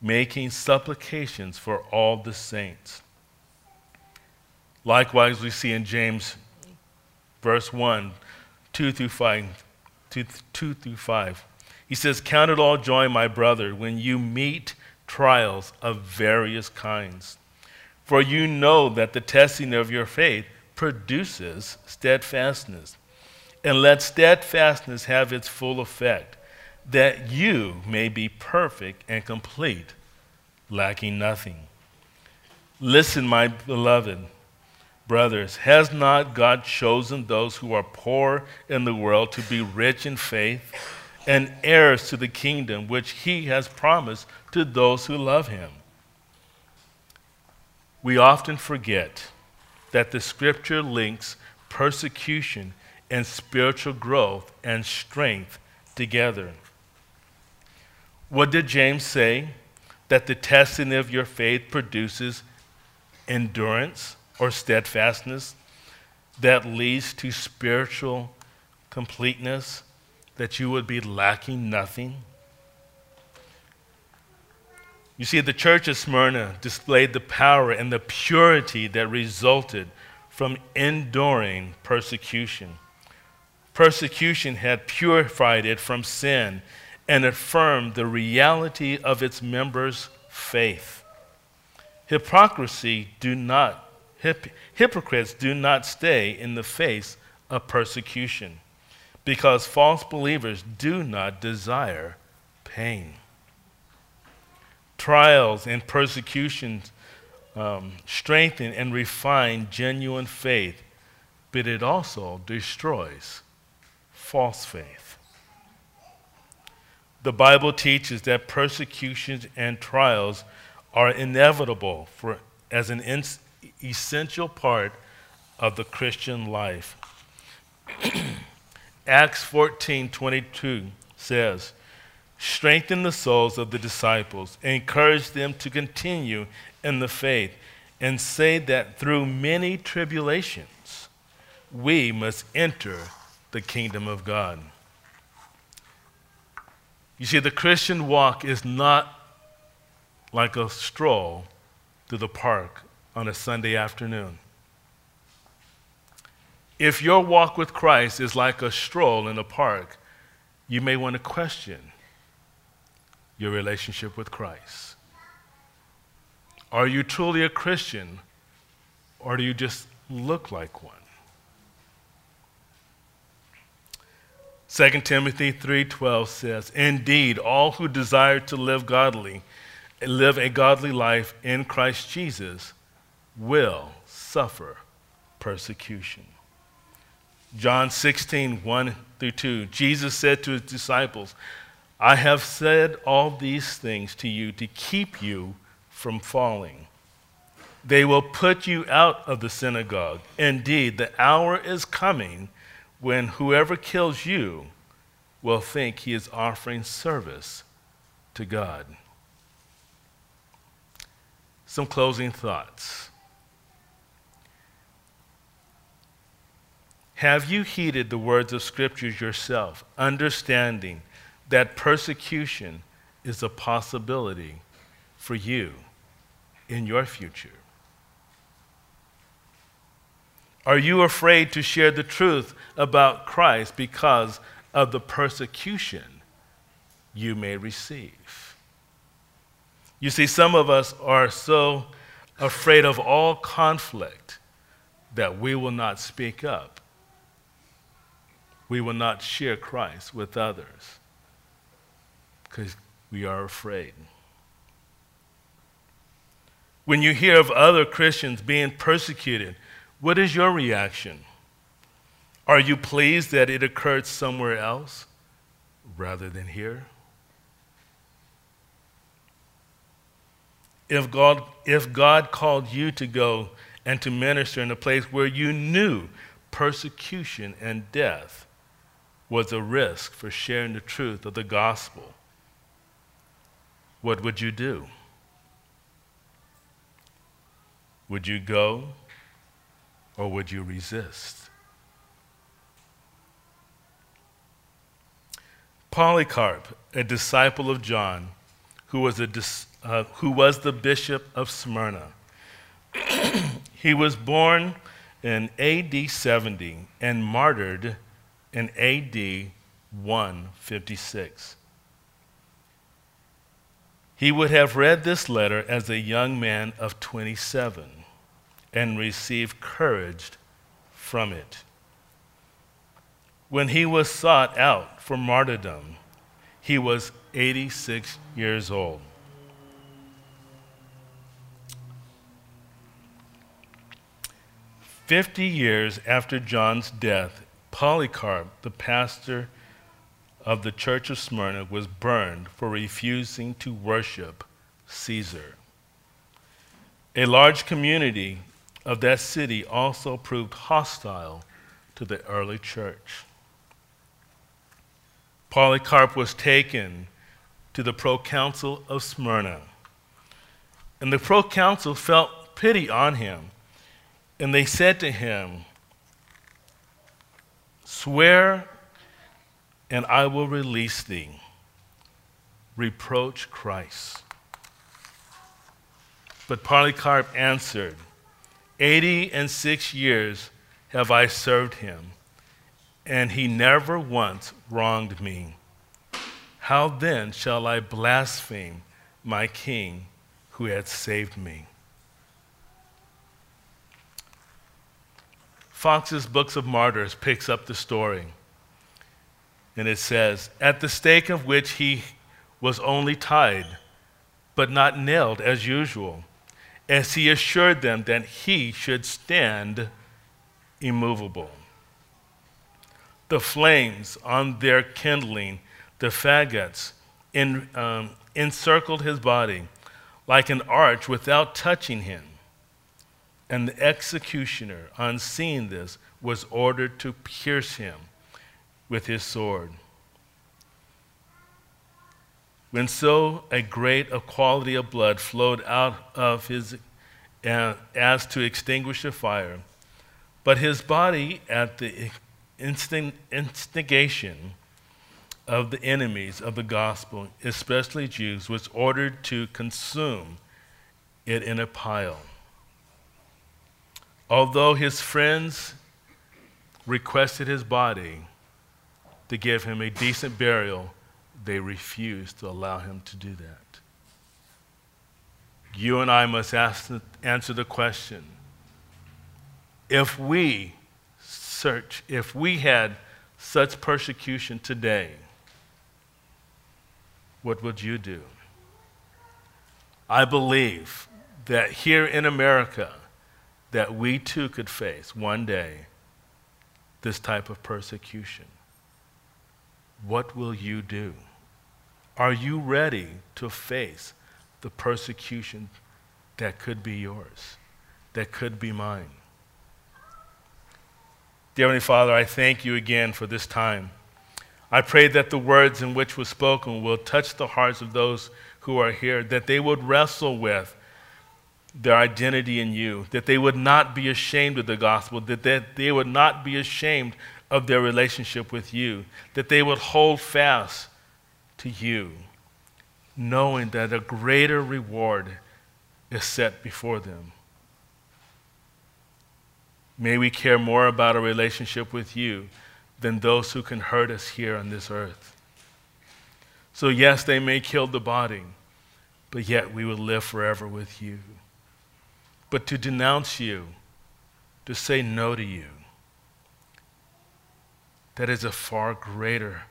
making 0.00 0.50
supplications 0.50 1.58
for 1.58 1.80
all 1.92 2.16
the 2.16 2.32
saints. 2.32 3.02
Likewise, 4.84 5.40
we 5.40 5.50
see 5.50 5.72
in 5.72 5.84
James, 5.84 6.36
verse 7.42 7.72
1, 7.72 8.12
2 8.72 8.92
through 8.92 9.08
5, 9.08 9.64
2, 10.10 10.24
2 10.52 10.74
through 10.74 10.96
5. 10.96 11.44
He 11.88 11.94
says, 11.94 12.20
Count 12.20 12.50
it 12.50 12.58
all 12.58 12.76
joy, 12.76 13.08
my 13.08 13.28
brother, 13.28 13.74
when 13.74 13.98
you 13.98 14.18
meet 14.18 14.74
trials 15.06 15.72
of 15.82 16.02
various 16.02 16.68
kinds. 16.68 17.38
For 18.04 18.20
you 18.20 18.46
know 18.46 18.88
that 18.90 19.12
the 19.12 19.20
testing 19.20 19.74
of 19.74 19.90
your 19.90 20.06
faith 20.06 20.46
produces 20.76 21.78
steadfastness. 21.86 22.96
And 23.64 23.82
let 23.82 24.02
steadfastness 24.02 25.06
have 25.06 25.32
its 25.32 25.48
full 25.48 25.80
effect 25.80 26.35
that 26.90 27.30
you 27.30 27.76
may 27.86 28.08
be 28.08 28.28
perfect 28.28 29.04
and 29.08 29.24
complete, 29.24 29.94
lacking 30.70 31.18
nothing. 31.18 31.56
Listen, 32.80 33.26
my 33.26 33.48
beloved 33.48 34.18
brothers, 35.08 35.56
has 35.58 35.92
not 35.92 36.34
God 36.34 36.64
chosen 36.64 37.26
those 37.26 37.56
who 37.56 37.72
are 37.72 37.82
poor 37.82 38.44
in 38.68 38.84
the 38.84 38.94
world 38.94 39.32
to 39.32 39.42
be 39.42 39.60
rich 39.60 40.04
in 40.04 40.16
faith 40.16 40.74
and 41.26 41.52
heirs 41.62 42.08
to 42.08 42.16
the 42.16 42.28
kingdom 42.28 42.88
which 42.88 43.10
he 43.10 43.46
has 43.46 43.68
promised 43.68 44.26
to 44.52 44.64
those 44.64 45.06
who 45.06 45.16
love 45.16 45.48
him? 45.48 45.70
We 48.02 48.18
often 48.18 48.56
forget 48.56 49.28
that 49.92 50.10
the 50.10 50.20
scripture 50.20 50.82
links 50.82 51.36
persecution 51.68 52.74
and 53.10 53.24
spiritual 53.26 53.92
growth 53.92 54.52
and 54.62 54.84
strength 54.84 55.58
together. 55.94 56.52
What 58.28 58.50
did 58.50 58.66
James 58.66 59.04
say? 59.04 59.50
That 60.08 60.26
the 60.26 60.34
testing 60.34 60.92
of 60.92 61.10
your 61.10 61.24
faith 61.24 61.64
produces 61.70 62.42
endurance, 63.28 64.16
or 64.38 64.50
steadfastness 64.50 65.54
that 66.40 66.64
leads 66.64 67.12
to 67.14 67.32
spiritual 67.32 68.34
completeness, 68.90 69.82
that 70.36 70.60
you 70.60 70.70
would 70.70 70.86
be 70.86 71.00
lacking 71.00 71.70
nothing? 71.70 72.16
You 75.16 75.24
see, 75.24 75.40
the 75.40 75.54
church 75.54 75.88
of 75.88 75.96
Smyrna 75.96 76.56
displayed 76.60 77.14
the 77.14 77.20
power 77.20 77.70
and 77.70 77.90
the 77.90 77.98
purity 77.98 78.86
that 78.88 79.08
resulted 79.08 79.88
from 80.28 80.58
enduring 80.74 81.74
persecution. 81.82 82.78
Persecution 83.72 84.56
had 84.56 84.86
purified 84.86 85.64
it 85.64 85.80
from 85.80 86.04
sin 86.04 86.60
and 87.08 87.24
affirm 87.24 87.92
the 87.92 88.06
reality 88.06 88.98
of 89.02 89.22
its 89.22 89.40
members' 89.40 90.08
faith. 90.28 91.04
Hypocrisy 92.06 93.08
do 93.20 93.34
not 93.34 93.88
hip, 94.18 94.48
hypocrites 94.74 95.34
do 95.34 95.54
not 95.54 95.86
stay 95.86 96.30
in 96.30 96.54
the 96.54 96.62
face 96.62 97.16
of 97.50 97.66
persecution 97.66 98.60
because 99.24 99.66
false 99.66 100.04
believers 100.04 100.64
do 100.78 101.02
not 101.02 101.40
desire 101.40 102.16
pain 102.64 103.14
trials 105.06 105.68
and 105.68 105.86
persecutions 105.86 106.90
um, 107.54 107.92
strengthen 108.06 108.72
and 108.72 108.92
refine 108.92 109.68
genuine 109.70 110.26
faith, 110.26 110.82
but 111.52 111.64
it 111.64 111.80
also 111.80 112.40
destroys 112.44 113.42
false 114.10 114.64
faith. 114.64 115.05
The 117.26 117.32
Bible 117.32 117.72
teaches 117.72 118.22
that 118.22 118.46
persecutions 118.46 119.48
and 119.56 119.80
trials 119.80 120.44
are 120.94 121.10
inevitable 121.10 122.06
for, 122.14 122.38
as 122.70 122.88
an 122.88 123.00
in, 123.00 123.24
essential 123.82 124.48
part 124.48 124.92
of 125.58 125.74
the 125.74 125.82
Christian 125.82 126.46
life. 126.46 126.96
Acts 129.08 129.44
14:22 129.44 130.90
says, 131.16 131.72
strengthen 132.38 133.02
the 133.02 133.10
souls 133.10 133.58
of 133.58 133.72
the 133.72 133.78
disciples, 133.80 134.56
encourage 134.62 135.32
them 135.32 135.52
to 135.54 135.68
continue 135.68 136.46
in 136.84 137.00
the 137.00 137.08
faith, 137.08 137.54
and 138.00 138.20
say 138.20 138.60
that 138.60 139.00
through 139.00 139.26
many 139.26 139.76
tribulations 139.76 141.08
we 141.72 142.12
must 142.12 142.44
enter 142.54 143.00
the 143.50 143.60
kingdom 143.60 144.06
of 144.06 144.24
God. 144.24 144.60
You 147.18 147.26
see, 147.26 147.38
the 147.38 147.50
Christian 147.50 148.08
walk 148.08 148.44
is 148.44 148.64
not 148.64 149.12
like 150.32 150.56
a 150.56 150.68
stroll 150.68 151.44
through 152.08 152.18
the 152.18 152.28
park 152.28 152.82
on 153.14 153.26
a 153.26 153.34
Sunday 153.34 153.74
afternoon. 153.74 154.38
If 156.78 157.00
your 157.00 157.24
walk 157.24 157.56
with 157.56 157.72
Christ 157.72 158.20
is 158.20 158.36
like 158.36 158.60
a 158.60 158.70
stroll 158.70 159.28
in 159.28 159.38
a 159.38 159.44
park, 159.44 159.96
you 160.68 160.80
may 160.80 160.96
want 160.96 161.14
to 161.14 161.18
question 161.18 161.92
your 163.38 163.50
relationship 163.50 164.16
with 164.16 164.30
Christ? 164.30 164.96
Are 166.72 166.86
you 166.86 167.02
truly 167.02 167.42
a 167.42 167.48
Christian 167.48 168.20
or 169.18 169.36
do 169.36 169.42
you 169.42 169.54
just 169.54 169.86
look 170.10 170.52
like 170.52 170.82
one? 170.82 170.94
2 174.76 175.00
Timothy 175.06 175.52
3:12 175.52 176.28
says, 176.28 176.68
"Indeed, 176.74 177.38
all 177.38 177.72
who 177.72 177.88
desire 177.88 178.40
to 178.40 178.56
live 178.56 178.84
godly, 178.84 179.40
live 180.02 180.36
a 180.36 180.50
godly 180.50 180.92
life 180.92 181.32
in 181.42 181.64
Christ 181.64 182.10
Jesus, 182.10 182.74
will 183.38 183.94
suffer 184.04 184.76
persecution." 185.38 186.26
John 187.56 187.88
16, 187.88 188.62
1 188.64 188.96
through 189.18 189.30
2, 189.30 189.64
Jesus 189.64 190.14
said 190.14 190.42
to 190.42 190.50
his 190.50 190.60
disciples, 190.60 191.34
I 191.98 192.16
have 192.16 192.44
said 192.44 192.96
all 193.06 193.30
these 193.30 193.78
things 193.78 194.14
to 194.16 194.28
you 194.28 194.52
to 194.52 194.66
keep 194.66 195.22
you 195.22 195.54
from 195.88 196.20
falling. 196.20 196.86
They 197.82 198.04
will 198.04 198.20
put 198.20 198.66
you 198.66 198.84
out 198.90 199.26
of 199.26 199.40
the 199.40 199.48
synagogue. 199.48 200.20
Indeed, 200.36 200.98
the 200.98 201.18
hour 201.18 201.56
is 201.56 201.86
coming 201.86 202.50
when 203.00 203.28
whoever 203.28 203.76
kills 203.76 204.26
you 204.26 204.66
will 205.42 205.60
think 205.60 206.00
he 206.00 206.12
is 206.12 206.28
offering 206.32 206.82
service 206.82 207.62
to 208.34 208.44
God. 208.44 208.86
Some 211.66 211.86
closing 211.86 212.30
thoughts. 212.30 213.10
Have 217.16 217.50
you 217.50 217.62
heeded 217.62 218.10
the 218.10 218.18
words 218.18 218.52
of 218.52 218.62
scriptures 218.62 219.20
yourself, 219.20 219.84
understanding 219.96 221.02
that 221.48 221.76
persecution 221.76 222.82
is 223.24 223.42
a 223.42 223.48
possibility 223.48 224.56
for 225.16 225.34
you 225.34 225.72
in 226.68 226.86
your 226.86 227.06
future? 227.06 227.55
Are 230.66 230.76
you 230.76 231.02
afraid 231.02 231.52
to 231.52 231.62
share 231.62 231.92
the 231.92 232.02
truth 232.02 232.52
about 232.76 233.24
Christ 233.24 233.76
because 233.76 234.40
of 234.74 234.90
the 234.90 234.98
persecution 234.98 236.22
you 237.14 237.36
may 237.36 237.56
receive? 237.56 238.56
You 240.00 240.10
see, 240.10 240.26
some 240.26 240.56
of 240.56 240.68
us 240.68 240.92
are 241.00 241.30
so 241.30 241.84
afraid 242.40 242.84
of 242.84 242.98
all 242.98 243.36
conflict 243.36 244.40
that 245.14 245.38
we 245.38 245.54
will 245.54 245.70
not 245.70 246.00
speak 246.00 246.42
up. 246.42 246.80
We 248.68 248.80
will 248.80 248.92
not 248.92 249.22
share 249.22 249.56
Christ 249.56 250.12
with 250.12 250.36
others 250.36 250.98
because 252.44 252.76
we 253.12 253.24
are 253.24 253.44
afraid. 253.44 253.94
When 256.84 257.02
you 257.02 257.14
hear 257.14 257.38
of 257.38 257.50
other 257.52 257.84
Christians 257.84 258.42
being 258.42 258.72
persecuted, 258.72 259.56
what 260.00 260.18
is 260.18 260.34
your 260.34 260.52
reaction? 260.52 261.24
Are 262.46 262.60
you 262.60 262.76
pleased 262.76 263.32
that 263.32 263.50
it 263.50 263.62
occurred 263.62 264.06
somewhere 264.06 264.56
else 264.56 265.06
rather 265.96 266.28
than 266.28 266.48
here? 266.48 266.86
If 270.88 271.10
God, 271.10 271.42
if 271.64 271.92
God 271.92 272.30
called 272.30 272.72
you 272.72 272.92
to 272.92 273.06
go 273.06 273.50
and 273.84 274.00
to 274.02 274.10
minister 274.10 274.60
in 274.60 274.70
a 274.70 274.76
place 274.76 275.12
where 275.12 275.26
you 275.26 275.52
knew 275.52 276.08
persecution 276.50 277.54
and 277.60 277.90
death 277.90 278.46
was 279.28 279.52
a 279.52 279.60
risk 279.60 280.12
for 280.12 280.30
sharing 280.30 280.74
the 280.74 280.80
truth 280.80 281.26
of 281.26 281.34
the 281.34 281.42
gospel, 281.42 282.14
what 284.00 284.22
would 284.22 284.40
you 284.40 284.52
do? 284.52 284.86
Would 288.08 288.28
you 288.28 288.38
go 288.38 288.90
or 290.16 290.30
would 290.30 290.50
you 290.50 290.62
resist? 290.62 291.50
Polycarp, 295.90 296.76
a 296.94 297.02
disciple 297.02 297.70
of 297.70 297.80
John, 297.80 298.28
who 298.88 299.00
was, 299.00 299.18
a, 299.20 299.28
uh, 299.82 300.04
who 300.16 300.30
was 300.30 300.60
the 300.60 300.72
bishop 300.72 301.26
of 301.34 301.50
Smyrna, 301.50 302.12
he 303.72 303.94
was 303.94 304.14
born 304.16 304.74
in 305.22 305.50
AD 305.58 306.10
70 306.10 306.86
and 307.00 307.24
martyred 307.24 307.96
in 308.52 308.70
AD 308.78 309.52
156. 309.90 311.56
He 314.16 314.32
would 314.32 314.50
have 314.50 314.76
read 314.76 315.04
this 315.04 315.28
letter 315.28 315.64
as 315.68 315.90
a 315.90 315.98
young 315.98 316.40
man 316.40 316.72
of 316.78 317.00
27 317.00 318.04
and 318.72 318.98
receive 318.98 319.60
courage 319.60 320.32
from 320.92 321.32
it. 321.32 321.62
When 323.48 323.68
he 323.68 323.86
was 323.86 324.10
sought 324.10 324.58
out 324.58 325.00
for 325.00 325.16
martyrdom, 325.16 325.96
he 326.60 326.78
was 326.78 327.12
86 327.32 328.18
years 328.34 328.70
old. 328.70 329.00
Fifty 335.06 335.46
years 335.46 336.00
after 336.04 336.40
John's 336.40 336.90
death, 336.90 337.46
Polycarp, 337.70 338.48
the 338.62 338.72
pastor 338.72 339.48
of 340.44 340.64
the 340.64 340.72
church 340.72 341.10
of 341.10 341.18
Smyrna 341.18 341.64
was 341.70 341.86
burned 341.86 342.48
for 342.48 342.68
refusing 342.68 343.54
to 343.60 343.72
worship 343.72 344.42
Caesar. 344.88 345.54
A 347.14 347.26
large 347.26 347.66
community 347.66 348.38
of 348.86 349.00
that 349.00 349.18
city 349.18 349.64
also 349.64 350.16
proved 350.16 350.54
hostile 350.54 351.42
to 351.96 352.04
the 352.04 352.24
early 352.26 352.56
church. 352.56 353.24
Polycarp 355.50 356.14
was 356.14 356.32
taken 356.32 357.08
to 357.74 357.82
the 357.82 357.92
proconsul 357.92 358.84
of 358.88 359.02
Smyrna. 359.02 359.62
And 361.00 361.12
the 361.12 361.18
proconsul 361.18 361.96
felt 361.96 362.54
pity 362.54 362.88
on 362.88 363.16
him. 363.16 363.50
And 364.38 364.54
they 364.54 364.64
said 364.64 365.00
to 365.00 365.10
him, 365.10 365.64
Swear, 367.84 368.68
and 369.90 370.06
I 370.06 370.26
will 370.26 370.46
release 370.46 371.02
thee. 371.02 371.40
Reproach 372.76 373.50
Christ. 373.50 374.22
But 376.46 376.62
Polycarp 376.62 377.28
answered, 377.34 377.96
Eighty 378.78 379.32
and 379.32 379.50
six 379.50 379.94
years 379.94 380.50
have 380.88 381.10
I 381.10 381.26
served 381.26 381.74
him, 381.74 382.12
and 383.04 383.32
he 383.32 383.48
never 383.48 383.98
once 383.98 384.52
wronged 384.70 385.20
me. 385.20 385.56
How 386.58 386.88
then 386.88 387.32
shall 387.32 387.66
I 387.66 387.80
blaspheme 387.80 388.82
my 389.24 389.46
king 389.46 390.06
who 390.50 390.66
had 390.66 390.88
saved 390.88 391.36
me? 391.36 391.66
Foxe's 395.70 396.26
Books 396.26 396.56
of 396.56 396.66
Martyrs 396.66 397.14
picks 397.14 397.48
up 397.48 397.66
the 397.66 397.74
story. 397.74 398.24
And 399.76 399.86
it 399.86 399.98
says, 399.98 400.50
At 400.60 400.80
the 400.80 400.88
stake 400.88 401.28
of 401.28 401.46
which 401.46 401.72
he 401.72 402.02
was 402.60 402.80
only 402.80 403.14
tied, 403.14 403.76
but 404.54 404.70
not 404.70 404.98
nailed 404.98 405.40
as 405.40 405.66
usual, 405.66 406.24
as 406.88 407.14
he 407.14 407.28
assured 407.28 407.82
them 407.82 408.04
that 408.04 408.24
he 408.24 408.72
should 408.72 409.04
stand 409.04 409.88
immovable. 410.80 411.50
The 413.28 413.40
flames 413.40 414.16
on 414.24 414.60
their 414.60 414.82
kindling, 414.82 415.60
the 415.98 416.08
faggots, 416.08 416.92
in, 417.32 417.68
um, 417.74 418.10
encircled 418.34 419.02
his 419.02 419.18
body 419.18 419.68
like 420.26 420.48
an 420.50 420.62
arch 420.62 421.08
without 421.08 421.54
touching 421.54 422.02
him. 422.02 422.22
And 423.48 423.68
the 423.68 423.80
executioner, 423.80 424.88
on 424.98 425.18
seeing 425.18 425.68
this, 425.68 425.98
was 426.20 426.46
ordered 426.50 426.98
to 427.00 427.12
pierce 427.12 427.76
him 427.76 427.94
with 428.88 429.06
his 429.06 429.22
sword. 429.22 429.70
When 432.76 432.88
so 432.88 433.44
a 433.50 433.62
great 433.62 434.10
quality 434.26 434.74
of 434.74 434.90
blood 434.90 435.18
flowed 435.18 435.64
out 435.64 435.94
of 436.14 436.48
his 436.48 436.76
uh, 437.42 437.72
as 437.94 438.26
to 438.26 438.42
extinguish 438.42 439.00
the 439.00 439.12
fire, 439.12 439.60
but 440.44 440.58
his 440.58 440.82
body 440.82 441.40
at 441.48 441.78
the 441.78 442.10
instigation 442.58 444.52
of 445.48 445.70
the 445.70 445.82
enemies 445.82 446.42
of 446.42 446.54
the 446.54 446.62
gospel, 446.62 447.28
especially 447.42 448.08
Jews, 448.08 448.50
was 448.50 448.68
ordered 448.74 449.24
to 449.24 449.46
consume 449.54 450.36
it 451.24 451.42
in 451.42 451.58
a 451.58 451.66
pile. 451.66 452.20
Although 454.28 454.74
his 454.74 455.00
friends 455.00 455.72
requested 456.86 457.48
his 457.48 457.64
body 457.64 458.26
to 459.28 459.38
give 459.38 459.64
him 459.64 459.80
a 459.80 459.88
decent 459.88 460.36
burial, 460.36 460.92
they 461.46 461.60
refused 461.60 462.40
to 462.40 462.48
allow 462.48 462.78
him 462.78 463.00
to 463.06 463.16
do 463.16 463.34
that. 463.36 463.80
You 465.74 466.00
and 466.00 466.10
I 466.10 466.26
must 466.26 466.52
ask, 466.52 466.90
answer 467.22 467.52
the 467.52 467.64
question 467.64 468.24
if 469.88 470.18
we 470.18 470.74
search, 471.20 472.02
if 472.08 472.34
we 472.34 472.58
had 472.58 472.96
such 473.38 473.80
persecution 473.80 474.58
today, 474.58 475.12
what 477.42 477.62
would 477.62 477.82
you 477.82 477.96
do? 477.96 478.22
I 480.10 480.24
believe 480.24 481.08
that 481.44 481.70
here 481.70 482.04
in 482.04 482.24
America, 482.24 482.94
that 483.70 483.94
we 483.94 484.18
too 484.18 484.48
could 484.48 484.68
face 484.68 485.14
one 485.14 485.46
day 485.46 485.86
this 487.02 487.20
type 487.20 487.48
of 487.48 487.62
persecution. 487.62 488.46
What 490.04 490.36
will 490.36 490.54
you 490.54 490.82
do? 490.82 491.14
Are 492.16 492.32
you 492.32 492.58
ready 492.58 493.08
to 493.34 493.50
face 493.50 494.14
the 494.62 494.70
persecution 494.70 495.68
that 496.38 496.58
could 496.58 496.82
be 496.82 496.96
yours, 496.96 497.56
that 498.14 498.32
could 498.32 498.58
be 498.58 498.72
mine? 498.72 499.10
Dear 501.54 501.66
Heavenly 501.66 501.80
Father, 501.80 502.12
I 502.12 502.24
thank 502.24 502.64
you 502.64 502.74
again 502.74 503.12
for 503.12 503.26
this 503.26 503.46
time. 503.46 503.90
I 504.70 504.80
pray 504.80 505.08
that 505.08 505.30
the 505.30 505.38
words 505.38 505.82
in 505.82 505.94
which 505.94 506.16
was 506.16 506.28
spoken 506.28 506.82
will 506.82 506.98
touch 506.98 507.36
the 507.36 507.46
hearts 507.46 507.80
of 507.80 507.92
those 507.92 508.30
who 508.60 508.78
are 508.78 508.92
here, 508.92 509.22
that 509.24 509.46
they 509.46 509.60
would 509.60 509.84
wrestle 509.84 510.38
with 510.38 510.74
their 511.74 511.96
identity 511.96 512.60
in 512.60 512.72
you, 512.72 513.06
that 513.10 513.26
they 513.26 513.38
would 513.38 513.56
not 513.56 513.94
be 513.94 514.08
ashamed 514.08 514.58
of 514.58 514.66
the 514.66 514.76
gospel, 514.76 515.20
that 515.20 515.42
they, 515.42 515.64
they 515.76 515.92
would 515.92 516.06
not 516.06 516.44
be 516.44 516.56
ashamed 516.56 517.14
of 517.50 517.66
their 517.66 517.80
relationship 517.80 518.50
with 518.52 518.72
you, 518.72 519.04
that 519.34 519.48
they 519.48 519.62
would 519.62 519.78
hold 519.78 520.20
fast 520.20 520.88
to 521.66 521.84
you, 521.84 522.12
knowing 523.16 523.70
that 523.70 523.92
a 523.92 523.98
greater 523.98 524.62
reward 524.62 525.38
is 526.10 526.24
set 526.24 526.62
before 526.62 527.00
them. 527.00 527.32
May 529.98 530.16
we 530.16 530.30
care 530.30 530.58
more 530.58 530.86
about 530.86 531.16
a 531.16 531.20
relationship 531.20 531.92
with 531.92 532.16
you 532.16 532.48
than 533.00 533.18
those 533.18 533.52
who 533.52 533.62
can 533.62 533.80
hurt 533.80 534.10
us 534.10 534.28
here 534.28 534.56
on 534.56 534.70
this 534.70 534.90
earth. 534.90 535.34
So, 536.72 536.88
yes, 536.88 537.24
they 537.24 537.38
may 537.40 537.60
kill 537.60 537.86
the 537.86 538.00
body, 538.00 538.42
but 539.30 539.48
yet 539.48 539.74
we 539.74 539.84
will 539.84 539.96
live 539.96 540.22
forever 540.22 540.68
with 540.68 541.02
you. 541.02 541.18
But 542.50 542.66
to 542.68 542.78
denounce 542.78 543.40
you, 543.40 543.68
to 544.66 544.74
say 544.74 545.02
no 545.02 545.34
to 545.34 545.42
you, 545.42 545.66
that 548.14 548.28
is 548.28 548.44
a 548.44 548.52
far 548.52 548.94
greater 548.94 549.62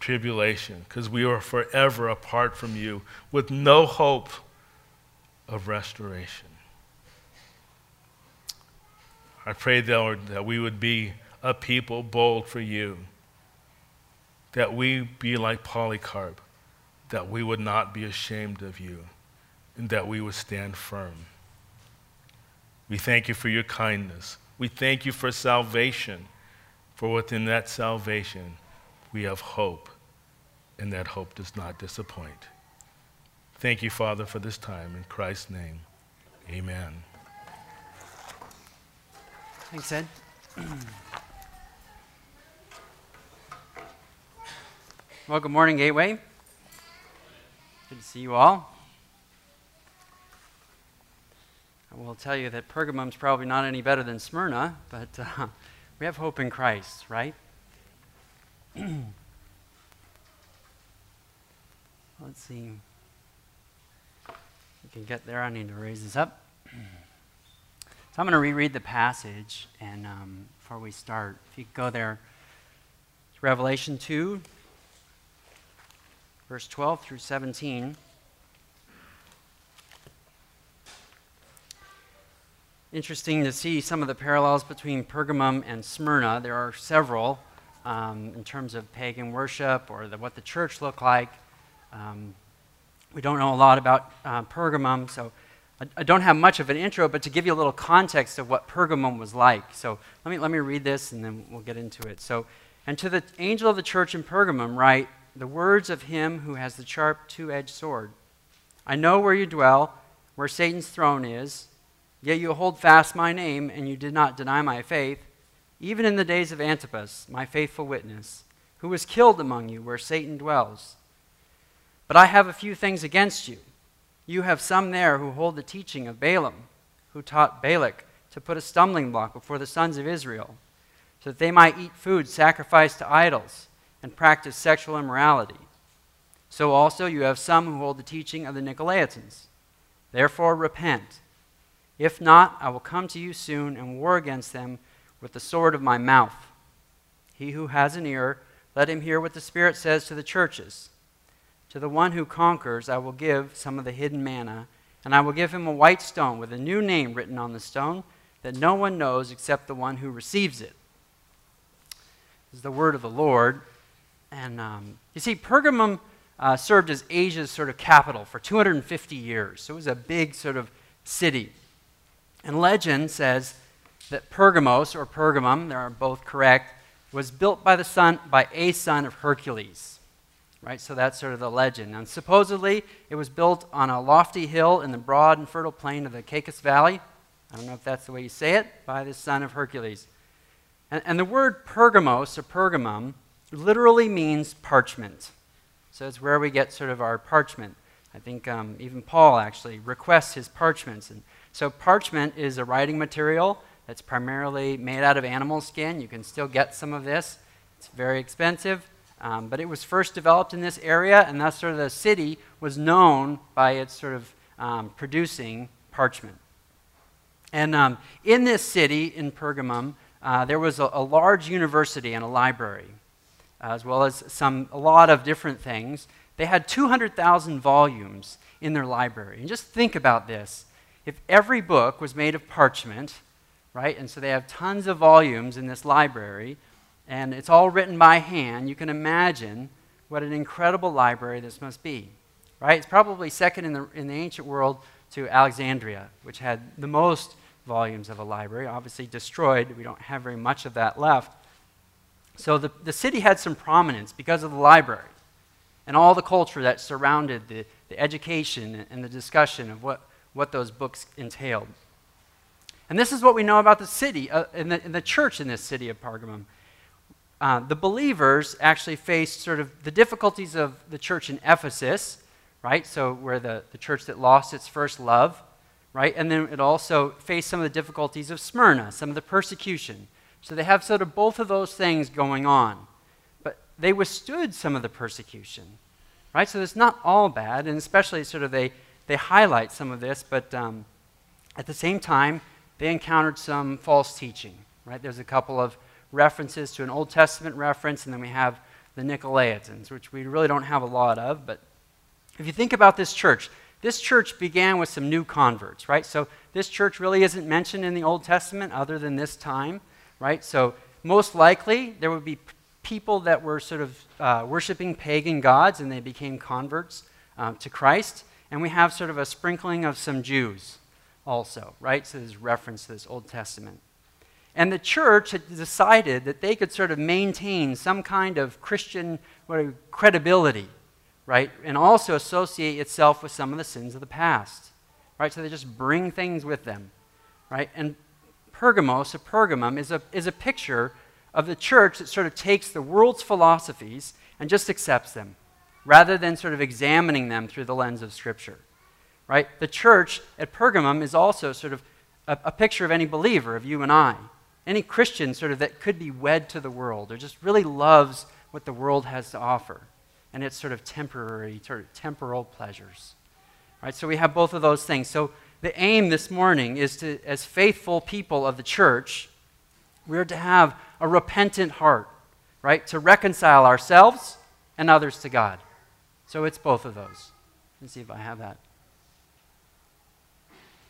tribulation 0.00 0.84
because 0.88 1.08
we 1.08 1.24
are 1.24 1.40
forever 1.40 2.08
apart 2.08 2.56
from 2.56 2.74
you 2.74 3.02
with 3.30 3.50
no 3.50 3.86
hope 3.86 4.30
of 5.46 5.68
restoration. 5.68 6.48
I 9.46 9.52
pray, 9.52 9.82
Lord, 9.82 10.26
that 10.28 10.44
we 10.44 10.58
would 10.58 10.80
be 10.80 11.12
a 11.42 11.54
people 11.54 12.02
bold 12.02 12.46
for 12.46 12.60
you, 12.60 12.98
that 14.52 14.74
we 14.74 15.08
be 15.18 15.36
like 15.36 15.62
Polycarp, 15.62 16.40
that 17.10 17.28
we 17.28 17.42
would 17.42 17.60
not 17.60 17.94
be 17.94 18.04
ashamed 18.04 18.62
of 18.62 18.80
you, 18.80 19.06
and 19.76 19.88
that 19.90 20.06
we 20.06 20.20
would 20.20 20.34
stand 20.34 20.76
firm. 20.76 21.26
We 22.88 22.98
thank 22.98 23.28
you 23.28 23.34
for 23.34 23.48
your 23.48 23.62
kindness. 23.62 24.36
We 24.58 24.68
thank 24.68 25.06
you 25.06 25.12
for 25.12 25.32
salvation, 25.32 26.26
for 26.94 27.12
within 27.12 27.44
that 27.46 27.68
salvation 27.68 28.56
we 29.12 29.24
have 29.24 29.40
hope, 29.40 29.88
and 30.78 30.92
that 30.92 31.08
hope 31.08 31.34
does 31.34 31.56
not 31.56 31.78
disappoint. 31.78 32.48
Thank 33.58 33.82
you, 33.82 33.90
Father, 33.90 34.24
for 34.24 34.38
this 34.38 34.56
time. 34.56 34.96
In 34.96 35.04
Christ's 35.04 35.50
name, 35.50 35.80
amen. 36.48 37.02
Thanks, 39.70 39.92
Ed. 39.92 40.06
well, 45.28 45.40
good 45.40 45.52
morning, 45.52 45.76
Gateway. 45.76 46.18
Good 47.88 47.98
to 47.98 48.04
see 48.04 48.20
you 48.20 48.34
all. 48.34 48.74
I 51.92 51.96
will 51.96 52.14
tell 52.14 52.36
you 52.36 52.50
that 52.50 52.68
Pergamum's 52.68 53.16
probably 53.16 53.46
not 53.46 53.64
any 53.64 53.82
better 53.82 54.02
than 54.02 54.18
Smyrna, 54.18 54.76
but 54.88 55.08
uh, 55.18 55.48
we 55.98 56.06
have 56.06 56.16
hope 56.16 56.40
in 56.40 56.50
Christ, 56.50 57.06
right? 57.08 57.34
Let's 62.20 62.42
see. 62.42 62.72
We 64.28 64.90
can 64.92 65.04
get 65.04 65.26
there. 65.26 65.42
I 65.42 65.50
need 65.50 65.68
to 65.68 65.74
raise 65.74 66.02
this 66.02 66.16
up. 66.16 66.40
So 68.12 68.20
I'm 68.20 68.26
going 68.26 68.32
to 68.32 68.40
reread 68.40 68.72
the 68.72 68.80
passage, 68.80 69.68
and 69.80 70.04
um, 70.04 70.46
before 70.58 70.80
we 70.80 70.90
start, 70.90 71.36
if 71.52 71.58
you 71.58 71.64
go 71.74 71.90
there, 71.90 72.18
Revelation 73.40 73.98
2, 73.98 74.40
verse 76.48 76.66
12 76.66 77.00
through 77.02 77.18
17. 77.18 77.96
Interesting 82.92 83.44
to 83.44 83.52
see 83.52 83.80
some 83.80 84.02
of 84.02 84.08
the 84.08 84.14
parallels 84.16 84.64
between 84.64 85.04
Pergamum 85.04 85.62
and 85.64 85.84
Smyrna. 85.84 86.40
There 86.42 86.56
are 86.56 86.72
several 86.72 87.38
um, 87.84 88.32
in 88.34 88.44
terms 88.44 88.74
of 88.74 88.90
pagan 88.92 89.32
worship 89.32 89.90
or 89.90 90.08
the, 90.08 90.18
what 90.18 90.34
the 90.34 90.40
church 90.40 90.80
looked 90.80 91.02
like. 91.02 91.30
Um, 91.92 92.34
we 93.12 93.20
don't 93.20 93.38
know 93.38 93.54
a 93.54 93.56
lot 93.56 93.78
about 93.78 94.12
uh, 94.24 94.42
Pergamum, 94.42 95.10
so 95.10 95.32
I 95.96 96.02
don't 96.02 96.20
have 96.20 96.36
much 96.36 96.60
of 96.60 96.68
an 96.70 96.76
intro, 96.76 97.08
but 97.08 97.22
to 97.22 97.30
give 97.30 97.46
you 97.46 97.52
a 97.52 97.56
little 97.56 97.72
context 97.72 98.38
of 98.38 98.50
what 98.50 98.68
Pergamum 98.68 99.18
was 99.18 99.34
like. 99.34 99.74
So 99.74 99.98
let 100.24 100.30
me, 100.30 100.38
let 100.38 100.50
me 100.50 100.58
read 100.58 100.84
this 100.84 101.12
and 101.12 101.24
then 101.24 101.46
we'll 101.50 101.62
get 101.62 101.76
into 101.76 102.06
it. 102.06 102.20
So, 102.20 102.46
and 102.86 102.98
to 102.98 103.08
the 103.08 103.22
angel 103.38 103.70
of 103.70 103.76
the 103.76 103.82
church 103.82 104.14
in 104.14 104.22
Pergamum, 104.22 104.76
write 104.76 105.08
the 105.34 105.46
words 105.46 105.88
of 105.88 106.02
him 106.02 106.40
who 106.40 106.56
has 106.56 106.76
the 106.76 106.84
sharp 106.84 107.28
two 107.28 107.50
edged 107.50 107.70
sword. 107.70 108.12
I 108.86 108.96
know 108.96 109.20
where 109.20 109.34
you 109.34 109.46
dwell, 109.46 109.94
where 110.34 110.48
Satan's 110.48 110.88
throne 110.88 111.24
is, 111.24 111.68
Yet 112.22 112.38
you 112.38 112.52
hold 112.52 112.78
fast 112.78 113.14
my 113.14 113.32
name, 113.32 113.70
and 113.70 113.88
you 113.88 113.96
did 113.96 114.12
not 114.12 114.36
deny 114.36 114.60
my 114.60 114.82
faith, 114.82 115.18
even 115.80 116.04
in 116.04 116.16
the 116.16 116.24
days 116.24 116.52
of 116.52 116.60
Antipas, 116.60 117.26
my 117.30 117.46
faithful 117.46 117.86
witness, 117.86 118.44
who 118.78 118.88
was 118.88 119.06
killed 119.06 119.40
among 119.40 119.68
you 119.68 119.80
where 119.80 119.98
Satan 119.98 120.36
dwells. 120.36 120.96
But 122.06 122.16
I 122.16 122.26
have 122.26 122.46
a 122.46 122.52
few 122.52 122.74
things 122.74 123.02
against 123.02 123.48
you. 123.48 123.58
You 124.26 124.42
have 124.42 124.60
some 124.60 124.90
there 124.90 125.18
who 125.18 125.30
hold 125.30 125.56
the 125.56 125.62
teaching 125.62 126.06
of 126.06 126.20
Balaam, 126.20 126.68
who 127.14 127.22
taught 127.22 127.62
Balak 127.62 128.04
to 128.30 128.40
put 128.40 128.56
a 128.56 128.60
stumbling 128.60 129.10
block 129.10 129.32
before 129.32 129.58
the 129.58 129.66
sons 129.66 129.96
of 129.96 130.06
Israel, 130.06 130.54
so 131.22 131.30
that 131.30 131.38
they 131.38 131.50
might 131.50 131.78
eat 131.78 131.92
food 131.94 132.28
sacrificed 132.28 132.98
to 132.98 133.12
idols 133.12 133.68
and 134.02 134.14
practice 134.14 134.56
sexual 134.56 134.98
immorality. 134.98 135.56
So 136.48 136.72
also 136.72 137.06
you 137.06 137.22
have 137.22 137.38
some 137.38 137.66
who 137.66 137.78
hold 137.78 137.98
the 137.98 138.02
teaching 138.02 138.46
of 138.46 138.54
the 138.54 138.60
Nicolaitans. 138.60 139.44
Therefore 140.12 140.56
repent. 140.56 141.20
If 141.98 142.20
not, 142.20 142.56
I 142.60 142.70
will 142.70 142.80
come 142.80 143.08
to 143.08 143.18
you 143.18 143.32
soon 143.32 143.76
and 143.76 144.00
war 144.00 144.16
against 144.16 144.52
them 144.52 144.78
with 145.20 145.32
the 145.32 145.40
sword 145.40 145.74
of 145.74 145.82
my 145.82 145.98
mouth. 145.98 146.34
He 147.34 147.52
who 147.52 147.68
has 147.68 147.96
an 147.96 148.06
ear, 148.06 148.38
let 148.74 148.88
him 148.88 149.00
hear 149.00 149.20
what 149.20 149.34
the 149.34 149.40
Spirit 149.40 149.76
says 149.76 150.06
to 150.06 150.14
the 150.14 150.22
churches. 150.22 150.90
To 151.70 151.78
the 151.78 151.88
one 151.88 152.12
who 152.12 152.24
conquers, 152.24 152.88
I 152.88 152.98
will 152.98 153.12
give 153.12 153.54
some 153.54 153.78
of 153.78 153.84
the 153.84 153.92
hidden 153.92 154.24
manna, 154.24 154.66
and 155.04 155.14
I 155.14 155.20
will 155.20 155.32
give 155.32 155.52
him 155.52 155.66
a 155.66 155.72
white 155.72 156.02
stone 156.02 156.38
with 156.38 156.52
a 156.52 156.58
new 156.58 156.82
name 156.82 157.14
written 157.14 157.38
on 157.38 157.52
the 157.52 157.60
stone 157.60 158.02
that 158.42 158.56
no 158.56 158.74
one 158.74 158.98
knows 158.98 159.30
except 159.30 159.66
the 159.66 159.74
one 159.74 159.98
who 159.98 160.10
receives 160.10 160.60
it. 160.60 160.72
This 162.50 162.58
is 162.58 162.62
the 162.62 162.70
word 162.70 162.94
of 162.94 163.02
the 163.02 163.10
Lord. 163.10 163.60
And 164.32 164.60
um, 164.60 164.98
you 165.14 165.20
see, 165.20 165.34
Pergamum 165.34 166.00
uh, 166.38 166.56
served 166.56 166.90
as 166.90 167.04
Asia's 167.10 167.50
sort 167.50 167.68
of 167.68 167.76
capital 167.76 168.24
for 168.24 168.38
250 168.38 169.14
years. 169.14 169.62
So 169.62 169.74
it 169.74 169.76
was 169.76 169.86
a 169.86 169.94
big 169.94 170.34
sort 170.34 170.56
of 170.56 170.70
city. 171.04 171.52
And 172.42 172.60
legend 172.60 173.10
says 173.10 173.54
that 174.10 174.30
Pergamos 174.30 174.94
or 174.94 175.06
Pergamum, 175.06 175.68
they 175.68 175.74
are 175.74 175.90
both 175.90 176.24
correct, 176.24 176.74
was 177.12 177.30
built 177.30 177.64
by 177.64 177.76
the 177.76 177.84
son 177.84 178.18
by 178.30 178.46
a 178.52 178.72
son 178.72 179.04
of 179.04 179.14
Hercules. 179.14 179.98
Right? 180.62 180.80
So 180.80 180.94
that's 180.94 181.18
sort 181.18 181.32
of 181.32 181.40
the 181.40 181.50
legend. 181.50 181.94
And 181.94 182.06
supposedly 182.06 182.84
it 183.08 183.14
was 183.14 183.30
built 183.30 183.64
on 183.72 183.88
a 183.88 184.00
lofty 184.00 184.46
hill 184.46 184.82
in 184.82 184.92
the 184.92 184.98
broad 184.98 185.38
and 185.38 185.48
fertile 185.48 185.72
plain 185.72 186.04
of 186.04 186.12
the 186.12 186.22
Caicus 186.22 186.60
Valley. 186.60 187.00
I 187.52 187.56
don't 187.56 187.66
know 187.66 187.74
if 187.74 187.82
that's 187.82 188.06
the 188.06 188.12
way 188.12 188.22
you 188.22 188.28
say 188.28 188.54
it, 188.54 188.66
by 188.84 189.02
the 189.02 189.14
son 189.14 189.42
of 189.42 189.52
Hercules. 189.52 190.06
And, 190.90 191.02
and 191.06 191.18
the 191.18 191.24
word 191.24 191.64
Pergamos 191.64 192.36
or 192.36 192.42
Pergamum 192.42 193.14
literally 193.50 194.08
means 194.08 194.54
parchment. 194.54 195.30
So 195.90 196.06
it's 196.06 196.20
where 196.20 196.38
we 196.38 196.50
get 196.50 196.72
sort 196.72 196.90
of 196.90 197.00
our 197.00 197.18
parchment. 197.18 197.76
I 198.14 198.18
think 198.18 198.46
um, 198.46 198.76
even 198.78 199.02
Paul 199.02 199.38
actually 199.38 199.78
requests 199.78 200.34
his 200.34 200.48
parchments. 200.48 201.10
And 201.10 201.22
so 201.52 201.70
parchment 201.70 202.36
is 202.36 202.58
a 202.58 202.64
writing 202.64 202.98
material 202.98 203.62
that's 203.90 204.02
primarily 204.02 204.76
made 204.76 205.02
out 205.02 205.16
of 205.16 205.24
animal 205.24 205.60
skin. 205.60 206.00
You 206.00 206.06
can 206.06 206.22
still 206.22 206.46
get 206.46 206.76
some 206.76 206.92
of 206.92 207.02
this. 207.02 207.40
It's 207.76 207.88
very 207.88 208.20
expensive. 208.20 208.88
Um, 209.20 209.48
but 209.48 209.58
it 209.58 209.64
was 209.64 209.82
first 209.82 210.14
developed 210.14 210.54
in 210.54 210.60
this 210.60 210.78
area, 210.80 211.22
and 211.26 211.40
thus 211.40 211.58
sort 211.58 211.72
of 211.72 211.78
the 211.80 211.90
city 211.90 212.38
was 212.60 212.78
known 212.78 213.40
by 213.56 213.72
its 213.72 213.92
sort 213.92 214.12
of 214.12 214.32
um, 214.60 214.90
producing 214.90 215.70
parchment. 215.90 216.36
And 217.52 217.74
um, 217.74 217.98
in 218.22 218.44
this 218.44 218.62
city, 218.62 219.06
in 219.06 219.32
Pergamum, 219.32 219.94
uh, 220.22 220.44
there 220.44 220.60
was 220.60 220.78
a, 220.78 220.88
a 220.92 221.02
large 221.02 221.48
university 221.48 222.14
and 222.14 222.22
a 222.22 222.28
library 222.28 222.86
as 223.60 223.84
well 223.84 224.04
as 224.04 224.22
some, 224.28 224.68
a 224.70 224.78
lot 224.78 225.10
of 225.10 225.24
different 225.24 225.60
things. 225.60 226.06
They 226.36 226.46
had 226.46 226.68
200,000 226.68 227.58
volumes 227.58 228.38
in 228.60 228.72
their 228.72 228.86
library. 228.86 229.40
And 229.40 229.48
just 229.48 229.64
think 229.64 229.96
about 229.96 230.28
this. 230.28 230.66
If 231.04 231.20
every 231.28 231.60
book 231.60 232.00
was 232.00 232.14
made 232.14 232.36
of 232.36 232.46
parchment, 232.46 233.16
right, 233.72 233.96
and 233.98 234.10
so 234.10 234.20
they 234.20 234.30
have 234.30 234.46
tons 234.46 234.86
of 234.86 234.98
volumes 234.98 235.56
in 235.56 235.66
this 235.66 235.84
library, 235.84 236.56
and 237.08 237.34
it's 237.34 237.48
all 237.48 237.70
written 237.70 237.98
by 237.98 238.18
hand, 238.18 238.68
you 238.68 238.74
can 238.74 238.88
imagine 238.88 239.68
what 240.08 240.22
an 240.22 240.32
incredible 240.32 240.92
library 240.92 241.40
this 241.40 241.60
must 241.60 241.82
be, 241.82 242.08
right? 242.60 242.78
It's 242.78 242.86
probably 242.86 243.30
second 243.30 243.64
in 243.64 243.72
the, 243.72 243.88
in 243.94 244.06
the 244.08 244.14
ancient 244.14 244.46
world 244.46 244.78
to 245.12 245.28
Alexandria, 245.28 246.10
which 246.22 246.38
had 246.38 246.60
the 246.78 246.86
most 246.86 247.34
volumes 247.66 248.08
of 248.08 248.18
a 248.18 248.24
library, 248.24 248.66
obviously 248.66 249.06
destroyed. 249.06 249.76
We 249.76 249.82
don't 249.82 250.00
have 250.00 250.22
very 250.22 250.36
much 250.36 250.66
of 250.66 250.74
that 250.74 250.98
left. 250.98 251.32
So 252.36 252.58
the, 252.58 252.70
the 252.82 252.92
city 252.92 253.20
had 253.20 253.38
some 253.38 253.54
prominence 253.54 254.12
because 254.12 254.42
of 254.42 254.50
the 254.50 254.56
library 254.56 255.04
and 255.86 255.96
all 255.96 256.14
the 256.14 256.22
culture 256.22 256.62
that 256.62 256.80
surrounded 256.80 257.48
the, 257.48 257.64
the 257.88 257.98
education 257.98 258.86
and 258.90 259.04
the 259.04 259.08
discussion 259.08 259.70
of 259.70 259.82
what, 259.82 260.00
what 260.32 260.52
those 260.52 260.70
books 260.70 261.06
entailed. 261.16 261.68
And 262.90 262.98
this 262.98 263.12
is 263.12 263.22
what 263.22 263.36
we 263.36 263.44
know 263.44 263.60
about 263.60 263.78
the 263.78 263.86
city, 263.86 264.30
uh, 264.30 264.44
in, 264.52 264.68
the, 264.68 264.78
the 264.78 265.00
church 265.00 265.40
in 265.40 265.46
this 265.46 265.62
city 265.62 265.88
of 265.88 266.00
Pergamum. 266.02 266.44
Uh, 267.40 267.60
the 267.60 267.76
believers 267.76 268.56
actually 268.60 268.96
faced 268.96 269.40
sort 269.40 269.60
of 269.60 269.84
the 269.84 269.92
difficulties 269.92 270.56
of 270.56 270.74
the 270.90 270.98
church 270.98 271.30
in 271.30 271.40
Ephesus, 271.44 272.18
right? 272.62 272.84
So, 272.84 273.14
where 273.14 273.38
the, 273.38 273.62
the 273.72 273.78
church 273.78 274.04
that 274.06 274.18
lost 274.18 274.52
its 274.52 274.68
first 274.68 275.00
love, 275.00 275.40
right? 275.92 276.12
And 276.16 276.30
then 276.30 276.48
it 276.52 276.60
also 276.60 277.10
faced 277.20 277.48
some 277.48 277.60
of 277.60 277.64
the 277.64 277.70
difficulties 277.70 278.30
of 278.30 278.40
Smyrna, 278.40 278.92
some 278.92 279.08
of 279.08 279.14
the 279.14 279.22
persecution. 279.22 280.08
So 280.42 280.54
they 280.54 280.64
have 280.64 280.82
sort 280.84 281.02
of 281.02 281.14
both 281.14 281.38
of 281.38 281.48
those 281.48 281.74
things 281.74 282.10
going 282.10 282.44
on. 282.44 282.86
But 283.42 283.58
they 283.78 283.92
withstood 283.92 284.54
some 284.54 284.76
of 284.76 284.82
the 284.82 284.88
persecution, 284.88 285.78
right? 286.34 286.48
So 286.48 286.60
it's 286.60 286.76
not 286.76 286.98
all 287.04 287.28
bad, 287.28 287.66
and 287.66 287.78
especially 287.78 288.24
sort 288.24 288.42
of 288.42 288.50
they, 288.50 288.72
they 289.06 289.16
highlight 289.16 289.72
some 289.72 289.90
of 289.90 290.00
this, 290.00 290.24
but 290.28 290.52
um, 290.54 290.84
at 291.56 291.66
the 291.66 291.74
same 291.74 292.00
time, 292.00 292.40
they 292.80 292.90
encountered 292.90 293.38
some 293.38 293.78
false 293.78 294.18
teaching, 294.18 294.58
right? 294.84 295.00
There's 295.00 295.20
a 295.20 295.24
couple 295.24 295.60
of 295.60 295.78
references 296.10 296.72
to 296.72 296.82
an 296.82 296.90
Old 296.90 297.08
Testament 297.08 297.54
reference, 297.54 298.04
and 298.06 298.12
then 298.12 298.20
we 298.20 298.28
have 298.28 298.58
the 298.96 299.02
Nicolaitans, 299.02 299.92
which 299.92 300.12
we 300.12 300.26
really 300.26 300.48
don't 300.48 300.64
have 300.64 300.82
a 300.82 300.86
lot 300.86 301.18
of. 301.18 301.46
But 301.46 301.60
if 302.38 302.46
you 302.46 302.52
think 302.52 302.72
about 302.72 302.96
this 302.96 303.12
church, 303.12 303.48
this 303.80 304.00
church 304.00 304.40
began 304.40 304.78
with 304.78 304.88
some 304.88 305.08
new 305.08 305.24
converts, 305.24 305.88
right? 305.88 306.04
So 306.04 306.26
this 306.52 306.68
church 306.68 306.98
really 306.98 307.22
isn't 307.22 307.46
mentioned 307.46 307.84
in 307.84 307.94
the 307.94 308.02
Old 308.02 308.24
Testament 308.24 308.72
other 308.72 308.98
than 308.98 309.14
this 309.14 309.36
time 309.36 309.80
right? 310.20 310.44
So 310.44 310.74
most 311.02 311.34
likely 311.34 311.96
there 311.98 312.12
would 312.12 312.24
be 312.24 312.38
people 312.84 313.20
that 313.20 313.42
were 313.42 313.58
sort 313.58 313.80
of 313.80 314.04
uh, 314.20 314.44
worshiping 314.46 314.94
pagan 314.94 315.40
gods 315.40 315.80
and 315.80 315.90
they 315.90 316.00
became 316.00 316.38
converts 316.38 317.02
um, 317.36 317.56
to 317.56 317.68
Christ. 317.68 318.24
And 318.50 318.62
we 318.62 318.68
have 318.68 318.92
sort 318.92 319.10
of 319.10 319.18
a 319.18 319.24
sprinkling 319.24 319.84
of 319.84 319.98
some 319.98 320.22
Jews 320.22 320.78
also, 321.26 321.74
right? 321.80 322.06
So 322.06 322.18
there's 322.18 322.36
reference 322.36 322.86
to 322.86 322.92
this 322.92 323.06
Old 323.08 323.28
Testament. 323.28 323.80
And 324.54 324.72
the 324.72 324.78
church 324.78 325.30
had 325.30 325.48
decided 325.48 326.24
that 326.24 326.40
they 326.40 326.56
could 326.56 326.72
sort 326.72 326.90
of 326.90 326.98
maintain 326.98 327.76
some 327.76 328.02
kind 328.02 328.36
of 328.36 328.60
Christian 328.60 329.18
credibility, 329.90 330.68
right? 331.24 331.50
And 331.64 331.78
also 331.78 332.16
associate 332.16 332.78
itself 332.78 333.22
with 333.22 333.32
some 333.32 333.52
of 333.52 333.58
the 333.58 333.64
sins 333.64 333.94
of 333.94 334.00
the 334.00 334.06
past, 334.06 334.70
right? 335.18 335.32
So 335.32 335.42
they 335.42 335.48
just 335.48 335.78
bring 335.78 336.10
things 336.10 336.44
with 336.44 336.64
them, 336.64 336.90
right? 337.48 337.70
And 337.76 337.94
Pergamos, 338.52 339.14
or 339.14 339.18
Pergamum, 339.18 339.78
is 339.78 339.90
a, 339.92 340.02
is 340.12 340.26
a 340.26 340.32
picture 340.32 340.92
of 341.32 341.46
the 341.46 341.54
church 341.54 341.98
that 341.98 342.08
sort 342.08 342.26
of 342.26 342.34
takes 342.34 342.70
the 342.70 342.82
world's 342.82 343.22
philosophies 343.22 344.14
and 344.40 344.50
just 344.50 344.68
accepts 344.68 345.12
them, 345.12 345.36
rather 345.84 346.18
than 346.18 346.36
sort 346.36 346.54
of 346.54 346.60
examining 346.60 347.28
them 347.28 347.46
through 347.46 347.66
the 347.66 347.74
lens 347.74 348.02
of 348.02 348.12
Scripture. 348.12 348.58
Right? 349.30 349.46
The 349.60 349.68
church 349.68 350.22
at 350.40 350.52
Pergamum 350.52 351.02
is 351.02 351.14
also 351.14 351.52
sort 351.52 351.72
of 351.72 351.84
a, 352.26 352.36
a 352.46 352.50
picture 352.50 352.84
of 352.84 352.90
any 352.90 353.06
believer, 353.06 353.54
of 353.54 353.64
you 353.64 353.80
and 353.80 353.92
I. 353.92 354.16
Any 354.66 354.82
Christian 354.82 355.34
sort 355.34 355.52
of 355.52 355.60
that 355.60 355.78
could 355.78 356.00
be 356.00 356.10
wed 356.10 356.48
to 356.48 356.58
the 356.58 356.68
world 356.68 357.12
or 357.12 357.16
just 357.16 357.40
really 357.40 357.62
loves 357.62 358.26
what 358.50 358.64
the 358.64 358.72
world 358.72 359.06
has 359.06 359.30
to 359.30 359.38
offer 359.38 359.82
and 360.32 360.42
its 360.42 360.56
sort 360.56 360.72
of 360.72 360.82
temporary, 360.82 361.60
sort 361.64 361.78
of 361.78 361.92
temporal 361.92 362.42
pleasures. 362.42 363.14
Right? 363.80 363.94
So 363.94 364.08
we 364.08 364.16
have 364.16 364.34
both 364.34 364.52
of 364.52 364.62
those 364.62 364.84
things. 364.84 365.06
So 365.06 365.30
the 365.60 365.80
aim 365.80 366.08
this 366.08 366.28
morning 366.28 366.76
is 366.76 366.96
to, 366.96 367.20
as 367.24 367.44
faithful 367.44 368.00
people 368.00 368.44
of 368.44 368.56
the 368.56 368.64
church, 368.64 369.28
we're 370.08 370.24
to 370.24 370.36
have 370.36 370.74
a 371.00 371.06
repentant 371.06 371.70
heart, 371.70 372.08
right? 372.62 372.84
To 372.88 372.98
reconcile 372.98 373.64
ourselves 373.64 374.38
and 374.76 374.90
others 374.90 375.20
to 375.20 375.28
God. 375.28 375.60
So 376.26 376.42
it's 376.42 376.58
both 376.58 376.84
of 376.84 376.96
those. 376.96 377.30
Let's 377.80 377.92
see 377.92 378.00
if 378.00 378.10
I 378.10 378.16
have 378.16 378.38
that. 378.38 378.58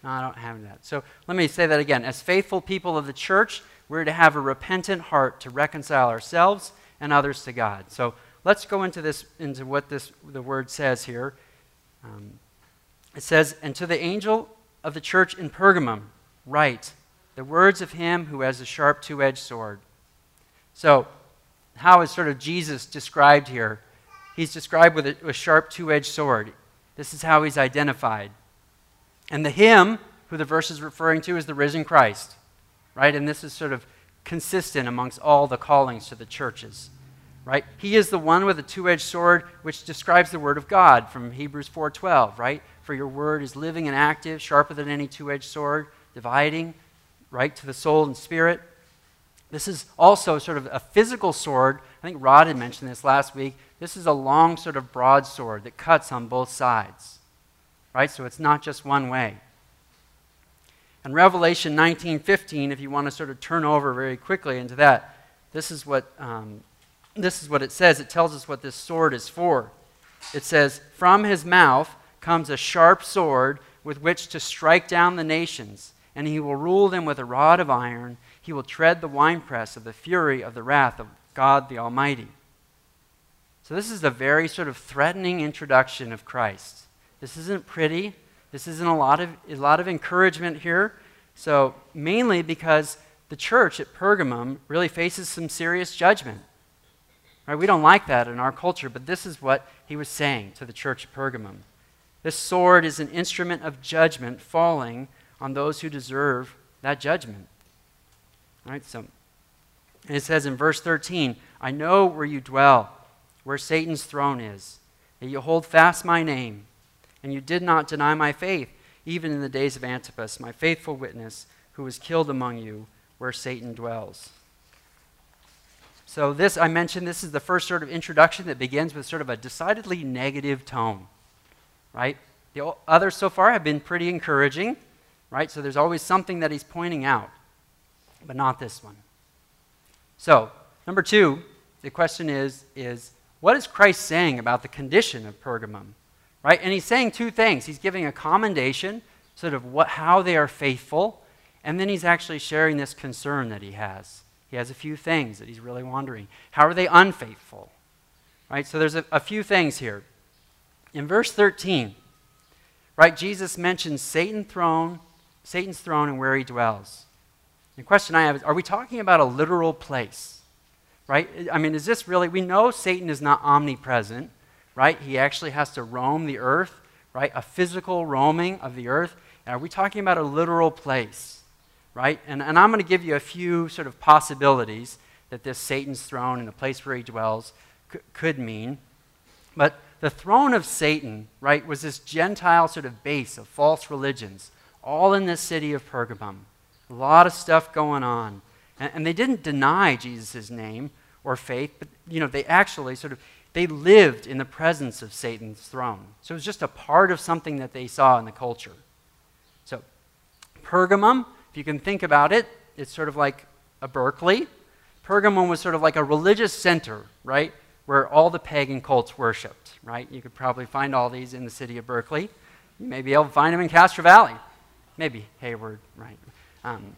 No, 0.03 0.11
I 0.11 0.21
don't 0.21 0.39
have 0.39 0.63
that. 0.63 0.85
So 0.85 1.03
let 1.27 1.37
me 1.37 1.47
say 1.49 1.67
that 1.67 1.81
again. 1.81 2.05
As 2.05 2.23
faithful 2.23 2.61
people 2.61 2.97
of 2.97 3.07
the 3.07 3.13
church, 3.13 3.63
we're 3.89 4.05
to 4.05 4.13
have 4.13 4.37
a 4.37 4.41
repentant 4.41 5.03
heart 5.03 5.41
to 5.41 5.51
reconcile 5.51 6.09
ourselves 6.09 6.73
and 7.01 7.13
others 7.13 7.45
to 7.45 7.53
God. 7.53 7.91
So 7.91 8.15
let's 8.45 8.65
go 8.65 8.83
into 8.83 9.03
this, 9.03 9.25
into 9.39 9.67
what 9.67 9.89
this 9.89 10.13
the 10.25 10.43
word 10.43 10.71
says 10.71 11.05
here. 11.05 11.35
Um, 12.05 12.39
it 13.15 13.23
says, 13.23 13.57
"And 13.63 13.75
to 13.77 13.87
the 13.87 14.01
angel 14.01 14.49
of 14.83 14.95
the 14.95 15.01
church 15.01 15.35
in 15.35 15.51
Pergamum, 15.51 16.05
write 16.47 16.93
the 17.35 17.45
words 17.45 17.81
of 17.81 17.93
him 17.93 18.27
who 18.27 18.43
has 18.43 18.61
a 18.61 18.65
sharp 18.65 19.03
two 19.03 19.23
edged 19.23 19.39
sword. 19.39 19.81
So, 20.75 21.07
how 21.77 22.01
is 22.03 22.11
sort 22.11 22.29
of 22.29 22.39
Jesus 22.39 22.87
described 22.87 23.49
here? 23.49 23.81
He's 24.37 24.53
described 24.53 24.95
with 24.95 25.07
a, 25.07 25.17
a 25.27 25.33
sharp 25.33 25.71
two 25.71 25.93
edged 25.93 26.13
sword. 26.13 26.53
This 26.97 27.15
is 27.15 27.23
how 27.23 27.43
he's 27.43 27.57
identified. 27.57 28.31
And 29.31 29.47
the 29.47 29.51
him 29.51 29.99
who 30.29 30.37
the 30.37 30.45
verse 30.45 30.71
is 30.71 30.83
referring 30.83 31.21
to 31.23 31.37
is 31.37 31.47
the 31.47 31.55
risen 31.55 31.85
Christ, 31.85 32.35
right? 32.95 33.15
And 33.15 33.29
this 33.29 33.45
is 33.45 33.53
sort 33.53 33.73
of 33.73 33.87
consistent 34.25 34.89
amongst 34.89 35.21
all 35.21 35.47
the 35.47 35.57
callings 35.57 36.09
to 36.09 36.15
the 36.15 36.27
churches, 36.27 36.91
right? 37.45 37.65
He 37.79 37.97
is 37.97 38.11
the 38.11 38.19
one 38.19 38.45
with 38.45 38.59
a 38.59 38.63
two-edged 38.63 39.03
sword 39.03 39.45
which 39.63 39.85
describes 39.85 40.31
the 40.31 40.39
word 40.39 40.59
of 40.59 40.69
God 40.69 41.09
from 41.09 41.33
Hebrews 41.33 41.69
4:12, 41.69 42.39
right? 42.39 42.63
For 42.83 42.95
your 42.95 43.09
word 43.09 43.43
is 43.43 43.57
living 43.57 43.87
and 43.87 43.97
active, 43.97 44.43
sharper 44.43 44.75
than 44.75 44.89
any 44.89 45.07
two-edged 45.07 45.45
sword, 45.45 45.87
dividing, 46.13 46.75
right, 47.31 47.55
to 47.57 47.67
the 47.67 47.73
soul 47.73 48.05
and 48.05 48.17
spirit. 48.17 48.61
This 49.51 49.69
is 49.69 49.87
also 49.99 50.39
sort 50.39 50.59
of 50.59 50.69
a 50.71 50.81
physical 50.81 51.33
sword. 51.33 51.81
I 52.03 52.07
think 52.07 52.19
Rod 52.21 52.47
had 52.47 52.57
mentioned 52.57 52.91
this 52.91 53.05
last 53.05 53.35
week. 53.35 53.57
This 53.79 53.97
is 53.97 54.07
a 54.07 54.13
long, 54.13 54.57
sort 54.57 54.77
of 54.77 54.93
broad 54.93 55.27
sword 55.27 55.65
that 55.65 55.77
cuts 55.77 56.13
on 56.13 56.27
both 56.27 56.51
sides, 56.51 57.20
right? 57.93 58.11
So 58.11 58.25
it's 58.25 58.39
not 58.39 58.63
just 58.63 58.85
one 58.85 59.09
way. 59.09 59.39
And 61.05 61.15
Revelation 61.15 61.75
19:15, 61.75 62.73
if 62.73 62.81
you 62.81 62.91
want 62.91 63.07
to 63.07 63.11
sort 63.11 63.31
of 63.31 63.41
turn 63.41 63.65
over 63.65 63.93
very 63.93 64.17
quickly 64.17 64.59
into 64.59 64.75
that, 64.77 65.17
this 65.53 65.71
is 65.71 65.87
what 65.87 66.13
um, 66.19 66.63
this 67.15 67.43
is 67.43 67.49
what 67.49 67.63
it 67.63 67.73
says. 67.73 68.01
It 68.01 68.11
tells 68.11 68.35
us 68.35 68.47
what 68.47 68.63
this 68.63 68.75
sword 68.75 69.15
is 69.15 69.29
for. 69.29 69.71
It 70.35 70.45
says, 70.45 70.81
"From 70.95 71.25
his 71.25 71.45
mouth 71.45 71.95
comes 72.21 72.51
a 72.51 72.57
sharp 72.57 73.03
sword 73.03 73.59
with 73.83 74.03
which 74.03 74.29
to 74.29 74.41
strike 74.41 74.89
down 74.89 75.17
the 75.17 75.25
nations, 75.25 75.95
and 76.15 76.27
he 76.27 76.39
will 76.39 76.57
rule 76.57 76.89
them 76.89 77.07
with 77.07 77.19
a 77.19 77.25
rod 77.25 77.61
of 77.61 77.71
iron. 77.71 78.19
He 78.41 78.53
will 78.53 78.63
tread 78.63 79.01
the 79.01 79.09
winepress 79.09 79.77
of 79.77 79.85
the 79.85 79.95
fury 79.95 80.43
of 80.43 80.53
the 80.55 80.63
wrath 80.63 81.01
of 81.01 81.09
God 81.33 81.69
the 81.69 81.79
Almighty." 81.79 82.29
So 83.63 83.75
this 83.75 83.91
is 83.91 84.05
a 84.05 84.11
very 84.11 84.49
sort 84.49 84.69
of 84.69 84.77
threatening 84.77 85.41
introduction 85.41 86.13
of 86.13 86.27
Christ. 86.27 86.87
This 87.21 87.37
isn't 87.37 87.67
pretty. 87.67 88.15
This 88.53 88.67
isn't 88.67 88.87
a 88.87 88.97
lot 88.97 89.21
of, 89.21 89.31
a 89.49 89.55
lot 89.55 89.81
of 89.81 89.87
encouragement 89.87 90.59
here. 90.59 90.95
So, 91.35 91.75
mainly 91.95 92.43
because 92.43 92.99
the 93.29 93.37
church 93.37 93.79
at 93.79 93.95
Pergamum 93.95 94.59
really 94.69 94.89
faces 94.89 95.29
some 95.29 95.49
serious 95.49 95.95
judgment. 95.95 96.41
Right? 97.47 97.55
We 97.55 97.67
don't 97.67 97.83
like 97.83 98.07
that 98.07 98.29
in 98.29 98.39
our 98.39 98.53
culture, 98.53 98.89
but 98.89 99.07
this 99.07 99.25
is 99.25 99.41
what 99.41 99.67
he 99.87 99.97
was 99.97 100.09
saying 100.09 100.53
to 100.57 100.65
the 100.65 100.73
church 100.73 101.07
at 101.07 101.15
Pergamum. 101.15 101.59
This 102.23 102.37
sword 102.37 102.85
is 102.85 103.01
an 103.01 103.09
instrument 103.09 103.63
of 103.63 103.81
judgment 103.81 104.41
falling 104.41 105.09
on 105.41 105.55
those 105.55 105.81
who 105.81 105.89
deserve 105.89 106.55
that 106.83 107.01
judgment. 107.01 107.47
All 108.67 108.73
right, 108.73 108.85
so 108.85 109.07
it 110.09 110.23
says 110.23 110.45
in 110.45 110.57
verse 110.57 110.81
13, 110.81 111.37
I 111.61 111.71
know 111.71 112.07
where 112.07 112.27
you 112.27 112.41
dwell, 112.41 112.95
where 113.45 113.59
Satan's 113.59 114.05
throne 114.05 114.41
is, 114.41 114.79
that 115.21 115.29
you 115.29 115.41
hold 115.41 115.65
fast 115.65 116.05
my 116.05 116.23
name 116.23 116.67
and 117.23 117.33
you 117.33 117.41
did 117.41 117.63
not 117.63 117.89
deny 117.89 118.15
my 118.15 118.33
faith, 118.33 118.69
even 119.05 119.33
in 119.33 119.41
the 119.41 119.49
days 119.49 119.77
of 119.77 119.85
Antipas, 119.85 120.41
my 120.41 120.53
faithful 120.53 120.97
witness, 120.97 121.47
who 121.73 121.85
was 121.85 121.99
killed 121.99 122.31
among 122.31 122.59
you, 122.59 122.87
where 123.19 123.33
Satan 123.33 123.75
dwells. 123.75 124.31
So, 126.07 126.33
this, 126.33 126.57
I 126.57 126.67
mentioned, 126.67 127.07
this 127.07 127.23
is 127.23 127.31
the 127.31 127.41
first 127.41 127.69
sort 127.69 127.83
of 127.83 127.89
introduction 127.89 128.47
that 128.47 128.59
begins 128.59 128.95
with 128.95 129.07
sort 129.07 129.23
of 129.23 129.31
a 129.31 129.37
decidedly 129.37 130.03
negative 130.03 130.65
tone, 130.65 131.07
right? 131.93 132.17
The 132.55 132.75
others 132.89 133.15
so 133.15 133.31
far 133.31 133.53
have 133.53 133.63
been 133.63 133.79
pretty 133.79 134.09
encouraging, 134.09 134.77
right? 135.31 135.51
So, 135.51 135.63
there's 135.63 135.77
always 135.77 136.03
something 136.03 136.41
that 136.41 136.51
he's 136.51 136.65
pointing 136.65 137.05
out, 137.05 137.31
but 138.27 138.35
not 138.35 138.59
this 138.59 138.83
one. 138.83 138.97
So, 140.19 140.51
number 140.87 141.03
two, 141.03 141.43
the 141.83 141.91
question 141.91 142.29
is, 142.29 142.65
is 142.75 143.13
what 143.41 143.57
is 143.57 143.67
Christ 143.67 144.03
saying 144.03 144.39
about 144.39 144.63
the 144.63 144.69
condition 144.69 145.27
of 145.27 145.41
Pergamum? 145.41 145.95
Right? 146.43 146.61
And 146.63 146.73
he's 146.73 146.85
saying 146.85 147.13
two 147.13 147.31
things. 147.31 147.67
He's 147.67 147.79
giving 147.79 148.07
a 148.07 148.13
commendation, 148.13 149.03
sort 149.35 149.55
of 149.55 149.65
what, 149.65 149.89
how 149.89 150.23
they 150.23 150.37
are 150.37 150.49
faithful, 150.49 151.23
and 151.63 151.79
then 151.79 151.89
he's 151.89 152.05
actually 152.05 152.39
sharing 152.39 152.77
this 152.77 152.95
concern 152.95 153.49
that 153.51 153.63
he 153.63 153.73
has. 153.73 154.23
He 154.51 154.57
has 154.57 154.71
a 154.71 154.75
few 154.75 154.97
things 154.97 155.39
that 155.39 155.49
he's 155.49 155.61
really 155.61 155.83
wondering. 155.83 156.29
How 156.53 156.67
are 156.67 156.75
they 156.75 156.87
unfaithful? 156.87 157.71
Right? 158.51 158.67
So 158.67 158.79
there's 158.79 158.95
a, 158.95 159.05
a 159.13 159.21
few 159.21 159.43
things 159.43 159.79
here. 159.79 160.03
In 160.93 161.07
verse 161.07 161.31
13, 161.31 161.95
right, 162.97 163.17
Jesus 163.17 163.57
mentions 163.57 164.03
Satan 164.03 164.45
throne, 164.45 164.99
Satan's 165.45 165.79
throne 165.79 166.09
and 166.09 166.19
where 166.19 166.37
he 166.37 166.43
dwells. 166.43 167.05
The 167.77 167.83
question 167.85 168.17
I 168.17 168.23
have 168.23 168.37
is, 168.37 168.43
are 168.43 168.55
we 168.55 168.63
talking 168.63 168.99
about 168.99 169.21
a 169.21 169.25
literal 169.25 169.73
place? 169.73 170.41
Right? 171.07 171.29
I 171.53 171.59
mean, 171.59 171.75
is 171.75 171.87
this 171.87 172.09
really, 172.09 172.29
we 172.29 172.41
know 172.41 172.71
Satan 172.71 173.09
is 173.09 173.23
not 173.23 173.41
omnipresent 173.43 174.31
right? 174.75 175.01
He 175.01 175.19
actually 175.19 175.51
has 175.51 175.71
to 175.73 175.83
roam 175.83 176.27
the 176.27 176.39
earth, 176.39 176.81
right? 177.13 177.33
A 177.35 177.43
physical 177.43 178.07
roaming 178.07 178.61
of 178.61 178.77
the 178.77 178.89
earth. 178.89 179.15
And 179.47 179.55
are 179.55 179.59
we 179.59 179.69
talking 179.69 180.01
about 180.01 180.19
a 180.19 180.23
literal 180.23 180.71
place, 180.71 181.43
right? 181.95 182.21
And, 182.27 182.43
and 182.43 182.59
I'm 182.59 182.71
going 182.71 182.83
to 182.83 182.89
give 182.89 183.05
you 183.05 183.15
a 183.15 183.21
few 183.21 183.69
sort 183.69 183.87
of 183.87 183.99
possibilities 184.01 184.99
that 185.31 185.45
this 185.45 185.59
Satan's 185.59 186.03
throne 186.03 186.39
and 186.39 186.49
the 186.49 186.53
place 186.53 186.85
where 186.85 186.97
he 186.97 187.03
dwells 187.03 187.53
could 188.13 188.39
mean. 188.39 188.79
But 189.57 189.79
the 190.01 190.11
throne 190.11 190.55
of 190.55 190.65
Satan, 190.65 191.29
right, 191.41 191.67
was 191.67 191.83
this 191.83 191.99
Gentile 191.99 192.69
sort 192.69 192.87
of 192.87 193.03
base 193.03 193.39
of 193.39 193.49
false 193.49 193.91
religions, 193.91 194.51
all 194.83 195.13
in 195.15 195.27
this 195.27 195.41
city 195.41 195.73
of 195.73 195.89
Pergamum. 195.91 196.39
A 196.89 196.95
lot 196.95 197.27
of 197.27 197.33
stuff 197.33 197.73
going 197.73 198.03
on. 198.03 198.43
And, 198.79 198.91
and 198.95 199.07
they 199.07 199.13
didn't 199.13 199.43
deny 199.43 199.97
Jesus' 199.97 200.51
name 200.51 200.91
or 201.23 201.37
faith, 201.37 201.75
but, 201.79 201.89
you 202.09 202.19
know, 202.19 202.27
they 202.27 202.45
actually 202.45 202.97
sort 202.97 203.13
of 203.13 203.21
they 203.53 203.67
lived 203.67 204.27
in 204.27 204.39
the 204.39 204.45
presence 204.45 205.03
of 205.03 205.13
Satan's 205.13 205.61
throne. 205.61 206.07
So 206.23 206.35
it 206.35 206.37
was 206.37 206.45
just 206.45 206.63
a 206.63 206.69
part 206.69 207.11
of 207.11 207.19
something 207.19 207.57
that 207.57 207.73
they 207.73 207.87
saw 207.87 208.19
in 208.19 208.25
the 208.25 208.33
culture. 208.33 208.77
So, 209.65 209.83
Pergamum, 210.63 211.27
if 211.51 211.57
you 211.57 211.65
can 211.65 211.79
think 211.79 212.03
about 212.03 212.33
it, 212.33 212.47
it's 212.77 212.93
sort 212.93 213.09
of 213.09 213.17
like 213.17 213.47
a 213.83 213.89
Berkeley. 213.89 214.47
Pergamum 215.05 215.49
was 215.49 215.61
sort 215.61 215.75
of 215.75 215.83
like 215.83 215.97
a 215.97 216.05
religious 216.05 216.53
center, 216.53 217.07
right? 217.25 217.53
Where 217.87 218.09
all 218.09 218.31
the 218.31 218.39
pagan 218.39 218.81
cults 218.81 219.19
worshiped, 219.19 219.79
right? 219.83 220.07
You 220.11 220.23
could 220.23 220.35
probably 220.35 220.67
find 220.67 220.95
all 220.95 221.11
these 221.11 221.35
in 221.35 221.45
the 221.45 221.51
city 221.51 221.77
of 221.79 221.87
Berkeley. 221.87 222.29
You 222.79 222.87
may 222.87 223.03
be 223.03 223.13
able 223.15 223.25
to 223.25 223.31
find 223.31 223.53
them 223.53 223.61
in 223.61 223.69
Castro 223.69 224.03
Valley. 224.05 224.35
Maybe 224.97 225.27
Hayward, 225.41 225.81
right? 225.97 226.17
Um, 226.63 226.95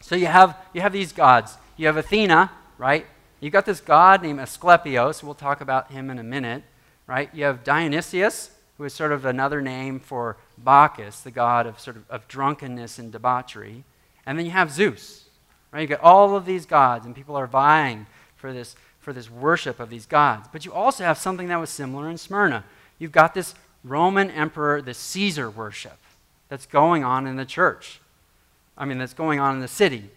so 0.00 0.14
you 0.14 0.26
have, 0.26 0.56
you 0.74 0.82
have 0.82 0.92
these 0.92 1.12
gods. 1.12 1.56
You 1.76 1.86
have 1.86 1.96
Athena, 1.96 2.50
right? 2.76 3.06
You've 3.40 3.52
got 3.52 3.64
this 3.64 3.80
god 3.80 4.22
named 4.22 4.38
Asclepios. 4.38 5.22
We'll 5.22 5.34
talk 5.34 5.60
about 5.60 5.90
him 5.90 6.10
in 6.10 6.18
a 6.18 6.22
minute, 6.22 6.62
right? 7.06 7.34
You 7.34 7.44
have 7.44 7.64
Dionysius, 7.64 8.50
who 8.76 8.84
is 8.84 8.92
sort 8.92 9.12
of 9.12 9.24
another 9.24 9.62
name 9.62 9.98
for 9.98 10.36
Bacchus, 10.58 11.20
the 11.20 11.30
god 11.30 11.66
of 11.66 11.80
sort 11.80 11.96
of, 11.96 12.08
of 12.10 12.28
drunkenness 12.28 12.98
and 12.98 13.10
debauchery. 13.10 13.84
And 14.26 14.38
then 14.38 14.44
you 14.44 14.52
have 14.52 14.70
Zeus, 14.70 15.24
right? 15.72 15.80
You've 15.80 15.90
got 15.90 16.00
all 16.00 16.36
of 16.36 16.44
these 16.44 16.66
gods, 16.66 17.06
and 17.06 17.14
people 17.14 17.34
are 17.34 17.46
vying 17.46 18.06
for 18.36 18.52
this, 18.52 18.76
for 19.00 19.14
this 19.14 19.30
worship 19.30 19.80
of 19.80 19.88
these 19.88 20.06
gods. 20.06 20.48
But 20.52 20.66
you 20.66 20.72
also 20.72 21.04
have 21.04 21.16
something 21.16 21.48
that 21.48 21.60
was 21.60 21.70
similar 21.70 22.10
in 22.10 22.18
Smyrna. 22.18 22.64
You've 22.98 23.12
got 23.12 23.32
this 23.32 23.54
Roman 23.82 24.30
emperor, 24.30 24.82
the 24.82 24.92
Caesar 24.92 25.48
worship 25.48 25.96
that's 26.50 26.66
going 26.66 27.04
on 27.04 27.26
in 27.26 27.36
the 27.36 27.46
church. 27.46 28.00
I 28.76 28.84
mean, 28.84 28.98
that's 28.98 29.14
going 29.14 29.40
on 29.40 29.54
in 29.54 29.60
the 29.60 29.68
city. 29.68 30.10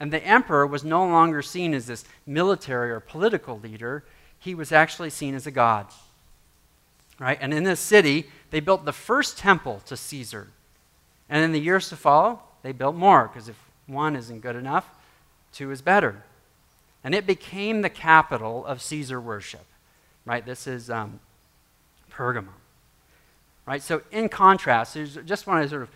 And 0.00 0.12
the 0.12 0.24
emperor 0.24 0.66
was 0.66 0.84
no 0.84 1.04
longer 1.04 1.42
seen 1.42 1.74
as 1.74 1.86
this 1.86 2.04
military 2.26 2.90
or 2.90 3.00
political 3.00 3.58
leader, 3.58 4.04
he 4.38 4.54
was 4.54 4.70
actually 4.70 5.10
seen 5.10 5.34
as 5.34 5.46
a 5.46 5.50
god. 5.50 5.86
Right? 7.18 7.38
And 7.40 7.52
in 7.52 7.64
this 7.64 7.80
city, 7.80 8.28
they 8.50 8.60
built 8.60 8.84
the 8.84 8.92
first 8.92 9.38
temple 9.38 9.82
to 9.86 9.96
Caesar. 9.96 10.48
And 11.28 11.44
in 11.44 11.52
the 11.52 11.60
years 11.60 11.88
to 11.88 11.96
follow, 11.96 12.40
they 12.62 12.72
built 12.72 12.94
more, 12.94 13.28
because 13.28 13.48
if 13.48 13.56
one 13.86 14.14
isn't 14.14 14.40
good 14.40 14.56
enough, 14.56 14.88
two 15.52 15.70
is 15.70 15.82
better. 15.82 16.22
And 17.02 17.14
it 17.14 17.26
became 17.26 17.82
the 17.82 17.90
capital 17.90 18.64
of 18.66 18.80
Caesar 18.82 19.20
worship. 19.20 19.64
Right? 20.24 20.44
This 20.44 20.66
is 20.66 20.90
um, 20.90 21.20
Pergamum. 22.12 22.48
Right? 23.66 23.82
So, 23.82 24.02
in 24.10 24.28
contrast, 24.28 24.96
I 24.96 25.04
just 25.04 25.46
want 25.46 25.62
to 25.62 25.68
sort 25.68 25.82
of 25.82 25.90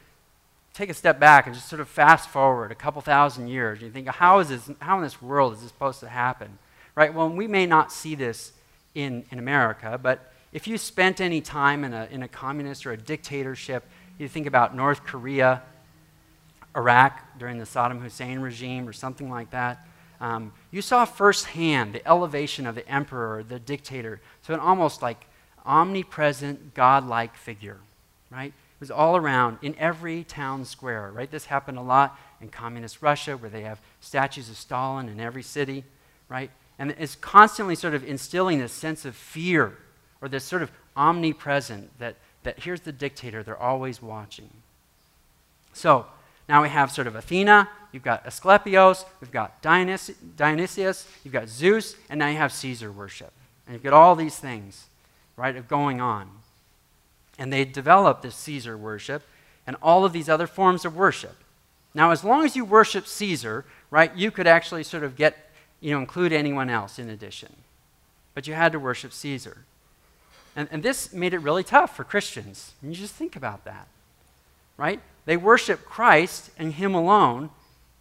take 0.75 0.89
a 0.89 0.95
step 0.95 1.21
back 1.21 1.47
and 1.47 1.55
just 1.55 1.69
sort 1.69 1.81
of 1.81 1.89
fast 1.89 2.29
forward 2.29 2.73
a 2.73 2.75
couple 2.75 3.01
thousand 3.03 3.49
years. 3.49 3.79
and 3.79 3.87
You 3.87 3.93
think, 3.93 4.09
how 4.09 4.39
is 4.39 4.49
this, 4.49 4.71
how 4.81 4.97
in 4.97 5.03
this 5.03 5.21
world 5.21 5.55
is 5.55 5.61
this 5.61 5.69
supposed 5.69 6.01
to 6.01 6.09
happen? 6.09 6.59
Right? 6.95 7.13
Well, 7.13 7.29
we 7.29 7.47
may 7.47 7.67
not 7.67 7.93
see 7.93 8.15
this 8.15 8.53
in, 8.95 9.25
in 9.31 9.39
America, 9.39 9.99
but 10.03 10.33
if 10.53 10.67
you 10.67 10.77
spent 10.79 11.21
any 11.21 11.41
time 11.41 11.85
in 11.85 11.95
a, 11.95 12.09
in 12.11 12.23
a 12.23 12.29
communist 12.29 12.87
or 12.87 12.93
a 12.93 12.97
dictatorship, 12.97 13.85
you 14.19 14.29
think 14.29 14.47
about 14.47 14.77
North 14.77 15.05
Korea, 15.05 15.63
Iraq 16.77 17.39
during 17.39 17.59
the 17.59 17.65
Saddam 17.65 18.01
Hussein 18.01 18.41
regime 18.41 18.89
or 18.89 18.93
something 18.93 19.31
like 19.31 19.51
that, 19.51 19.87
um, 20.21 20.53
you 20.71 20.83
saw 20.83 21.05
firsthand 21.05 21.95
the 21.95 22.07
elevation 22.07 22.67
of 22.67 22.75
the 22.75 22.89
emperor, 22.89 23.43
the 23.43 23.59
dictator, 23.59 24.21
to 24.45 24.55
an 24.55 24.61
almost 24.61 25.03
like 25.03 25.27
omnipresent, 25.67 26.75
godlike 26.75 27.35
figure, 27.37 27.79
right? 28.31 28.53
Was 28.83 28.91
all 28.91 29.17
around 29.17 29.59
in 29.63 29.77
every 29.79 30.25
town 30.25 30.65
square, 30.65 31.13
right? 31.15 31.31
This 31.31 31.45
happened 31.45 31.79
a 31.79 31.83
lot 31.83 32.19
in 32.41 32.49
communist 32.49 33.01
Russia 33.01 33.37
where 33.37 33.49
they 33.49 33.61
have 33.61 33.81
statues 34.01 34.51
of 34.51 34.57
Stalin 34.57 35.09
in 35.09 35.21
every 35.21 35.45
city, 35.45 35.85
right? 36.29 36.51
And 36.81 36.91
it's 36.99 37.15
constantly 37.15 37.77
sort 37.77 37.95
of 37.95 38.03
instilling 38.03 38.59
this 38.59 38.73
sense 38.73 39.05
of 39.05 39.15
fear 39.15 39.75
or 40.21 40.29
this 40.29 40.43
sort 40.43 40.63
of 40.63 40.73
omnipresent 40.97 41.97
that, 42.01 42.17
that 42.43 42.59
here's 42.59 42.81
the 42.81 42.91
dictator, 42.91 43.45
they're 43.45 43.57
always 43.57 44.03
watching. 44.03 44.51
So 45.73 46.07
now 46.49 46.61
we 46.61 46.69
have 46.69 46.91
sort 46.91 47.07
of 47.07 47.15
Athena, 47.15 47.69
you've 47.93 48.03
got 48.03 48.25
Asclepios, 48.25 49.05
we've 49.21 49.31
got 49.31 49.63
Dionys- 49.63 50.17
Dionysius, 50.37 51.07
you've 51.23 51.33
got 51.33 51.49
Zeus, 51.49 51.95
and 52.11 52.19
now 52.19 52.27
you 52.27 52.37
have 52.37 52.53
Caesar 52.53 52.91
worship. 52.91 53.31
And 53.65 53.75
you've 53.75 53.85
got 53.85 53.93
all 53.93 54.17
these 54.17 54.41
things, 54.41 54.87
right, 55.37 55.55
of 55.55 55.69
going 55.69 56.01
on. 56.01 56.29
And 57.43 57.53
they 57.53 57.65
developed 57.65 58.23
this 58.23 58.37
Caesar 58.37 58.79
worship 58.79 59.25
and 59.67 59.75
all 59.83 60.05
of 60.05 60.13
these 60.13 60.29
other 60.29 60.47
forms 60.47 60.85
of 60.85 60.95
worship. 60.95 61.35
Now, 61.93 62.13
as 62.13 62.23
long 62.23 62.45
as 62.45 62.55
you 62.55 62.65
worship 62.65 63.05
Caesar, 63.05 63.65
right, 63.91 64.15
you 64.15 64.31
could 64.31 64.47
actually 64.47 64.85
sort 64.85 65.03
of 65.03 65.17
get, 65.17 65.51
you 65.81 65.91
know, 65.91 65.99
include 65.99 66.33
anyone 66.33 66.71
else 66.71 67.01
in 67.01 67.11
addition. 67.11 67.53
But 68.33 68.47
you 68.47 68.55
had 68.55 68.71
to 68.71 68.79
worship 68.79 69.13
Caesar. 69.13 69.65
And, 70.55 70.69
and 70.71 70.85
this 70.85 71.13
made 71.13 71.35
it 71.35 71.39
really 71.39 71.65
tough 71.65 71.97
for 71.97 72.05
Christians. 72.05 72.75
And 72.81 72.93
you 72.93 72.97
just 72.97 73.17
think 73.17 73.35
about 73.35 73.65
that, 73.65 73.89
right? 74.77 75.01
They 75.25 75.37
worshiped 75.37 75.85
Christ 75.85 76.53
and 76.57 76.75
Him 76.75 76.95
alone 76.95 77.51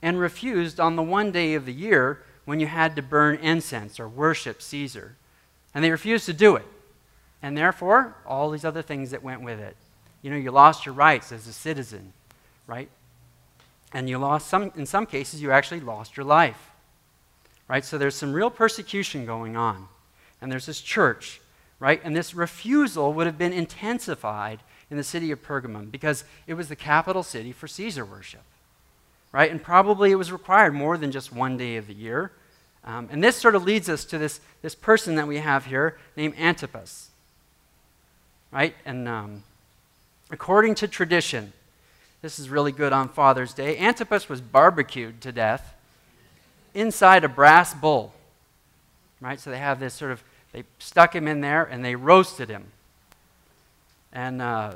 and 0.04 0.20
refused 0.20 0.80
on 0.80 0.96
the 0.96 1.02
one 1.02 1.32
day 1.32 1.56
of 1.56 1.66
the 1.66 1.74
year 1.74 2.22
when 2.46 2.60
you 2.60 2.68
had 2.68 2.96
to 2.96 3.02
burn 3.02 3.38
incense 3.38 4.00
or 4.00 4.08
worship 4.08 4.62
Caesar. 4.62 5.16
And 5.74 5.84
they 5.84 5.90
refused 5.90 6.28
to 6.28 6.34
do 6.34 6.56
it. 6.58 6.66
And 7.42 7.58
therefore, 7.58 8.16
all 8.26 8.52
these 8.52 8.66
other 8.66 8.82
things 8.82 9.12
that 9.12 9.24
went 9.24 9.42
with 9.42 9.60
it. 9.60 9.76
You 10.22 10.30
know, 10.30 10.38
you 10.38 10.52
lost 10.52 10.86
your 10.86 10.94
rights 10.94 11.32
as 11.32 11.48
a 11.48 11.54
citizen, 11.54 12.14
right? 12.68 12.90
And 13.94 14.10
you 14.10 14.18
lost 14.18 14.48
some, 14.48 14.72
in 14.76 14.86
some 14.86 15.06
cases, 15.06 15.42
you 15.42 15.52
actually 15.52 15.80
lost 15.80 16.16
your 16.16 16.26
life, 16.26 16.72
right? 17.68 17.84
So 17.84 17.98
there's 17.98 18.16
some 18.16 18.34
real 18.34 18.50
persecution 18.50 19.26
going 19.26 19.58
on. 19.58 19.88
And 20.42 20.52
there's 20.52 20.66
this 20.66 20.82
church, 20.82 21.42
right? 21.80 22.02
And 22.04 22.16
this 22.16 22.34
refusal 22.34 23.14
would 23.14 23.26
have 23.26 23.38
been 23.38 23.54
intensified 23.54 24.60
in 24.90 24.98
the 24.98 25.04
city 25.04 25.32
of 25.32 25.42
Pergamum 25.42 25.92
because 25.92 26.24
it 26.48 26.54
was 26.54 26.70
the 26.70 26.76
capital 26.76 27.24
city 27.24 27.52
for 27.52 27.68
Caesar 27.68 28.06
worship, 28.06 28.44
right? 29.32 29.50
And 29.50 29.62
probably 29.62 30.12
it 30.12 30.16
was 30.16 30.32
required 30.32 30.74
more 30.74 30.98
than 30.98 31.12
just 31.12 31.34
one 31.34 31.58
day 31.58 31.78
of 31.78 31.88
the 31.88 31.94
year. 31.94 32.32
Um, 32.84 33.08
and 33.12 33.24
this 33.24 33.36
sort 33.36 33.56
of 33.56 33.64
leads 33.64 33.90
us 33.90 34.04
to 34.06 34.18
this, 34.18 34.42
this 34.62 34.76
person 34.76 35.16
that 35.16 35.28
we 35.28 35.38
have 35.38 35.66
here 35.66 35.98
named 36.18 36.36
Antipas, 36.38 37.11
right? 38.52 38.76
And 38.86 39.08
um, 39.08 39.44
according 40.30 40.76
to 40.76 40.88
tradition, 40.88 41.54
this 42.22 42.38
is 42.38 42.50
really 42.50 42.72
good 42.72 42.94
on 42.94 43.10
Father's 43.10 43.54
Day. 43.54 43.78
Antipas 43.78 44.30
was 44.30 44.42
barbecued 44.42 45.22
to 45.22 45.32
death 45.32 45.74
inside 46.74 47.24
a 47.24 47.30
brass 47.30 47.74
bull, 47.74 48.14
right? 49.20 49.40
So 49.40 49.50
they 49.50 49.58
have 49.58 49.80
this 49.80 49.94
sort 49.94 50.12
of, 50.12 50.24
they 50.52 50.64
stuck 50.80 51.16
him 51.16 51.28
in 51.28 51.42
there 51.42 51.64
and 51.64 51.84
they 51.84 51.96
roasted 51.96 52.50
him. 52.50 52.66
And 54.14 54.42
uh, 54.42 54.74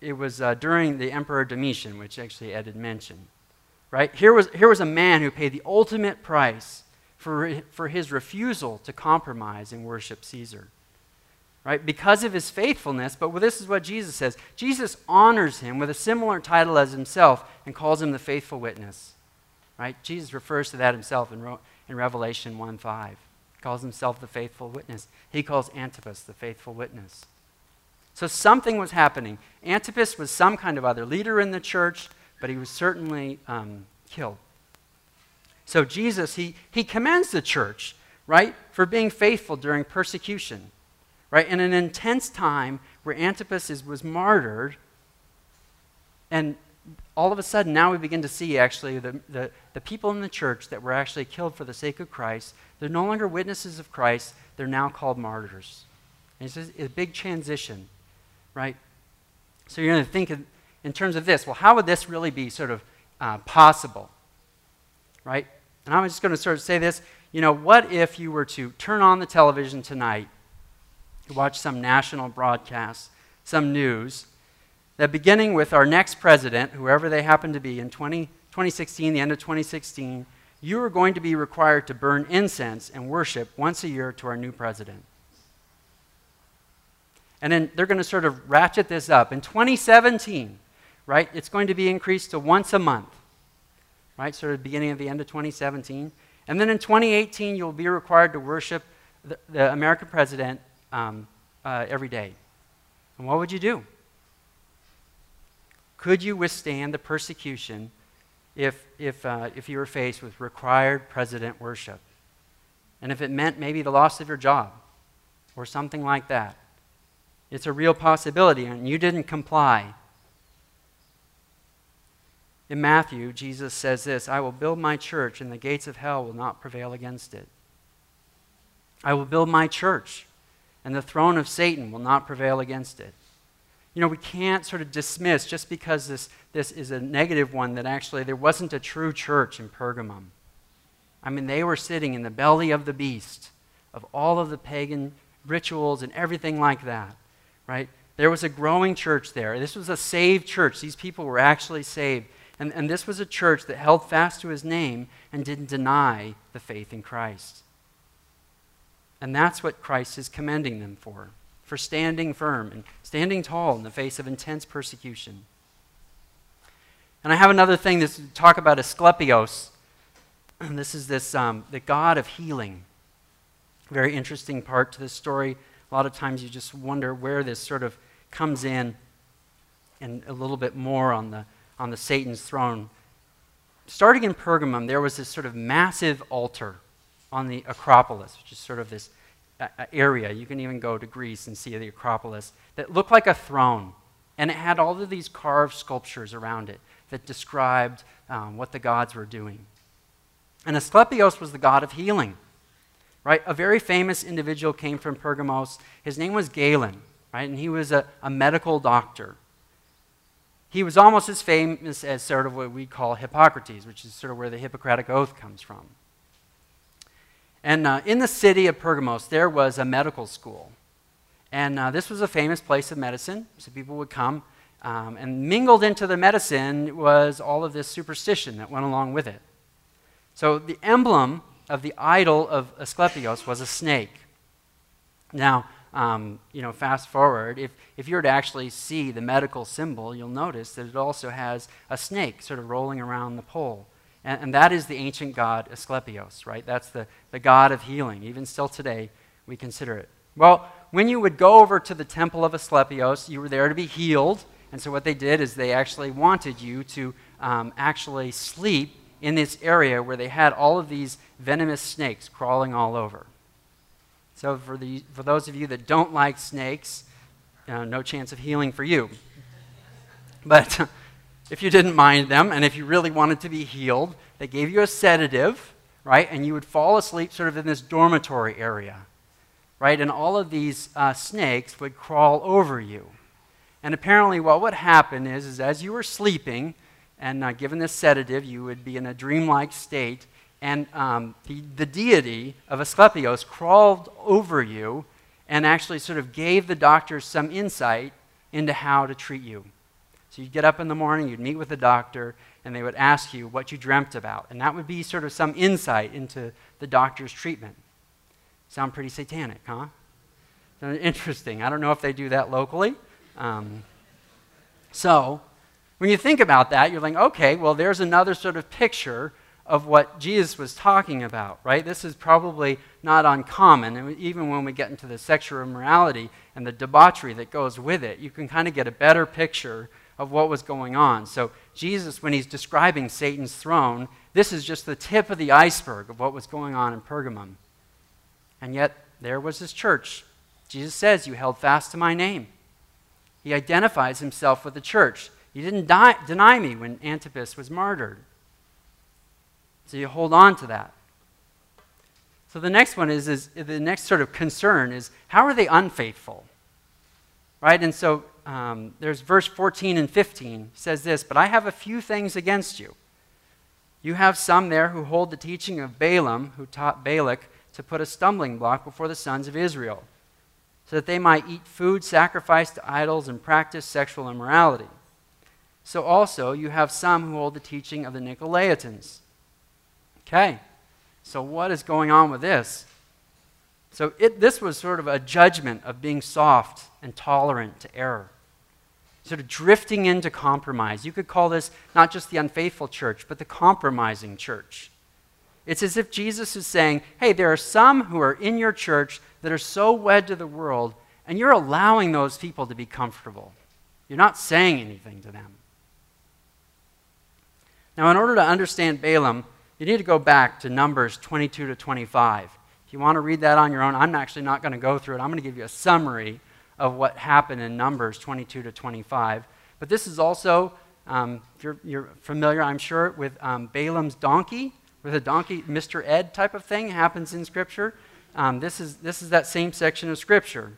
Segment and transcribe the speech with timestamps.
[0.00, 3.26] it was uh, during the Emperor Domitian, which actually Ed had mentioned.
[3.90, 4.12] Right?
[4.14, 6.82] Here was, here was a man who paid the ultimate price
[7.16, 10.68] for, for his refusal to compromise and worship Caesar.
[11.64, 11.84] Right?
[11.84, 14.36] Because of his faithfulness, but this is what Jesus says.
[14.54, 19.14] Jesus honors him with a similar title as himself and calls him the faithful witness.
[19.78, 19.96] Right?
[20.02, 21.56] Jesus refers to that himself in,
[21.88, 23.10] in Revelation 1 5.
[23.10, 25.08] He calls himself the faithful witness.
[25.30, 27.24] He calls Antipas the faithful witness.
[28.12, 29.38] So something was happening.
[29.64, 32.08] Antipas was some kind of other leader in the church,
[32.40, 34.36] but he was certainly um, killed.
[35.64, 37.96] So Jesus, he, he commends the church,
[38.26, 40.70] right, for being faithful during persecution,
[41.34, 41.48] right?
[41.48, 44.76] In an intense time where Antipas is, was martyred,
[46.30, 46.56] and
[47.16, 50.20] all of a sudden now we begin to see actually the, the, the people in
[50.20, 53.78] the church that were actually killed for the sake of Christ, they're no longer witnesses
[53.78, 55.84] of Christ, they're now called martyrs.
[56.40, 57.88] And it's a big transition
[58.54, 58.76] right?
[59.66, 60.30] So you're going to think
[60.84, 61.46] in terms of this.
[61.46, 62.82] Well, how would this really be sort of
[63.20, 64.10] uh, possible,
[65.24, 65.46] right?
[65.84, 67.02] And I'm just going to sort of say this.
[67.32, 70.28] You know, what if you were to turn on the television tonight,
[71.32, 73.10] watch some national broadcast,
[73.44, 74.26] some news,
[74.96, 79.20] that beginning with our next president, whoever they happen to be, in 20, 2016, the
[79.20, 80.26] end of 2016,
[80.60, 84.26] you are going to be required to burn incense and worship once a year to
[84.26, 85.04] our new president.
[87.42, 89.32] And then they're going to sort of ratchet this up.
[89.32, 90.58] In 2017,
[91.06, 93.14] right, it's going to be increased to once a month,
[94.16, 96.12] right, sort of beginning of the end of 2017.
[96.46, 98.84] And then in 2018, you'll be required to worship
[99.24, 100.60] the, the American president
[100.94, 101.26] um,
[101.64, 102.32] uh, every day.
[103.18, 103.84] And what would you do?
[105.98, 107.90] Could you withstand the persecution
[108.54, 111.98] if, if, uh, if you were faced with required president worship?
[113.02, 114.70] And if it meant maybe the loss of your job
[115.56, 116.56] or something like that?
[117.50, 119.94] It's a real possibility, and you didn't comply.
[122.68, 126.24] In Matthew, Jesus says this I will build my church, and the gates of hell
[126.24, 127.46] will not prevail against it.
[129.02, 130.26] I will build my church,
[130.84, 133.14] and the throne of Satan will not prevail against it.
[133.94, 137.76] You know, we can't sort of dismiss just because this, this is a negative one
[137.76, 140.26] that actually there wasn't a true church in Pergamum.
[141.22, 143.50] I mean, they were sitting in the belly of the beast
[143.94, 145.12] of all of the pagan
[145.46, 147.16] rituals and everything like that
[147.66, 147.88] right?
[148.16, 149.58] There was a growing church there.
[149.58, 150.80] This was a saved church.
[150.80, 152.26] These people were actually saved.
[152.58, 156.34] And, and this was a church that held fast to his name and didn't deny
[156.52, 157.63] the faith in Christ.
[159.24, 161.30] And that's what Christ is commending them for,
[161.62, 165.46] for standing firm and standing tall in the face of intense persecution.
[167.24, 169.70] And I have another thing to talk about Asclepios.
[170.60, 172.84] And This is this, um, the God of healing.
[173.90, 175.56] Very interesting part to this story.
[175.90, 177.96] A lot of times you just wonder where this sort of
[178.30, 178.94] comes in
[180.02, 181.46] and a little bit more on the,
[181.78, 182.90] on the Satan's throne.
[183.86, 186.76] Starting in Pergamum, there was this sort of massive altar
[187.34, 189.10] on the Acropolis, which is sort of this
[189.60, 190.32] uh, uh, area.
[190.32, 193.92] You can even go to Greece and see the Acropolis that looked like a throne.
[194.38, 196.80] And it had all of these carved sculptures around it
[197.10, 199.66] that described um, what the gods were doing.
[200.66, 202.36] And Asclepios was the god of healing
[203.24, 203.42] right?
[203.46, 205.78] A very famous individual came from Pergamos.
[206.02, 207.00] His name was Galen,
[207.32, 207.48] right?
[207.48, 209.36] And he was a, a medical doctor.
[210.68, 214.30] he was almost as famous as sort of what we call Hippocrates, which is sort
[214.30, 215.86] of where the Hippocratic Oath comes from.
[217.64, 220.70] And uh, in the city of Pergamos, there was a medical school.
[221.50, 224.42] And uh, this was a famous place of medicine, so people would come.
[224.82, 229.26] Um, and mingled into the medicine was all of this superstition that went along with
[229.26, 229.40] it.
[230.34, 234.10] So the emblem of the idol of Asclepius was a snake.
[235.32, 239.64] Now, um, you know, fast forward, if, if you were to actually see the medical
[239.64, 243.86] symbol, you'll notice that it also has a snake sort of rolling around the pole.
[244.24, 246.64] And, and that is the ancient god Asclepios, right?
[246.64, 248.22] That's the, the god of healing.
[248.22, 249.10] Even still today,
[249.46, 250.08] we consider it.
[250.36, 253.74] Well, when you would go over to the temple of Asclepios, you were there to
[253.74, 254.44] be healed.
[254.72, 259.34] And so what they did is they actually wanted you to um, actually sleep in
[259.34, 263.26] this area where they had all of these venomous snakes crawling all over.
[264.34, 267.04] So, for, the, for those of you that don't like snakes,
[267.68, 269.10] uh, no chance of healing for you.
[270.44, 270.88] But
[271.50, 274.70] if you didn't mind them, and if you really wanted to be healed, they gave
[274.70, 276.28] you a sedative, right?
[276.30, 279.06] And you would fall asleep sort of in this dormitory area,
[279.78, 280.00] right?
[280.00, 283.06] And all of these uh, snakes would crawl over you.
[283.82, 286.74] And apparently, what would happen is, is as you were sleeping
[287.18, 290.26] and uh, given this sedative, you would be in a dreamlike state,
[290.60, 295.04] and um, the, the deity of Asclepios crawled over you
[295.48, 298.12] and actually sort of gave the doctors some insight
[298.52, 299.64] into how to treat you.
[300.34, 302.96] So you'd get up in the morning, you'd meet with the doctor, and they would
[302.96, 304.46] ask you what you dreamt about.
[304.50, 307.76] And that would be sort of some insight into the doctor's treatment.
[308.68, 309.86] Sound pretty satanic, huh?
[310.82, 311.62] Interesting.
[311.62, 312.94] I don't know if they do that locally.
[313.38, 313.84] Um,
[314.90, 315.40] so,
[315.98, 319.32] when you think about that, you're like, okay, well, there's another sort of picture
[319.64, 321.84] of what Jesus was talking about, right?
[321.84, 323.96] This is probably not uncommon.
[323.96, 328.02] And even when we get into the sexual immorality and the debauchery that goes with
[328.02, 331.26] it, you can kind of get a better picture of what was going on.
[331.26, 336.10] So, Jesus, when he's describing Satan's throne, this is just the tip of the iceberg
[336.10, 337.54] of what was going on in Pergamum.
[338.60, 340.24] And yet, there was his church.
[340.68, 342.48] Jesus says, You held fast to my name.
[343.42, 345.30] He identifies himself with the church.
[345.52, 348.18] You didn't die, deny me when Antipas was martyred.
[349.86, 350.92] So you hold on to that.
[352.48, 355.66] So the next one is, is the next sort of concern is how are they
[355.66, 356.44] unfaithful?
[357.60, 357.82] Right?
[357.82, 362.00] And so um, there's verse 14 and 15 says this, but I have a few
[362.00, 362.94] things against you.
[364.02, 368.00] You have some there who hold the teaching of Balaam, who taught Balak to put
[368.00, 370.04] a stumbling block before the sons of Israel,
[370.86, 374.88] so that they might eat food sacrificed to idols and practice sexual immorality.
[375.82, 379.20] So also you have some who hold the teaching of the Nicolaitans
[380.26, 380.58] Okay,
[381.22, 382.86] so what is going on with this?
[383.92, 388.30] So it, this was sort of a judgment of being soft and tolerant to error,
[389.24, 391.04] sort of drifting into compromise.
[391.04, 394.90] You could call this not just the unfaithful church, but the compromising church.
[395.66, 399.20] It's as if Jesus is saying, hey, there are some who are in your church
[399.40, 400.92] that are so wed to the world,
[401.26, 403.52] and you're allowing those people to be comfortable.
[404.08, 405.54] You're not saying anything to them.
[407.96, 409.44] Now, in order to understand Balaam,
[409.78, 412.50] you need to go back to Numbers 22 to 25.
[412.86, 414.98] If you want to read that on your own, I'm actually not going to go
[414.98, 415.20] through it.
[415.20, 416.40] I'm going to give you a summary
[416.78, 419.44] of what happened in Numbers 22 to 25.
[419.78, 420.72] But this is also,
[421.06, 424.72] um, if you're, you're, familiar, I'm sure, with um, Balaam's donkey,
[425.02, 426.02] with a donkey, Mr.
[426.04, 427.94] Ed type of thing happens in Scripture.
[428.34, 430.72] Um, this, is, this is that same section of Scripture.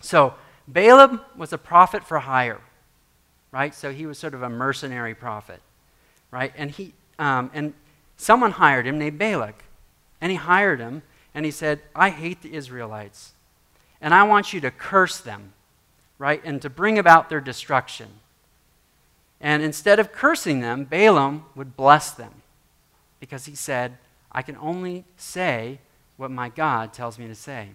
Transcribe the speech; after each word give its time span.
So, 0.00 0.34
Balaam 0.68 1.20
was 1.36 1.52
a 1.52 1.58
prophet 1.58 2.04
for 2.04 2.20
hire, 2.20 2.60
right? 3.50 3.74
So 3.74 3.92
he 3.92 4.06
was 4.06 4.18
sort 4.18 4.34
of 4.34 4.42
a 4.42 4.48
mercenary 4.48 5.14
prophet, 5.14 5.60
right? 6.30 6.52
And 6.56 6.70
he, 6.70 6.92
um, 7.18 7.50
and 7.52 7.74
Someone 8.20 8.50
hired 8.50 8.86
him 8.86 8.98
named 8.98 9.18
Balak. 9.18 9.64
And 10.20 10.30
he 10.30 10.36
hired 10.36 10.78
him, 10.78 11.00
and 11.34 11.46
he 11.46 11.50
said, 11.50 11.80
I 11.94 12.10
hate 12.10 12.42
the 12.42 12.52
Israelites, 12.52 13.32
and 14.00 14.14
I 14.14 14.22
want 14.24 14.52
you 14.52 14.60
to 14.60 14.70
curse 14.70 15.18
them, 15.18 15.52
right? 16.18 16.40
And 16.44 16.60
to 16.62 16.70
bring 16.70 16.98
about 16.98 17.28
their 17.28 17.40
destruction. 17.40 18.08
And 19.40 19.62
instead 19.62 19.98
of 19.98 20.12
cursing 20.12 20.60
them, 20.60 20.84
Balaam 20.84 21.44
would 21.54 21.76
bless 21.76 22.10
them 22.10 22.42
because 23.20 23.46
he 23.46 23.54
said, 23.54 23.98
I 24.32 24.42
can 24.42 24.56
only 24.56 25.04
say 25.16 25.78
what 26.16 26.30
my 26.30 26.48
God 26.48 26.92
tells 26.92 27.18
me 27.18 27.26
to 27.28 27.34
say. 27.34 27.68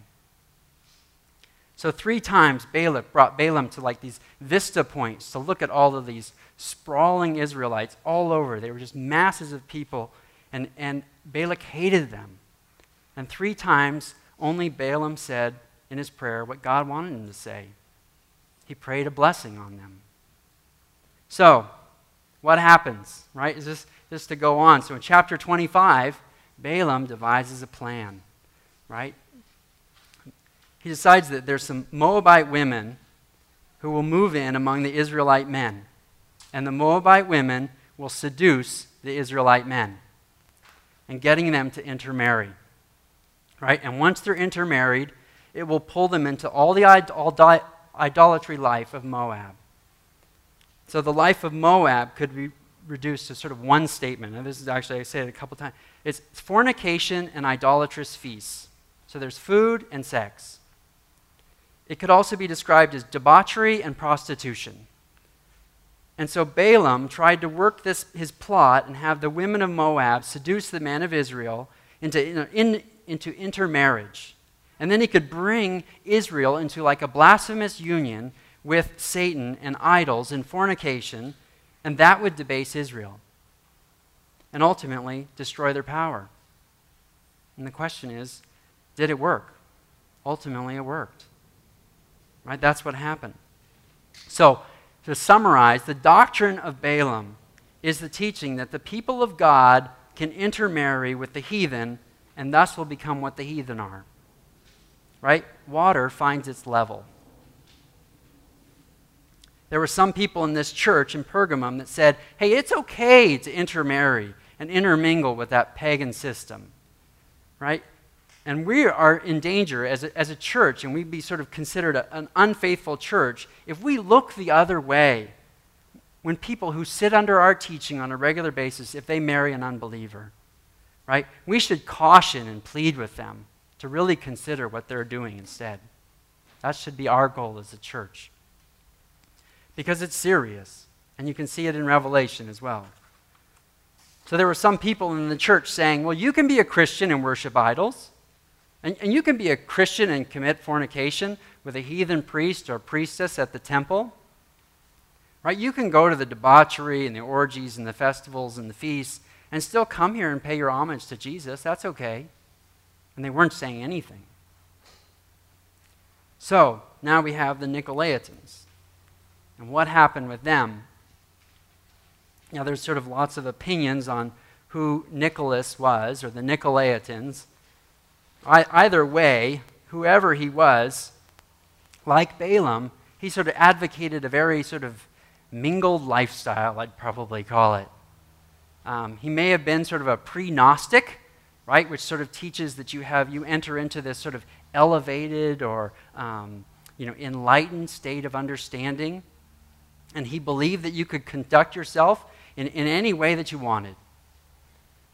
So, 1.77 1.91
three 1.91 2.21
times 2.21 2.65
Balak 2.71 3.11
brought 3.11 3.37
Balaam 3.37 3.67
to 3.69 3.81
like 3.81 3.99
these 3.99 4.21
vista 4.39 4.83
points 4.83 5.31
to 5.31 5.39
look 5.39 5.61
at 5.61 5.69
all 5.69 5.95
of 5.95 6.05
these 6.05 6.31
sprawling 6.55 7.35
Israelites 7.35 7.97
all 8.05 8.31
over. 8.31 8.59
They 8.59 8.71
were 8.71 8.79
just 8.79 8.95
masses 8.95 9.51
of 9.51 9.67
people 9.67 10.11
and, 10.53 10.69
and 10.77 11.03
Balak 11.25 11.63
hated 11.63 12.11
them. 12.11 12.37
And 13.17 13.27
three 13.27 13.53
times 13.53 14.15
only 14.39 14.69
Balaam 14.69 15.17
said 15.17 15.55
in 15.89 15.97
his 15.97 16.09
prayer 16.09 16.43
what 16.43 16.61
God 16.61 16.87
wanted 16.87 17.13
him 17.13 17.27
to 17.27 17.33
say. 17.33 17.67
He 18.65 18.75
prayed 18.75 19.07
a 19.07 19.11
blessing 19.11 19.57
on 19.57 19.77
them. 19.77 19.99
So, 21.29 21.67
what 22.41 22.59
happens, 22.59 23.25
right? 23.33 23.57
Is 23.57 23.65
this, 23.65 23.85
this 24.09 24.27
to 24.27 24.35
go 24.35 24.59
on? 24.59 24.81
So 24.81 24.95
in 24.95 25.01
chapter 25.01 25.37
25, 25.37 26.21
Balaam 26.57 27.05
devises 27.05 27.61
a 27.61 27.67
plan, 27.67 28.21
right? 28.87 29.15
He 30.79 30.89
decides 30.89 31.29
that 31.29 31.45
there's 31.47 31.63
some 31.63 31.87
Moabite 31.91 32.49
women 32.49 32.97
who 33.79 33.89
will 33.89 34.03
move 34.03 34.35
in 34.35 34.55
among 34.55 34.83
the 34.83 34.95
Israelite 34.95 35.49
men. 35.49 35.85
And 36.53 36.65
the 36.65 36.71
Moabite 36.71 37.27
women 37.27 37.69
will 37.97 38.09
seduce 38.09 38.87
the 39.03 39.17
Israelite 39.17 39.67
men 39.67 39.97
and 41.07 41.21
getting 41.21 41.51
them 41.51 41.71
to 41.71 41.85
intermarry. 41.85 42.51
Right? 43.59 43.79
And 43.83 43.99
once 43.99 44.19
they're 44.19 44.35
intermarried, 44.35 45.11
it 45.55 45.63
will 45.63 45.79
pull 45.79 46.09
them 46.09 46.27
into 46.27 46.49
all 46.49 46.73
the 46.73 46.85
idolatry 47.95 48.57
life 48.57 48.93
of 48.93 49.05
Moab. 49.05 49.55
So 50.87 51.01
the 51.01 51.13
life 51.13 51.43
of 51.43 51.53
Moab 51.53 52.15
could 52.15 52.35
be 52.35 52.51
reduced 52.85 53.27
to 53.29 53.35
sort 53.35 53.53
of 53.53 53.61
one 53.61 53.87
statement. 53.87 54.35
And 54.35 54.45
this 54.45 54.61
is 54.61 54.67
actually, 54.67 54.99
I 54.99 55.03
say 55.03 55.21
it 55.21 55.29
a 55.29 55.31
couple 55.31 55.57
times. 55.57 55.73
It's 56.03 56.21
fornication 56.33 57.31
and 57.33 57.45
idolatrous 57.45 58.15
feasts. 58.15 58.67
So 59.07 59.17
there's 59.17 59.37
food 59.37 59.85
and 59.91 60.05
sex. 60.05 60.59
It 61.87 61.99
could 61.99 62.09
also 62.09 62.35
be 62.35 62.47
described 62.47 62.93
as 62.93 63.03
debauchery 63.03 63.81
and 63.81 63.97
prostitution. 63.97 64.87
And 66.17 66.29
so 66.29 66.43
Balaam 66.43 67.07
tried 67.07 67.41
to 67.41 67.49
work 67.49 67.83
this, 67.83 68.05
his 68.13 68.31
plot 68.31 68.87
and 68.87 68.97
have 68.97 69.21
the 69.21 69.29
women 69.29 69.61
of 69.61 69.69
Moab 69.69 70.25
seduce 70.25 70.69
the 70.69 70.79
men 70.81 71.01
of 71.01 71.13
Israel 71.13 71.69
into, 72.01 72.49
in, 72.53 72.83
into 73.07 73.33
intermarriage. 73.37 74.35
And 74.79 74.91
then 74.91 75.01
he 75.01 75.07
could 75.07 75.29
bring 75.29 75.83
Israel 76.03 76.57
into 76.57 76.83
like 76.83 77.01
a 77.01 77.07
blasphemous 77.07 77.79
union 77.79 78.33
with 78.63 78.93
Satan 78.97 79.57
and 79.61 79.77
idols 79.79 80.31
and 80.31 80.45
fornication, 80.45 81.35
and 81.83 81.97
that 81.97 82.21
would 82.21 82.35
debase 82.35 82.75
Israel 82.75 83.19
and 84.51 84.63
ultimately 84.63 85.27
destroy 85.35 85.71
their 85.71 85.83
power. 85.83 86.29
And 87.57 87.67
the 87.67 87.71
question 87.71 88.09
is 88.09 88.41
did 88.95 89.09
it 89.09 89.19
work? 89.19 89.53
Ultimately, 90.25 90.75
it 90.75 90.85
worked. 90.85 91.25
Right? 92.43 92.59
That's 92.59 92.83
what 92.83 92.95
happened. 92.95 93.35
So, 94.27 94.61
to 95.05 95.13
summarize, 95.13 95.83
the 95.83 95.93
doctrine 95.93 96.57
of 96.57 96.81
Balaam 96.81 97.37
is 97.83 97.99
the 97.99 98.09
teaching 98.09 98.55
that 98.55 98.71
the 98.71 98.79
people 98.79 99.21
of 99.21 99.37
God 99.37 99.89
can 100.15 100.31
intermarry 100.31 101.13
with 101.13 101.33
the 101.33 101.39
heathen 101.41 101.99
and 102.35 102.53
thus 102.53 102.77
will 102.77 102.85
become 102.85 103.21
what 103.21 103.37
the 103.37 103.43
heathen 103.43 103.79
are. 103.79 104.05
Right? 105.25 105.43
Water 105.65 106.11
finds 106.11 106.47
its 106.47 106.67
level. 106.67 107.03
There 109.71 109.79
were 109.79 109.87
some 109.87 110.13
people 110.13 110.43
in 110.43 110.53
this 110.53 110.71
church 110.71 111.15
in 111.15 111.23
Pergamum 111.23 111.79
that 111.79 111.87
said, 111.87 112.17
hey, 112.37 112.51
it's 112.51 112.71
okay 112.71 113.35
to 113.39 113.51
intermarry 113.51 114.35
and 114.59 114.69
intermingle 114.69 115.35
with 115.35 115.49
that 115.49 115.73
pagan 115.73 116.13
system. 116.13 116.71
Right? 117.57 117.81
And 118.45 118.67
we 118.67 118.85
are 118.85 119.17
in 119.17 119.39
danger 119.39 119.83
as 119.83 120.03
a, 120.03 120.15
as 120.15 120.29
a 120.29 120.35
church, 120.35 120.83
and 120.83 120.93
we'd 120.93 121.09
be 121.09 121.21
sort 121.21 121.39
of 121.39 121.49
considered 121.49 121.95
a, 121.95 122.15
an 122.15 122.29
unfaithful 122.35 122.95
church 122.95 123.47
if 123.65 123.81
we 123.81 123.97
look 123.97 124.35
the 124.35 124.51
other 124.51 124.79
way 124.79 125.31
when 126.21 126.37
people 126.37 126.73
who 126.73 126.85
sit 126.85 127.15
under 127.15 127.39
our 127.39 127.55
teaching 127.55 127.99
on 127.99 128.11
a 128.11 128.15
regular 128.15 128.51
basis, 128.51 128.93
if 128.93 129.07
they 129.07 129.19
marry 129.19 129.53
an 129.53 129.63
unbeliever, 129.63 130.33
right? 131.07 131.25
We 131.47 131.59
should 131.59 131.87
caution 131.87 132.47
and 132.47 132.63
plead 132.63 132.95
with 132.95 133.15
them 133.15 133.47
to 133.85 133.89
really 133.89 134.15
consider 134.15 134.67
what 134.67 134.87
they're 134.87 135.03
doing 135.03 135.37
instead. 135.37 135.79
That 136.63 136.75
should 136.75 136.97
be 136.97 137.07
our 137.07 137.27
goal 137.27 137.59
as 137.59 137.71
a 137.71 137.77
church. 137.77 138.31
Because 139.75 140.01
it's 140.01 140.15
serious, 140.15 140.87
and 141.19 141.27
you 141.27 141.35
can 141.35 141.45
see 141.45 141.67
it 141.67 141.75
in 141.75 141.85
Revelation 141.85 142.49
as 142.49 142.63
well. 142.63 142.87
So 144.25 144.37
there 144.37 144.47
were 144.47 144.55
some 144.55 144.79
people 144.79 145.11
in 145.11 145.29
the 145.29 145.37
church 145.37 145.69
saying, 145.69 146.03
well, 146.03 146.15
you 146.15 146.33
can 146.33 146.47
be 146.47 146.57
a 146.57 146.63
Christian 146.63 147.11
and 147.11 147.23
worship 147.23 147.55
idols. 147.55 148.09
And, 148.81 148.95
and 149.01 149.13
you 149.13 149.21
can 149.21 149.37
be 149.37 149.51
a 149.51 149.55
Christian 149.55 150.09
and 150.09 150.27
commit 150.27 150.57
fornication 150.57 151.37
with 151.63 151.75
a 151.75 151.81
heathen 151.81 152.23
priest 152.23 152.71
or 152.71 152.79
priestess 152.79 153.37
at 153.37 153.53
the 153.53 153.59
temple. 153.59 154.13
Right? 155.43 155.59
You 155.59 155.71
can 155.71 155.91
go 155.91 156.09
to 156.09 156.15
the 156.15 156.25
debauchery 156.25 157.05
and 157.05 157.15
the 157.15 157.19
orgies 157.19 157.77
and 157.77 157.85
the 157.85 157.93
festivals 157.93 158.57
and 158.57 158.67
the 158.67 158.73
feasts 158.73 159.19
and 159.51 159.61
still 159.61 159.85
come 159.85 160.15
here 160.15 160.31
and 160.31 160.41
pay 160.41 160.57
your 160.57 160.71
homage 160.71 161.05
to 161.05 161.15
Jesus. 161.15 161.61
That's 161.61 161.85
okay. 161.85 162.25
And 163.15 163.23
they 163.23 163.29
weren't 163.29 163.53
saying 163.53 163.83
anything. 163.83 164.23
So, 166.39 166.83
now 167.01 167.21
we 167.21 167.33
have 167.33 167.59
the 167.59 167.65
Nicolaitans. 167.65 168.65
And 169.57 169.69
what 169.69 169.87
happened 169.87 170.29
with 170.29 170.43
them? 170.43 170.83
Now, 172.51 172.63
there's 172.63 172.81
sort 172.81 172.97
of 172.97 173.07
lots 173.07 173.37
of 173.37 173.45
opinions 173.45 174.07
on 174.07 174.31
who 174.69 175.05
Nicholas 175.09 175.79
was, 175.79 176.23
or 176.23 176.29
the 176.29 176.41
Nicolaitans. 176.41 177.45
I, 178.45 178.65
either 178.71 179.05
way, 179.05 179.61
whoever 179.87 180.33
he 180.33 180.49
was, 180.49 181.11
like 182.05 182.37
Balaam, 182.37 182.91
he 183.17 183.29
sort 183.29 183.47
of 183.47 183.53
advocated 183.55 184.25
a 184.25 184.29
very 184.29 184.61
sort 184.61 184.83
of 184.83 185.07
mingled 185.51 186.03
lifestyle, 186.03 186.79
I'd 186.79 186.97
probably 186.97 187.43
call 187.43 187.75
it. 187.75 187.87
Um, 188.85 189.17
he 189.17 189.29
may 189.29 189.49
have 189.49 189.65
been 189.65 189.85
sort 189.85 190.01
of 190.01 190.07
a 190.07 190.17
pre 190.17 190.51
Gnostic, 190.51 191.19
right, 191.65 191.89
which 191.89 192.01
sort 192.01 192.21
of 192.21 192.31
teaches 192.31 192.75
that 192.75 192.93
you 192.93 193.01
have 193.01 193.33
you 193.33 193.43
enter 193.43 193.77
into 193.77 194.01
this 194.01 194.17
sort 194.17 194.35
of 194.35 194.45
elevated 194.73 195.61
or 195.61 195.93
um, 196.15 196.65
you 196.97 197.05
know 197.05 197.15
enlightened 197.19 197.89
state 197.89 198.25
of 198.25 198.35
understanding, 198.35 199.23
and 200.13 200.27
he 200.27 200.39
believed 200.39 200.83
that 200.83 200.93
you 200.93 201.05
could 201.05 201.25
conduct 201.25 201.75
yourself 201.75 202.25
in, 202.55 202.67
in 202.67 202.87
any 202.87 203.13
way 203.13 203.35
that 203.35 203.51
you 203.51 203.57
wanted. 203.57 203.95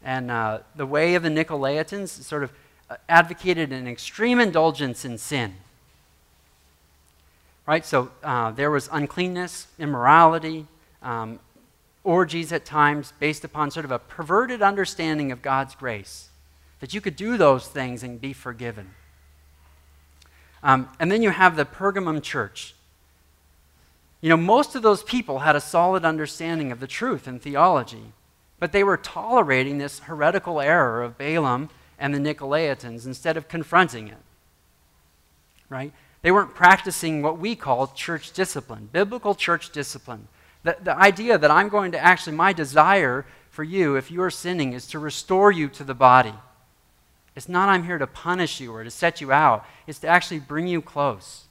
And 0.04 0.30
uh, 0.30 0.60
the 0.74 0.86
way 0.86 1.14
of 1.14 1.22
the 1.22 1.28
Nicolaitans 1.28 2.08
sort 2.08 2.42
of 2.42 2.52
advocated 3.08 3.72
an 3.72 3.86
extreme 3.86 4.40
indulgence 4.40 5.04
in 5.04 5.18
sin. 5.18 5.54
Right? 7.66 7.86
So 7.86 8.10
uh, 8.22 8.50
there 8.50 8.70
was 8.70 8.88
uncleanness, 8.90 9.68
immorality, 9.78 10.66
um, 11.00 11.38
orgies 12.04 12.52
at 12.52 12.64
times 12.64 13.12
based 13.20 13.44
upon 13.44 13.70
sort 13.70 13.84
of 13.84 13.92
a 13.92 13.98
perverted 13.98 14.62
understanding 14.62 15.30
of 15.30 15.42
God's 15.42 15.76
grace. 15.76 16.28
That 16.82 16.92
you 16.92 17.00
could 17.00 17.14
do 17.14 17.36
those 17.36 17.68
things 17.68 18.02
and 18.02 18.20
be 18.20 18.32
forgiven. 18.32 18.90
Um, 20.64 20.88
and 20.98 21.12
then 21.12 21.22
you 21.22 21.30
have 21.30 21.54
the 21.54 21.64
Pergamum 21.64 22.20
church. 22.24 22.74
You 24.20 24.28
know, 24.28 24.36
most 24.36 24.74
of 24.74 24.82
those 24.82 25.04
people 25.04 25.38
had 25.38 25.54
a 25.54 25.60
solid 25.60 26.04
understanding 26.04 26.72
of 26.72 26.80
the 26.80 26.88
truth 26.88 27.28
and 27.28 27.40
theology, 27.40 28.12
but 28.58 28.72
they 28.72 28.82
were 28.82 28.96
tolerating 28.96 29.78
this 29.78 30.00
heretical 30.00 30.60
error 30.60 31.04
of 31.04 31.16
Balaam 31.16 31.70
and 32.00 32.12
the 32.12 32.18
Nicolaitans 32.18 33.06
instead 33.06 33.36
of 33.36 33.46
confronting 33.46 34.08
it. 34.08 34.18
Right? 35.68 35.92
They 36.22 36.32
weren't 36.32 36.52
practicing 36.52 37.22
what 37.22 37.38
we 37.38 37.54
call 37.54 37.86
church 37.86 38.32
discipline, 38.32 38.88
biblical 38.90 39.36
church 39.36 39.70
discipline. 39.70 40.26
The, 40.64 40.76
the 40.82 40.96
idea 40.96 41.38
that 41.38 41.50
I'm 41.52 41.68
going 41.68 41.92
to 41.92 41.98
actually, 42.04 42.34
my 42.34 42.52
desire 42.52 43.24
for 43.50 43.62
you, 43.62 43.94
if 43.94 44.10
you 44.10 44.20
are 44.22 44.30
sinning, 44.32 44.72
is 44.72 44.88
to 44.88 44.98
restore 44.98 45.52
you 45.52 45.68
to 45.68 45.84
the 45.84 45.94
body. 45.94 46.34
It's 47.34 47.48
not 47.48 47.68
I'm 47.68 47.84
here 47.84 47.98
to 47.98 48.06
punish 48.06 48.60
you 48.60 48.72
or 48.74 48.84
to 48.84 48.90
set 48.90 49.20
you 49.20 49.32
out, 49.32 49.64
it's 49.86 49.98
to 50.00 50.08
actually 50.08 50.40
bring 50.40 50.66
you 50.66 50.82
close. 50.82 51.44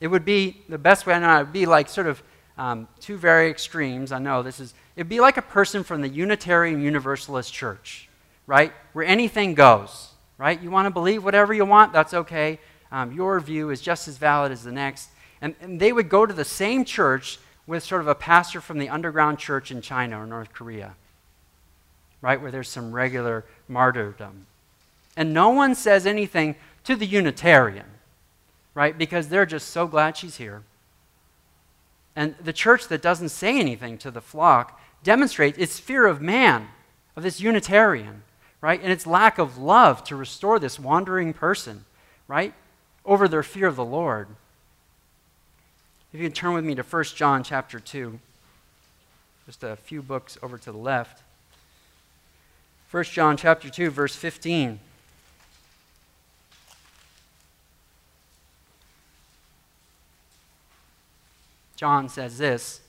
It 0.00 0.08
would 0.08 0.24
be, 0.24 0.62
the 0.68 0.78
best 0.78 1.06
way 1.06 1.14
I 1.14 1.18
know, 1.18 1.36
it 1.36 1.44
would 1.44 1.52
be 1.52 1.66
like 1.66 1.88
sort 1.88 2.06
of 2.06 2.22
um, 2.56 2.86
two 3.00 3.16
very 3.16 3.50
extremes. 3.50 4.12
I 4.12 4.18
know 4.18 4.42
this 4.42 4.60
is, 4.60 4.74
it 4.94 5.00
would 5.00 5.08
be 5.08 5.20
like 5.20 5.36
a 5.36 5.42
person 5.42 5.82
from 5.82 6.02
the 6.02 6.08
Unitarian 6.08 6.82
Universalist 6.82 7.52
Church 7.52 8.08
right? 8.48 8.72
Where 8.94 9.04
anything 9.04 9.54
goes, 9.54 10.08
right? 10.38 10.60
You 10.60 10.70
want 10.72 10.86
to 10.86 10.90
believe 10.90 11.22
whatever 11.22 11.52
you 11.54 11.64
want, 11.64 11.92
that's 11.92 12.14
okay. 12.14 12.58
Um, 12.90 13.12
your 13.12 13.38
view 13.38 13.70
is 13.70 13.80
just 13.80 14.08
as 14.08 14.16
valid 14.16 14.50
as 14.50 14.64
the 14.64 14.72
next. 14.72 15.10
And, 15.40 15.54
and 15.60 15.78
they 15.78 15.92
would 15.92 16.08
go 16.08 16.26
to 16.26 16.32
the 16.32 16.46
same 16.46 16.84
church 16.84 17.38
with 17.66 17.84
sort 17.84 18.00
of 18.00 18.08
a 18.08 18.14
pastor 18.14 18.62
from 18.62 18.78
the 18.78 18.88
underground 18.88 19.38
church 19.38 19.70
in 19.70 19.82
China 19.82 20.18
or 20.20 20.26
North 20.26 20.54
Korea, 20.54 20.96
right? 22.22 22.40
Where 22.40 22.50
there's 22.50 22.70
some 22.70 22.90
regular 22.90 23.44
martyrdom. 23.68 24.46
And 25.16 25.34
no 25.34 25.50
one 25.50 25.74
says 25.74 26.06
anything 26.06 26.56
to 26.84 26.96
the 26.96 27.06
Unitarian, 27.06 27.86
right? 28.74 28.96
Because 28.96 29.28
they're 29.28 29.46
just 29.46 29.68
so 29.68 29.86
glad 29.86 30.16
she's 30.16 30.36
here. 30.36 30.62
And 32.14 32.34
the 32.42 32.52
church 32.52 32.88
that 32.88 33.02
doesn't 33.02 33.28
say 33.30 33.58
anything 33.58 33.98
to 33.98 34.10
the 34.10 34.20
flock 34.20 34.80
demonstrates 35.02 35.58
its 35.58 35.78
fear 35.78 36.06
of 36.06 36.20
man, 36.20 36.68
of 37.16 37.22
this 37.22 37.40
Unitarian 37.40 38.22
right? 38.60 38.80
And 38.82 38.90
its 38.90 39.06
lack 39.06 39.38
of 39.38 39.58
love 39.58 40.04
to 40.04 40.16
restore 40.16 40.58
this 40.58 40.78
wandering 40.78 41.32
person, 41.32 41.84
right? 42.26 42.54
Over 43.04 43.28
their 43.28 43.42
fear 43.42 43.66
of 43.66 43.76
the 43.76 43.84
Lord. 43.84 44.28
If 46.12 46.20
you 46.20 46.28
turn 46.30 46.54
with 46.54 46.64
me 46.64 46.74
to 46.74 46.82
1 46.82 47.04
John 47.14 47.42
chapter 47.42 47.78
2, 47.78 48.18
just 49.46 49.62
a 49.62 49.76
few 49.76 50.02
books 50.02 50.36
over 50.42 50.58
to 50.58 50.72
the 50.72 50.78
left. 50.78 51.22
1 52.90 53.04
John 53.04 53.36
chapter 53.36 53.68
2 53.68 53.90
verse 53.90 54.16
15. 54.16 54.80
John 61.76 62.08
says 62.08 62.38
this, 62.38 62.80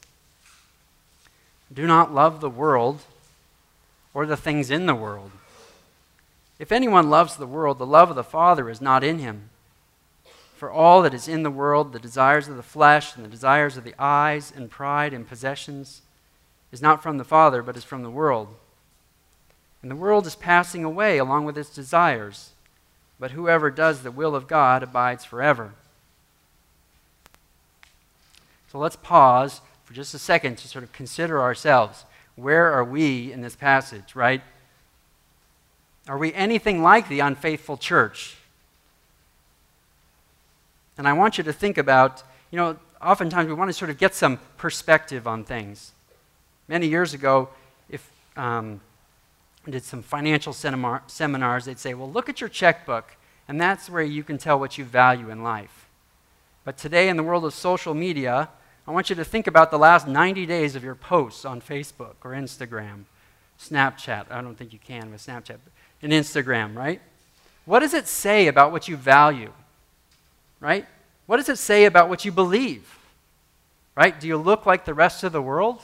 "Do 1.72 1.86
not 1.86 2.14
love 2.14 2.40
the 2.40 2.50
world 2.50 3.02
or 4.14 4.26
the 4.26 4.38
things 4.38 4.72
in 4.72 4.86
the 4.86 4.96
world. 4.96 5.32
If 6.58 6.72
anyone 6.72 7.10
loves 7.10 7.36
the 7.36 7.46
world, 7.46 7.78
the 7.78 7.86
love 7.86 8.10
of 8.10 8.16
the 8.16 8.24
Father 8.24 8.70
is 8.70 8.82
not 8.82 9.04
in 9.04 9.20
him. 9.20 9.50
For 10.56 10.72
all 10.72 11.02
that 11.04 11.14
is 11.14 11.28
in 11.28 11.44
the 11.44 11.52
world, 11.52 11.94
the 11.94 12.00
desires 12.00 12.48
of 12.48 12.58
the 12.58 12.64
flesh 12.64 13.16
and 13.16 13.24
the 13.24 13.30
desires 13.30 13.78
of 13.78 13.84
the 13.84 13.96
eyes 13.98 14.52
and 14.54 14.70
pride 14.70 15.14
and 15.14 15.28
possessions, 15.28 16.02
is 16.72 16.82
not 16.82 17.02
from 17.02 17.18
the 17.18 17.24
Father, 17.24 17.62
but 17.62 17.78
is 17.78 17.84
from 17.84 18.04
the 18.04 18.10
world. 18.10 18.56
And 19.82 19.90
the 19.90 19.96
world 19.96 20.28
is 20.28 20.36
passing 20.36 20.84
away 20.84 21.18
along 21.18 21.46
with 21.46 21.58
its 21.58 21.74
desires, 21.74 22.52
but 23.20 23.32
whoever 23.32 23.72
does 23.72 24.02
the 24.02 24.12
will 24.12 24.36
of 24.36 24.48
God 24.48 24.84
abides 24.84 25.24
forever. 25.24 25.72
So 28.72 28.78
let's 28.78 28.96
pause 28.96 29.62
for 29.86 29.94
just 29.94 30.14
a 30.14 30.20
second 30.20 30.58
to 30.60 30.68
sort 30.68 30.84
of 30.84 30.92
consider 30.92 31.42
ourselves. 31.42 32.06
Where 32.36 32.72
are 32.72 32.84
we 32.84 33.32
in 33.32 33.42
this 33.42 33.56
passage, 33.56 34.16
right? 34.16 34.42
Are 36.08 36.18
we 36.18 36.34
anything 36.34 36.82
like 36.82 37.08
the 37.08 37.20
unfaithful 37.20 37.78
church? 37.78 38.38
And 40.98 41.08
I 41.08 41.14
want 41.14 41.38
you 41.38 41.44
to 41.46 41.54
think 41.54 41.78
about, 41.78 42.24
you 42.52 42.58
know, 42.58 42.78
oftentimes 43.02 43.48
we 43.48 43.54
want 43.54 43.70
to 43.70 43.74
sort 43.74 43.90
of 43.90 43.98
get 43.98 44.14
some 44.14 44.40
perspective 44.58 45.28
on 45.28 45.44
things. 45.44 45.94
Many 46.68 46.88
years 46.88 47.14
ago, 47.14 47.50
if 47.90 48.10
um, 48.36 48.82
Did 49.70 49.84
some 49.84 50.02
financial 50.02 50.54
seminar, 50.54 51.04
seminars, 51.08 51.66
they'd 51.66 51.78
say, 51.78 51.94
well, 51.94 52.12
look 52.12 52.28
at 52.28 52.42
your 52.42 52.50
checkbook, 52.50 53.16
and 53.48 53.62
that's 53.62 53.90
where 53.90 54.02
you 54.02 54.24
can 54.24 54.38
tell 54.38 54.60
what 54.60 54.78
you 54.78 54.86
value 54.86 55.30
in 55.30 55.44
life. 55.44 55.88
But 56.64 56.78
today, 56.78 57.10
in 57.10 57.18
the 57.18 57.24
world 57.24 57.46
of 57.46 57.54
social 57.54 57.94
media, 57.94 58.50
I 58.88 58.92
want 58.92 59.10
you 59.10 59.16
to 59.18 59.24
think 59.24 59.46
about 59.46 59.70
the 59.70 59.78
last 59.78 60.08
90 60.08 60.46
days 60.48 60.76
of 60.76 60.84
your 60.84 60.96
posts 60.96 61.46
on 61.46 61.62
Facebook 61.62 62.16
or 62.24 62.32
Instagram, 62.32 63.04
Snapchat. 63.60 64.32
I 64.32 64.42
don't 64.42 64.56
think 64.56 64.74
you 64.74 64.80
can 64.80 65.12
with 65.12 65.26
Snapchat, 65.26 65.58
and 66.02 66.12
Instagram, 66.12 66.76
right? 66.76 67.02
What 67.66 67.82
does 67.82 67.94
it 67.94 68.08
say 68.08 68.48
about 68.48 68.72
what 68.72 68.88
you 68.88 68.98
value? 68.98 69.52
Right? 70.60 70.88
What 71.28 71.38
does 71.38 71.50
it 71.50 71.60
say 71.60 71.86
about 71.86 72.10
what 72.10 72.26
you 72.26 72.32
believe? 72.32 72.98
Right? 73.96 74.20
Do 74.20 74.28
you 74.28 74.38
look 74.38 74.66
like 74.66 74.86
the 74.86 74.94
rest 74.94 75.24
of 75.24 75.32
the 75.32 75.42
world? 75.42 75.82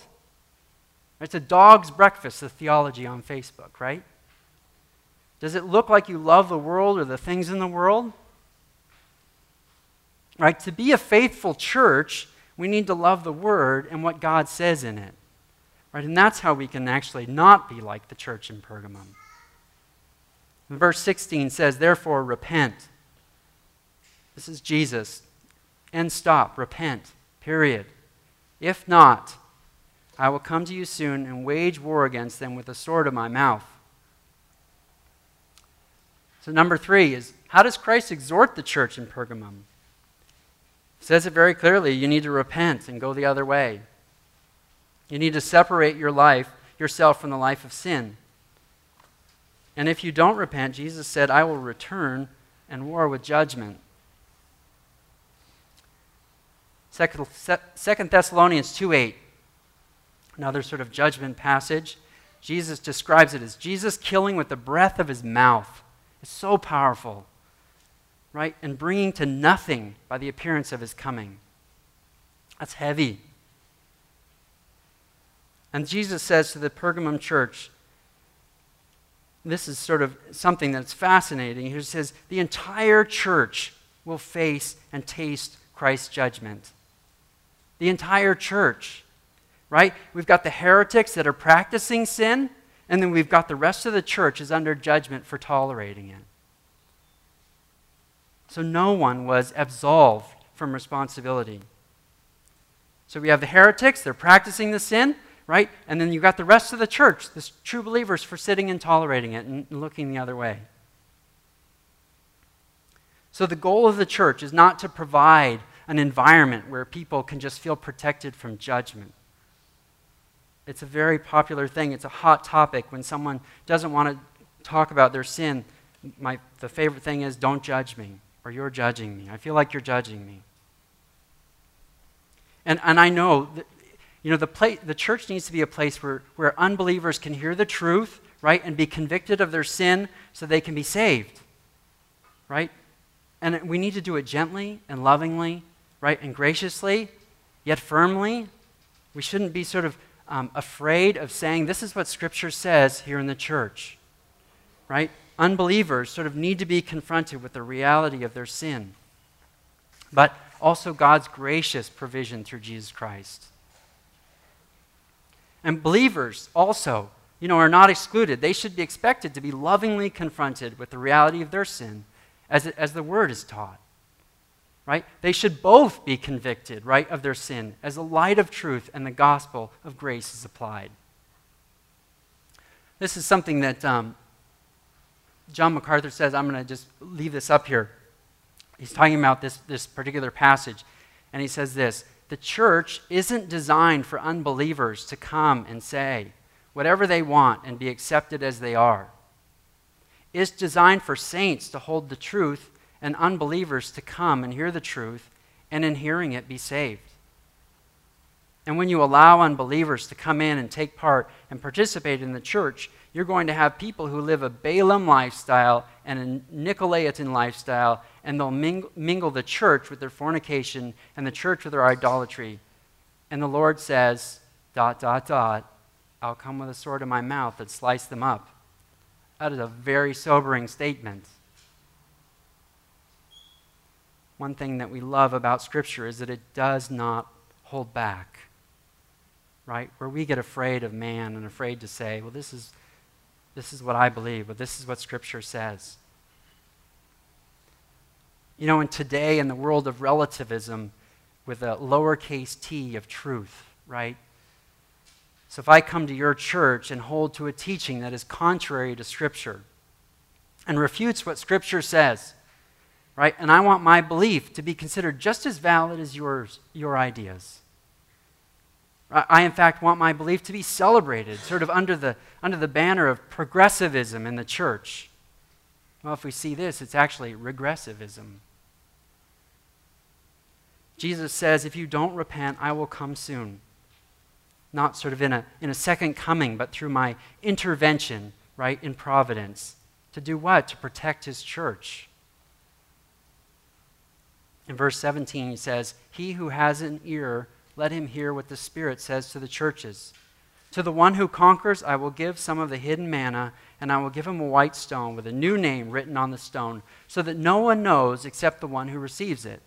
It's 1.26 1.34
a 1.34 1.40
dog's 1.40 1.90
breakfast, 1.90 2.42
the 2.42 2.50
theology 2.50 3.08
on 3.08 3.24
Facebook, 3.24 3.80
right? 3.80 4.04
Does 5.40 5.56
it 5.56 5.66
look 5.66 5.90
like 5.90 6.08
you 6.08 6.20
love 6.20 6.50
the 6.50 6.58
world 6.58 7.00
or 7.00 7.04
the 7.04 7.18
things 7.18 7.50
in 7.50 7.58
the 7.58 7.66
world? 7.66 8.14
Right? 10.38 10.60
To 10.60 10.72
be 10.72 10.92
a 10.92 11.00
faithful 11.00 11.56
church, 11.56 12.28
we 12.58 12.68
need 12.68 12.86
to 12.86 12.94
love 12.94 13.24
the 13.24 13.34
word 13.34 13.88
and 13.90 14.04
what 14.04 14.22
God 14.22 14.48
says 14.48 14.84
in 14.84 15.00
it. 15.00 15.16
Right? 15.92 16.04
And 16.04 16.16
that's 16.16 16.42
how 16.42 16.54
we 16.54 16.68
can 16.68 16.88
actually 16.88 17.26
not 17.26 17.70
be 17.70 17.82
like 17.82 18.08
the 18.08 18.16
church 18.16 18.52
in 18.52 18.62
Pergamum. 18.62 19.16
Verse 20.70 21.00
16 21.00 21.50
says, 21.50 21.80
Therefore, 21.80 22.24
repent. 22.24 22.90
This 24.36 24.48
is 24.48 24.62
Jesus. 24.62 25.24
And 25.92 26.12
stop. 26.12 26.56
Repent. 26.56 27.14
Period. 27.42 27.88
If 28.60 28.88
not, 28.88 29.38
I 30.18 30.30
will 30.30 30.40
come 30.40 30.66
to 30.66 30.74
you 30.74 30.86
soon 30.86 31.26
and 31.26 31.46
wage 31.46 31.80
war 31.80 32.06
against 32.06 32.40
them 32.40 32.56
with 32.56 32.68
the 32.68 32.76
sword 32.76 33.08
of 33.08 33.14
my 33.14 33.28
mouth. 33.28 33.66
So, 36.42 36.52
number 36.52 36.78
three 36.78 37.14
is 37.14 37.34
how 37.50 37.64
does 37.64 37.78
Christ 37.78 38.12
exhort 38.12 38.56
the 38.56 38.64
church 38.64 38.98
in 38.98 39.08
Pergamum? 39.08 39.64
He 41.00 41.06
says 41.06 41.26
it 41.26 41.34
very 41.34 41.54
clearly 41.54 41.92
you 41.92 42.08
need 42.08 42.24
to 42.24 42.32
repent 42.32 42.88
and 42.88 43.02
go 43.02 43.14
the 43.14 43.26
other 43.26 43.46
way. 43.46 43.82
You 45.10 45.20
need 45.20 45.34
to 45.34 45.42
separate 45.42 45.98
your 45.98 46.12
life, 46.12 46.50
yourself, 46.80 47.20
from 47.20 47.30
the 47.30 47.38
life 47.38 47.66
of 47.66 47.74
sin. 47.74 48.18
And 49.78 49.90
if 49.90 50.04
you 50.04 50.12
don't 50.12 50.38
repent, 50.38 50.76
Jesus 50.76 51.08
said, 51.08 51.30
I 51.30 51.44
will 51.44 51.58
return 51.58 52.30
and 52.70 52.88
war 52.88 53.08
with 53.08 53.22
judgment. 53.22 53.80
Second 56.92 58.10
Thessalonians 58.10 58.74
2 58.74 58.94
8 58.94 59.16
another 60.38 60.62
sort 60.62 60.82
of 60.82 60.92
judgment 60.92 61.38
passage. 61.38 61.98
Jesus 62.42 62.80
describes 62.80 63.34
it 63.34 63.42
as 63.42 63.56
Jesus 63.56 63.98
killing 63.98 64.36
with 64.36 64.50
the 64.50 64.56
breath 64.56 65.00
of 65.00 65.08
his 65.08 65.24
mouth. 65.24 65.82
It's 66.22 66.32
so 66.32 66.58
powerful, 66.58 67.26
right? 68.34 68.56
And 68.62 68.78
bringing 68.78 69.14
to 69.14 69.26
nothing 69.26 69.96
by 70.08 70.18
the 70.18 70.30
appearance 70.30 70.72
of 70.72 70.82
his 70.82 70.94
coming. 70.94 71.40
That's 72.60 72.74
heavy. 72.74 73.22
And 75.74 75.88
Jesus 75.88 76.24
says 76.24 76.52
to 76.52 76.60
the 76.60 76.70
Pergamum 76.70 77.20
church, 77.20 77.72
this 79.44 79.68
is 79.68 79.78
sort 79.78 80.02
of 80.02 80.18
something 80.32 80.72
that's 80.72 80.94
fascinating. 80.94 81.72
He 81.72 81.82
says, 81.82 82.14
the 82.30 82.40
entire 82.40 83.04
church 83.04 83.74
will 84.04 84.18
face 84.18 84.76
and 84.92 85.06
taste 85.06 85.58
Christ's 85.76 86.10
judgment. 86.10 86.72
The 87.78 87.90
entire 87.90 88.34
church 88.34 89.04
right? 89.70 89.94
We've 90.14 90.26
got 90.26 90.44
the 90.44 90.50
heretics 90.50 91.14
that 91.14 91.28
are 91.28 91.34
practicing 91.34 92.06
sin, 92.06 92.50
and 92.88 93.02
then 93.02 93.12
we've 93.12 93.30
got 93.30 93.48
the 93.48 93.56
rest 93.56 93.86
of 93.86 93.94
the 93.94 94.02
church 94.02 94.40
is 94.40 94.52
under 94.52 94.76
judgment 94.76 95.26
for 95.26 95.38
tolerating 95.38 96.10
it. 96.10 96.24
So 98.48 98.62
no 98.62 98.94
one 98.94 99.26
was 99.26 99.54
absolved 99.56 100.28
from 100.54 100.74
responsibility. 100.74 101.62
So 103.08 103.20
we 103.20 103.30
have 103.30 103.42
the 103.42 103.48
heretics, 103.48 104.02
they're 104.02 104.14
practicing 104.14 104.72
the 104.72 104.80
sin, 104.80 105.16
right? 105.48 105.70
And 105.88 106.00
then 106.00 106.12
you've 106.14 106.22
got 106.22 106.38
the 106.38 106.46
rest 106.46 106.74
of 106.74 106.80
the 106.80 106.88
church, 106.88 107.30
the 107.32 107.50
true 107.64 107.84
believers, 107.84 108.24
for 108.24 108.38
sitting 108.38 108.70
and 108.70 108.80
tolerating 108.80 109.34
it 109.34 109.46
and 109.46 109.68
looking 109.70 110.12
the 110.12 110.18
other 110.18 110.36
way. 110.36 110.60
So 113.32 113.46
the 113.46 113.56
goal 113.56 113.88
of 113.88 113.98
the 113.98 114.06
church 114.06 114.42
is 114.42 114.54
not 114.54 114.80
to 114.80 114.90
provide 114.90 115.60
an 115.88 116.00
environment 116.00 116.70
where 116.70 116.86
people 116.86 117.22
can 117.22 117.40
just 117.40 117.60
feel 117.60 117.76
protected 117.76 118.36
from 118.36 118.58
judgment. 118.58 119.14
It's 120.68 120.82
a 120.82 120.88
very 120.88 121.20
popular 121.20 121.68
thing. 121.68 121.92
It's 121.92 122.06
a 122.06 122.10
hot 122.10 122.44
topic 122.44 122.92
when 122.92 123.04
someone 123.04 123.40
doesn't 123.66 123.92
want 123.92 124.18
to 124.18 124.20
talk 124.64 124.92
about 124.92 125.14
their 125.14 125.24
sin. 125.24 125.64
My, 126.20 126.40
the 126.60 126.70
favorite 126.70 127.04
thing 127.04 127.22
is, 127.22 127.36
don't 127.36 127.62
judge 127.64 127.98
me, 127.98 128.16
or 128.44 128.52
you're 128.52 128.70
judging 128.70 129.18
me. 129.18 129.30
I 129.32 129.38
feel 129.38 129.54
like 129.54 129.74
you're 129.74 129.82
judging 129.82 130.26
me. 130.26 130.42
And, 132.66 132.80
and 132.84 133.00
I 133.00 133.10
know, 133.10 133.50
that, 133.56 133.68
you 134.24 134.32
know, 134.32 134.38
the, 134.38 134.48
pla- 134.48 134.78
the 134.84 134.96
church 134.96 135.30
needs 135.30 135.46
to 135.46 135.52
be 135.52 135.62
a 135.62 135.68
place 135.68 136.02
where, 136.02 136.24
where 136.36 136.60
unbelievers 136.60 137.20
can 137.20 137.36
hear 137.36 137.54
the 137.54 137.66
truth, 137.66 138.20
right, 138.42 138.62
and 138.66 138.76
be 138.76 138.88
convicted 138.88 139.40
of 139.40 139.52
their 139.52 139.64
sin 139.64 140.10
so 140.34 140.46
they 140.46 140.62
can 140.62 140.74
be 140.74 140.84
saved, 140.84 141.42
right? 142.50 142.72
And 143.40 143.70
we 143.70 143.78
need 143.78 143.94
to 143.94 144.02
do 144.02 144.16
it 144.16 144.24
gently 144.24 144.80
and 144.90 145.04
lovingly, 145.04 145.62
right, 146.02 146.20
and 146.24 146.34
graciously, 146.34 147.10
yet 147.64 147.80
firmly. 147.80 148.48
We 149.14 149.22
shouldn't 149.22 149.54
be 149.54 149.64
sort 149.64 149.86
of 149.86 149.96
um, 150.28 150.50
afraid 150.56 151.18
of 151.18 151.32
saying, 151.32 151.66
This 151.66 151.84
is 151.84 151.96
what 151.96 152.08
Scripture 152.08 152.52
says 152.52 153.02
here 153.02 153.20
in 153.20 153.28
the 153.28 153.36
church. 153.36 153.98
Right? 154.88 155.12
Unbelievers 155.38 156.10
sort 156.10 156.28
of 156.28 156.36
need 156.36 156.60
to 156.60 156.66
be 156.66 156.82
confronted 156.82 157.44
with 157.44 157.54
the 157.54 157.62
reality 157.62 158.24
of 158.24 158.34
their 158.34 158.46
sin, 158.46 158.94
but 160.14 160.34
also 160.62 160.94
God's 160.94 161.28
gracious 161.28 161.90
provision 161.90 162.44
through 162.44 162.60
Jesus 162.60 162.92
Christ. 162.92 163.46
And 165.64 165.82
believers 165.82 166.50
also, 166.56 167.10
you 167.40 167.48
know, 167.48 167.58
are 167.58 167.68
not 167.68 167.90
excluded. 167.90 168.40
They 168.40 168.54
should 168.54 168.76
be 168.76 168.84
expected 168.84 169.34
to 169.34 169.42
be 169.42 169.52
lovingly 169.52 170.10
confronted 170.10 170.80
with 170.80 170.92
the 170.92 170.98
reality 170.98 171.42
of 171.42 171.52
their 171.52 171.66
sin 171.66 172.06
as, 172.50 172.68
as 172.68 172.94
the 172.94 173.04
word 173.04 173.32
is 173.32 173.44
taught 173.44 173.80
right? 174.86 175.06
They 175.22 175.32
should 175.32 175.62
both 175.62 176.06
be 176.06 176.18
convicted, 176.18 176.86
right, 176.86 177.10
of 177.10 177.22
their 177.22 177.34
sin 177.34 177.76
as 177.82 177.96
the 177.96 178.04
light 178.04 178.38
of 178.38 178.52
truth 178.52 178.90
and 178.94 179.06
the 179.06 179.12
gospel 179.12 179.72
of 179.84 179.98
grace 179.98 180.34
is 180.34 180.46
applied. 180.46 180.92
This 183.00 183.18
is 183.18 183.26
something 183.26 183.60
that 183.62 183.84
um, 183.84 184.16
John 185.52 185.74
MacArthur 185.74 186.10
says. 186.10 186.34
I'm 186.34 186.50
going 186.50 186.62
to 186.62 186.68
just 186.68 186.88
leave 187.00 187.32
this 187.32 187.50
up 187.50 187.68
here. 187.68 187.92
He's 188.80 188.94
talking 188.94 189.18
about 189.18 189.42
this, 189.42 189.58
this 189.68 189.88
particular 189.88 190.32
passage, 190.32 190.84
and 191.34 191.42
he 191.42 191.48
says 191.48 191.74
this 191.74 192.06
The 192.30 192.38
church 192.38 193.02
isn't 193.10 193.50
designed 193.50 194.06
for 194.06 194.20
unbelievers 194.20 195.06
to 195.08 195.16
come 195.16 195.66
and 195.68 195.84
say 195.84 196.34
whatever 196.74 197.08
they 197.08 197.22
want 197.22 197.62
and 197.66 197.80
be 197.80 197.90
accepted 197.90 198.44
as 198.44 198.60
they 198.60 198.76
are. 198.76 199.10
It's 200.34 200.52
designed 200.52 201.02
for 201.02 201.16
saints 201.16 201.70
to 201.70 201.80
hold 201.80 202.10
the 202.10 202.18
truth 202.18 202.70
and 203.02 203.16
unbelievers 203.18 203.92
to 203.92 204.02
come 204.02 204.44
and 204.44 204.54
hear 204.54 204.72
the 204.72 204.82
truth 204.82 205.30
and 205.72 205.84
in 205.84 205.96
hearing 205.96 206.34
it 206.34 206.48
be 206.48 206.58
saved. 206.58 207.02
And 208.66 208.78
when 208.78 208.90
you 208.90 209.04
allow 209.04 209.42
unbelievers 209.42 210.08
to 210.08 210.16
come 210.16 210.42
in 210.42 210.58
and 210.58 210.72
take 210.72 210.98
part 210.98 211.30
and 211.52 211.62
participate 211.62 212.22
in 212.22 212.34
the 212.34 212.40
church, 212.40 212.90
you're 213.14 213.24
going 213.24 213.48
to 213.48 213.54
have 213.54 213.78
people 213.78 214.08
who 214.08 214.20
live 214.20 214.42
a 214.44 214.50
Balaam 214.50 215.08
lifestyle 215.08 215.86
and 216.04 216.44
a 216.52 216.56
Nicolaitan 216.56 217.32
lifestyle, 217.32 218.04
and 218.24 218.40
they'll 218.40 218.52
mingle, 218.52 218.92
mingle 218.96 219.32
the 219.32 219.44
church 219.44 219.90
with 219.90 220.00
their 220.00 220.10
fornication 220.10 220.94
and 221.16 221.26
the 221.26 221.32
church 221.32 221.64
with 221.64 221.72
their 221.72 221.86
idolatry. 221.86 222.60
And 223.30 223.42
the 223.42 223.48
Lord 223.48 223.80
says, 223.80 224.40
dot, 224.74 225.00
dot, 225.00 225.28
dot, 225.28 225.72
I'll 226.22 226.36
come 226.36 226.58
with 226.58 226.70
a 226.70 226.74
sword 226.74 227.04
in 227.04 227.10
my 227.10 227.22
mouth 227.22 227.60
and 227.60 227.70
slice 227.70 228.06
them 228.06 228.24
up. 228.24 228.50
That 229.40 229.52
is 229.52 229.60
a 229.60 229.68
very 229.68 230.14
sobering 230.14 230.68
statement. 230.68 231.26
One 234.38 234.56
thing 234.56 234.80
that 234.80 234.90
we 234.90 235.00
love 235.00 235.34
about 235.34 235.62
Scripture 235.62 236.08
is 236.08 236.20
that 236.20 236.30
it 236.30 236.42
does 236.54 236.92
not 236.92 237.28
hold 237.64 237.94
back, 237.94 238.40
right? 239.66 239.90
Where 239.98 240.10
we 240.10 240.26
get 240.26 240.38
afraid 240.38 240.84
of 240.84 240.94
man 240.94 241.36
and 241.36 241.46
afraid 241.46 241.80
to 241.82 241.88
say, 241.88 242.22
well, 242.22 242.32
this 242.32 242.54
is, 242.54 242.72
this 243.56 243.72
is 243.72 243.82
what 243.82 243.96
I 243.96 244.10
believe, 244.10 244.48
but 244.48 244.58
this 244.58 244.80
is 244.80 244.88
what 244.88 245.00
Scripture 245.00 245.42
says. 245.42 245.98
You 248.58 248.68
know, 248.68 248.80
and 248.80 248.92
today 248.92 249.40
in 249.40 249.48
the 249.48 249.56
world 249.56 249.88
of 249.88 250.02
relativism, 250.02 250.92
with 251.46 251.62
a 251.62 251.76
lowercase 251.78 252.60
t 252.60 252.96
of 252.96 253.08
truth, 253.08 253.66
right? 253.88 254.18
So 255.48 255.60
if 255.60 255.70
I 255.70 255.80
come 255.80 256.08
to 256.08 256.14
your 256.14 256.34
church 256.34 256.92
and 256.92 257.02
hold 257.02 257.34
to 257.36 257.48
a 257.48 257.52
teaching 257.52 258.00
that 258.00 258.14
is 258.14 258.24
contrary 258.24 258.96
to 258.96 259.04
Scripture 259.04 259.62
and 260.68 260.80
refutes 260.80 261.26
what 261.26 261.38
Scripture 261.38 261.82
says, 261.82 262.34
right? 263.16 263.36
And 263.40 263.52
I 263.52 263.60
want 263.62 263.84
my 263.84 264.02
belief 264.02 264.54
to 264.54 264.62
be 264.62 264.74
considered 264.74 265.20
just 265.20 265.46
as 265.46 265.58
valid 265.58 266.00
as 266.00 266.16
yours, 266.16 266.60
your 266.74 266.98
ideas. 266.98 267.60
I, 269.12 269.44
in 269.44 269.52
fact, 269.52 269.82
want 269.82 270.00
my 270.00 270.14
belief 270.14 270.44
to 270.44 270.52
be 270.52 270.62
celebrated, 270.62 271.40
sort 271.40 271.62
of 271.62 271.70
under 271.70 271.96
the, 271.96 272.16
under 272.42 272.58
the 272.58 272.68
banner 272.68 273.08
of 273.08 273.30
progressivism 273.30 274.26
in 274.26 274.36
the 274.36 274.44
church. 274.44 275.10
Well, 276.04 276.14
if 276.14 276.24
we 276.24 276.32
see 276.32 276.56
this, 276.56 276.82
it's 276.82 276.96
actually 276.96 277.34
regressivism. 277.34 278.40
Jesus 280.98 281.32
says, 281.32 281.66
If 281.66 281.76
you 281.76 281.88
don't 281.88 282.16
repent, 282.16 282.58
I 282.60 282.72
will 282.72 282.88
come 282.88 283.16
soon. 283.16 283.62
Not 284.74 284.98
sort 284.98 285.14
of 285.14 285.22
in 285.22 285.32
a, 285.32 285.46
in 285.62 285.70
a 285.70 285.76
second 285.76 286.16
coming, 286.16 286.58
but 286.58 286.72
through 286.72 286.90
my 286.90 287.16
intervention, 287.44 288.34
right, 288.58 288.80
in 288.84 288.96
providence. 288.96 289.76
To 290.14 290.22
do 290.22 290.38
what? 290.38 290.68
To 290.70 290.78
protect 290.78 291.26
his 291.26 291.44
church. 291.44 292.10
In 294.68 294.76
verse 294.76 294.98
17, 294.98 295.52
he 295.52 295.56
says, 295.56 295.94
He 296.10 296.34
who 296.34 296.50
has 296.50 296.82
an 296.82 297.00
ear, 297.06 297.48
let 297.76 297.92
him 297.92 298.08
hear 298.08 298.34
what 298.34 298.48
the 298.48 298.58
Spirit 298.58 299.00
says 299.00 299.30
to 299.32 299.40
the 299.40 299.48
churches. 299.48 300.14
To 300.72 300.82
the 300.82 300.92
one 300.92 301.14
who 301.14 301.28
conquers, 301.28 301.84
I 301.84 301.96
will 301.96 302.10
give 302.10 302.40
some 302.40 302.60
of 302.60 302.70
the 302.70 302.78
hidden 302.78 303.10
manna, 303.10 303.54
and 303.80 303.92
I 303.92 303.98
will 303.98 304.10
give 304.10 304.28
him 304.28 304.40
a 304.40 304.48
white 304.48 304.76
stone 304.76 305.16
with 305.16 305.28
a 305.28 305.32
new 305.32 305.58
name 305.58 305.92
written 305.92 306.18
on 306.18 306.32
the 306.32 306.38
stone, 306.38 306.82
so 307.08 307.22
that 307.22 307.38
no 307.38 307.60
one 307.60 307.84
knows 307.84 308.26
except 308.26 308.60
the 308.60 308.68
one 308.68 308.88
who 308.88 309.00
receives 309.00 309.46
it. 309.46 309.62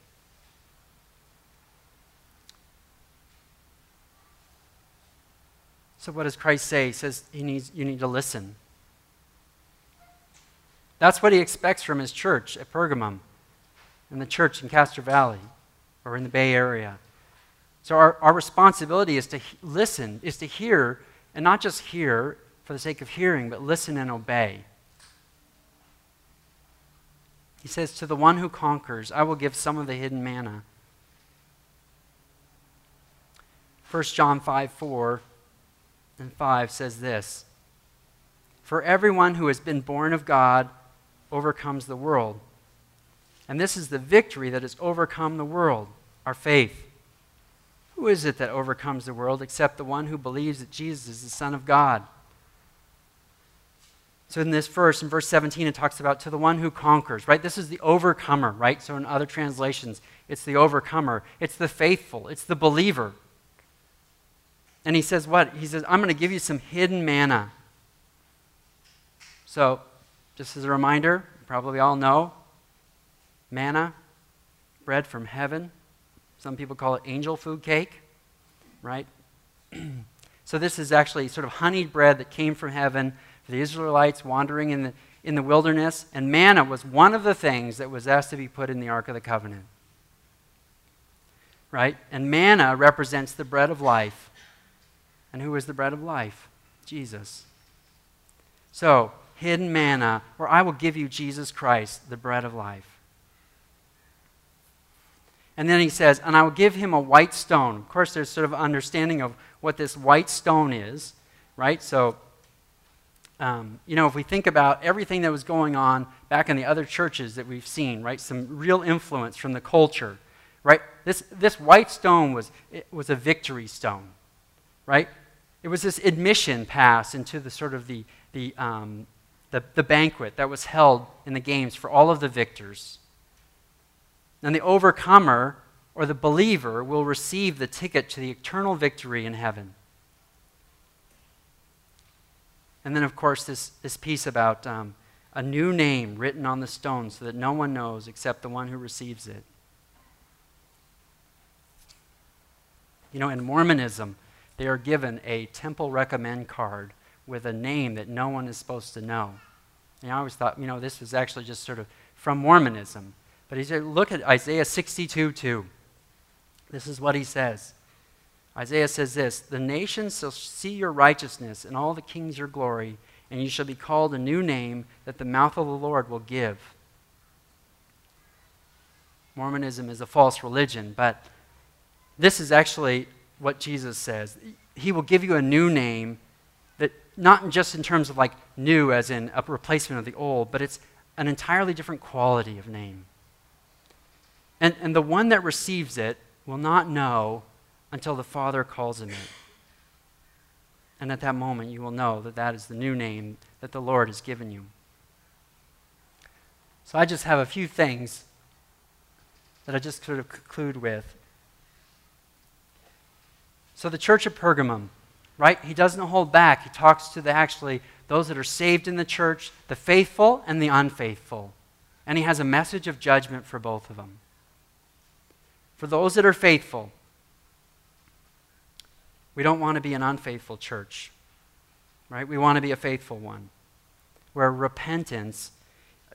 So, 5.98 6.12
what 6.12 6.24
does 6.24 6.36
Christ 6.36 6.66
say? 6.66 6.86
He 6.86 6.92
says 6.92 7.24
he 7.32 7.42
needs, 7.42 7.70
you 7.74 7.84
need 7.84 8.00
to 8.00 8.06
listen. 8.06 8.54
That's 10.98 11.22
what 11.22 11.32
he 11.32 11.38
expects 11.38 11.82
from 11.82 11.98
his 11.98 12.12
church 12.12 12.56
at 12.56 12.72
Pergamum 12.72 13.20
and 14.10 14.20
the 14.20 14.26
church 14.26 14.62
in 14.62 14.68
Castro 14.68 15.02
Valley 15.02 15.40
or 16.04 16.16
in 16.16 16.22
the 16.22 16.28
Bay 16.28 16.54
Area. 16.54 16.98
So, 17.82 17.96
our, 17.96 18.16
our 18.20 18.32
responsibility 18.32 19.16
is 19.16 19.26
to 19.28 19.38
he- 19.38 19.56
listen, 19.62 20.20
is 20.22 20.36
to 20.38 20.46
hear, 20.46 21.00
and 21.34 21.42
not 21.42 21.60
just 21.60 21.80
hear 21.80 22.36
for 22.64 22.72
the 22.72 22.78
sake 22.78 23.00
of 23.00 23.10
hearing, 23.10 23.48
but 23.48 23.62
listen 23.62 23.96
and 23.96 24.10
obey. 24.10 24.64
He 27.62 27.68
says, 27.68 27.94
To 27.94 28.06
the 28.06 28.16
one 28.16 28.38
who 28.38 28.48
conquers, 28.48 29.10
I 29.10 29.22
will 29.22 29.36
give 29.36 29.54
some 29.54 29.78
of 29.78 29.86
the 29.86 29.94
hidden 29.94 30.22
manna. 30.22 30.62
1 33.90 34.02
John 34.02 34.40
5 34.40 34.70
4 34.70 35.20
and 36.18 36.32
5 36.32 36.70
says 36.70 37.00
this 37.00 37.44
For 38.62 38.82
everyone 38.82 39.36
who 39.36 39.46
has 39.46 39.60
been 39.60 39.80
born 39.80 40.12
of 40.12 40.24
God 40.24 40.68
overcomes 41.32 41.86
the 41.86 41.96
world. 41.96 42.40
And 43.48 43.58
this 43.58 43.76
is 43.76 43.88
the 43.88 43.98
victory 43.98 44.50
that 44.50 44.62
has 44.62 44.76
overcome 44.78 45.38
the 45.38 45.44
world, 45.44 45.88
our 46.26 46.34
faith. 46.34 46.84
Who 47.96 48.06
is 48.06 48.24
it 48.24 48.38
that 48.38 48.50
overcomes 48.50 49.06
the 49.06 49.14
world 49.14 49.40
except 49.40 49.78
the 49.78 49.84
one 49.84 50.06
who 50.06 50.18
believes 50.18 50.60
that 50.60 50.70
Jesus 50.70 51.08
is 51.08 51.22
the 51.24 51.30
Son 51.30 51.54
of 51.54 51.64
God? 51.64 52.04
So, 54.28 54.42
in 54.42 54.50
this 54.50 54.66
verse, 54.66 55.02
in 55.02 55.08
verse 55.08 55.26
17, 55.26 55.66
it 55.66 55.74
talks 55.74 55.98
about 55.98 56.20
to 56.20 56.30
the 56.30 56.36
one 56.36 56.58
who 56.58 56.70
conquers, 56.70 57.26
right? 57.26 57.42
This 57.42 57.56
is 57.56 57.70
the 57.70 57.80
overcomer, 57.80 58.52
right? 58.52 58.82
So, 58.82 58.94
in 58.94 59.06
other 59.06 59.24
translations, 59.24 60.02
it's 60.28 60.44
the 60.44 60.54
overcomer, 60.54 61.22
it's 61.40 61.56
the 61.56 61.66
faithful, 61.66 62.28
it's 62.28 62.44
the 62.44 62.54
believer. 62.54 63.14
And 64.84 64.94
he 64.94 65.00
says, 65.00 65.26
What? 65.26 65.54
He 65.54 65.66
says, 65.66 65.82
I'm 65.88 66.00
going 66.00 66.14
to 66.14 66.20
give 66.20 66.30
you 66.30 66.38
some 66.38 66.58
hidden 66.58 67.06
manna. 67.06 67.52
So, 69.46 69.80
just 70.36 70.58
as 70.58 70.64
a 70.64 70.70
reminder, 70.70 71.24
probably 71.46 71.78
all 71.78 71.96
know 71.96 72.32
manna, 73.50 73.94
bread 74.84 75.06
from 75.06 75.26
heaven. 75.26 75.70
Some 76.38 76.56
people 76.56 76.76
call 76.76 76.94
it 76.94 77.02
angel 77.04 77.36
food 77.36 77.62
cake, 77.62 78.00
right? 78.82 79.06
so, 80.44 80.58
this 80.58 80.78
is 80.78 80.92
actually 80.92 81.28
sort 81.28 81.44
of 81.44 81.52
honeyed 81.52 81.92
bread 81.92 82.18
that 82.18 82.30
came 82.30 82.54
from 82.54 82.70
heaven 82.70 83.12
for 83.42 83.52
the 83.52 83.60
Israelites 83.60 84.24
wandering 84.24 84.70
in 84.70 84.82
the, 84.82 84.92
in 85.24 85.34
the 85.34 85.42
wilderness. 85.42 86.06
And 86.12 86.30
manna 86.30 86.64
was 86.64 86.84
one 86.84 87.14
of 87.14 87.22
the 87.22 87.34
things 87.34 87.78
that 87.78 87.90
was 87.90 88.06
asked 88.06 88.30
to 88.30 88.36
be 88.36 88.48
put 88.48 88.70
in 88.70 88.80
the 88.80 88.88
Ark 88.88 89.08
of 89.08 89.14
the 89.14 89.20
Covenant. 89.20 89.64
Right? 91.70 91.96
And 92.10 92.30
manna 92.30 92.76
represents 92.76 93.32
the 93.32 93.44
bread 93.44 93.70
of 93.70 93.80
life. 93.80 94.30
And 95.32 95.42
who 95.42 95.54
is 95.56 95.66
the 95.66 95.74
bread 95.74 95.92
of 95.92 96.02
life? 96.02 96.48
Jesus. 96.86 97.44
So, 98.72 99.12
hidden 99.34 99.72
manna, 99.72 100.22
or 100.38 100.48
I 100.48 100.62
will 100.62 100.72
give 100.72 100.96
you 100.96 101.08
Jesus 101.08 101.52
Christ, 101.52 102.10
the 102.10 102.16
bread 102.16 102.44
of 102.44 102.54
life. 102.54 102.97
And 105.58 105.68
then 105.68 105.80
he 105.80 105.88
says, 105.88 106.20
and 106.24 106.36
I 106.36 106.42
will 106.44 106.52
give 106.52 106.76
him 106.76 106.94
a 106.94 107.00
white 107.00 107.34
stone. 107.34 107.76
Of 107.78 107.88
course, 107.88 108.14
there's 108.14 108.28
sort 108.28 108.44
of 108.44 108.54
understanding 108.54 109.20
of 109.20 109.34
what 109.60 109.76
this 109.76 109.96
white 109.96 110.30
stone 110.30 110.72
is, 110.72 111.14
right? 111.56 111.82
So, 111.82 112.16
um, 113.40 113.80
you 113.84 113.96
know, 113.96 114.06
if 114.06 114.14
we 114.14 114.22
think 114.22 114.46
about 114.46 114.84
everything 114.84 115.22
that 115.22 115.32
was 115.32 115.42
going 115.42 115.74
on 115.74 116.06
back 116.28 116.48
in 116.48 116.56
the 116.56 116.64
other 116.64 116.84
churches 116.84 117.34
that 117.34 117.48
we've 117.48 117.66
seen, 117.66 118.04
right? 118.04 118.20
Some 118.20 118.56
real 118.56 118.82
influence 118.82 119.36
from 119.36 119.52
the 119.52 119.60
culture, 119.60 120.18
right? 120.62 120.80
This, 121.04 121.24
this 121.32 121.58
white 121.58 121.90
stone 121.90 122.34
was, 122.34 122.52
was 122.92 123.10
a 123.10 123.16
victory 123.16 123.66
stone, 123.66 124.10
right? 124.86 125.08
It 125.64 125.68
was 125.68 125.82
this 125.82 125.98
admission 125.98 126.66
pass 126.66 127.16
into 127.16 127.40
the 127.40 127.50
sort 127.50 127.74
of 127.74 127.88
the, 127.88 128.04
the, 128.32 128.54
um, 128.58 129.08
the, 129.50 129.64
the 129.74 129.82
banquet 129.82 130.36
that 130.36 130.48
was 130.48 130.66
held 130.66 131.06
in 131.26 131.34
the 131.34 131.40
games 131.40 131.74
for 131.74 131.90
all 131.90 132.10
of 132.10 132.20
the 132.20 132.28
victors. 132.28 133.00
And 134.42 134.54
the 134.54 134.60
overcomer 134.60 135.56
or 135.94 136.06
the 136.06 136.14
believer 136.14 136.84
will 136.84 137.04
receive 137.04 137.58
the 137.58 137.66
ticket 137.66 138.08
to 138.10 138.20
the 138.20 138.30
eternal 138.30 138.76
victory 138.76 139.26
in 139.26 139.34
heaven. 139.34 139.74
And 142.84 142.94
then, 142.94 143.02
of 143.02 143.16
course, 143.16 143.44
this, 143.44 143.72
this 143.82 143.96
piece 143.96 144.26
about 144.26 144.66
um, 144.66 144.94
a 145.34 145.42
new 145.42 145.72
name 145.72 146.16
written 146.16 146.46
on 146.46 146.60
the 146.60 146.66
stone 146.66 147.10
so 147.10 147.24
that 147.24 147.34
no 147.34 147.52
one 147.52 147.74
knows 147.74 148.08
except 148.08 148.42
the 148.42 148.48
one 148.48 148.68
who 148.68 148.78
receives 148.78 149.26
it. 149.26 149.42
You 153.12 153.20
know, 153.20 153.28
in 153.28 153.42
Mormonism, 153.42 154.16
they 154.56 154.66
are 154.66 154.76
given 154.76 155.20
a 155.24 155.46
temple 155.46 155.90
recommend 155.90 156.48
card 156.48 156.92
with 157.26 157.44
a 157.44 157.52
name 157.52 157.94
that 157.94 158.08
no 158.08 158.28
one 158.28 158.48
is 158.48 158.56
supposed 158.56 158.94
to 158.94 159.00
know. 159.00 159.34
And 160.02 160.12
I 160.12 160.18
always 160.18 160.34
thought, 160.34 160.58
you 160.58 160.66
know, 160.66 160.80
this 160.80 161.00
was 161.00 161.12
actually 161.12 161.44
just 161.44 161.64
sort 161.64 161.78
of 161.78 161.86
from 162.14 162.38
Mormonism. 162.38 163.14
But 163.48 163.58
he 163.58 163.64
said, 163.64 163.84
look 163.84 164.12
at 164.12 164.22
Isaiah 164.22 164.64
62 164.64 165.32
2. 165.32 165.66
This 166.70 166.86
is 166.86 167.00
what 167.00 167.14
he 167.14 167.24
says. 167.24 167.74
Isaiah 168.56 168.88
says 168.88 169.14
this 169.14 169.40
The 169.40 169.58
nations 169.58 170.18
shall 170.18 170.30
see 170.30 170.74
your 170.74 170.92
righteousness, 170.92 171.64
and 171.64 171.76
all 171.76 171.94
the 171.94 172.02
kings 172.02 172.38
your 172.38 172.48
glory, 172.48 172.98
and 173.30 173.42
you 173.42 173.48
shall 173.48 173.64
be 173.64 173.74
called 173.74 174.14
a 174.14 174.18
new 174.18 174.42
name 174.42 174.84
that 175.04 175.18
the 175.18 175.24
mouth 175.24 175.56
of 175.56 175.66
the 175.66 175.72
Lord 175.72 176.10
will 176.10 176.18
give. 176.18 176.58
Mormonism 179.34 179.88
is 179.88 180.00
a 180.00 180.06
false 180.06 180.42
religion, 180.42 180.92
but 180.96 181.24
this 182.18 182.40
is 182.40 182.50
actually 182.50 183.06
what 183.38 183.60
Jesus 183.60 183.96
says. 183.96 184.36
He 184.74 184.90
will 184.90 185.02
give 185.02 185.22
you 185.22 185.36
a 185.36 185.42
new 185.42 185.70
name 185.70 186.18
that, 186.78 186.90
not 187.16 187.48
just 187.50 187.76
in 187.76 187.84
terms 187.84 188.10
of 188.10 188.16
like 188.16 188.32
new 188.56 188.92
as 188.92 189.10
in 189.10 189.30
a 189.34 189.42
replacement 189.46 190.00
of 190.00 190.04
the 190.04 190.14
old, 190.14 190.50
but 190.50 190.60
it's 190.60 190.80
an 191.16 191.28
entirely 191.28 191.72
different 191.72 192.00
quality 192.00 192.58
of 192.58 192.66
name. 192.66 193.04
And, 194.60 194.74
and 194.80 194.94
the 194.94 195.02
one 195.02 195.28
that 195.28 195.42
receives 195.44 195.96
it 195.96 196.16
will 196.46 196.58
not 196.58 196.88
know 196.88 197.42
until 197.92 198.16
the 198.16 198.24
Father 198.24 198.64
calls 198.64 199.00
him 199.00 199.10
it. 199.10 199.16
And 201.00 201.12
at 201.12 201.20
that 201.20 201.34
moment, 201.34 201.70
you 201.70 201.80
will 201.80 201.92
know 201.92 202.20
that 202.22 202.34
that 202.34 202.54
is 202.54 202.66
the 202.66 202.74
new 202.74 202.94
name 202.94 203.36
that 203.60 203.70
the 203.70 203.80
Lord 203.80 204.08
has 204.08 204.20
given 204.20 204.50
you. 204.50 204.64
So 206.84 206.98
I 206.98 207.04
just 207.04 207.24
have 207.24 207.38
a 207.38 207.46
few 207.46 207.68
things 207.68 208.24
that 209.66 209.74
I 209.74 209.78
just 209.78 210.04
sort 210.04 210.18
of 210.18 210.28
conclude 210.28 210.78
with. 210.78 211.14
So 213.74 213.88
the 213.88 213.98
church 213.98 214.26
of 214.26 214.34
Pergamum, 214.34 214.88
right? 215.36 215.62
He 215.64 215.74
doesn't 215.74 216.00
hold 216.00 216.32
back. 216.32 216.64
He 216.64 216.70
talks 216.70 217.08
to 217.10 217.22
the 217.22 217.30
actually 217.30 217.80
those 218.08 218.26
that 218.26 218.38
are 218.38 218.44
saved 218.44 218.88
in 218.88 218.96
the 218.96 219.04
church, 219.04 219.52
the 219.68 219.76
faithful 219.76 220.42
and 220.46 220.60
the 220.60 220.68
unfaithful. 220.68 221.52
And 222.06 222.18
he 222.18 222.24
has 222.24 222.40
a 222.40 222.44
message 222.44 222.88
of 222.88 222.98
judgment 222.98 223.44
for 223.46 223.58
both 223.58 223.88
of 223.88 223.96
them 223.96 224.18
for 225.78 225.86
those 225.86 226.14
that 226.14 226.26
are 226.26 226.34
faithful. 226.34 226.92
We 229.34 229.42
don't 229.42 229.60
want 229.60 229.76
to 229.76 229.80
be 229.80 229.94
an 229.94 230.02
unfaithful 230.02 230.56
church, 230.56 231.12
right? 232.10 232.26
We 232.26 232.36
want 232.36 232.56
to 232.56 232.60
be 232.60 232.72
a 232.72 232.76
faithful 232.76 233.16
one 233.16 233.48
where 234.34 234.52
repentance, 234.52 235.52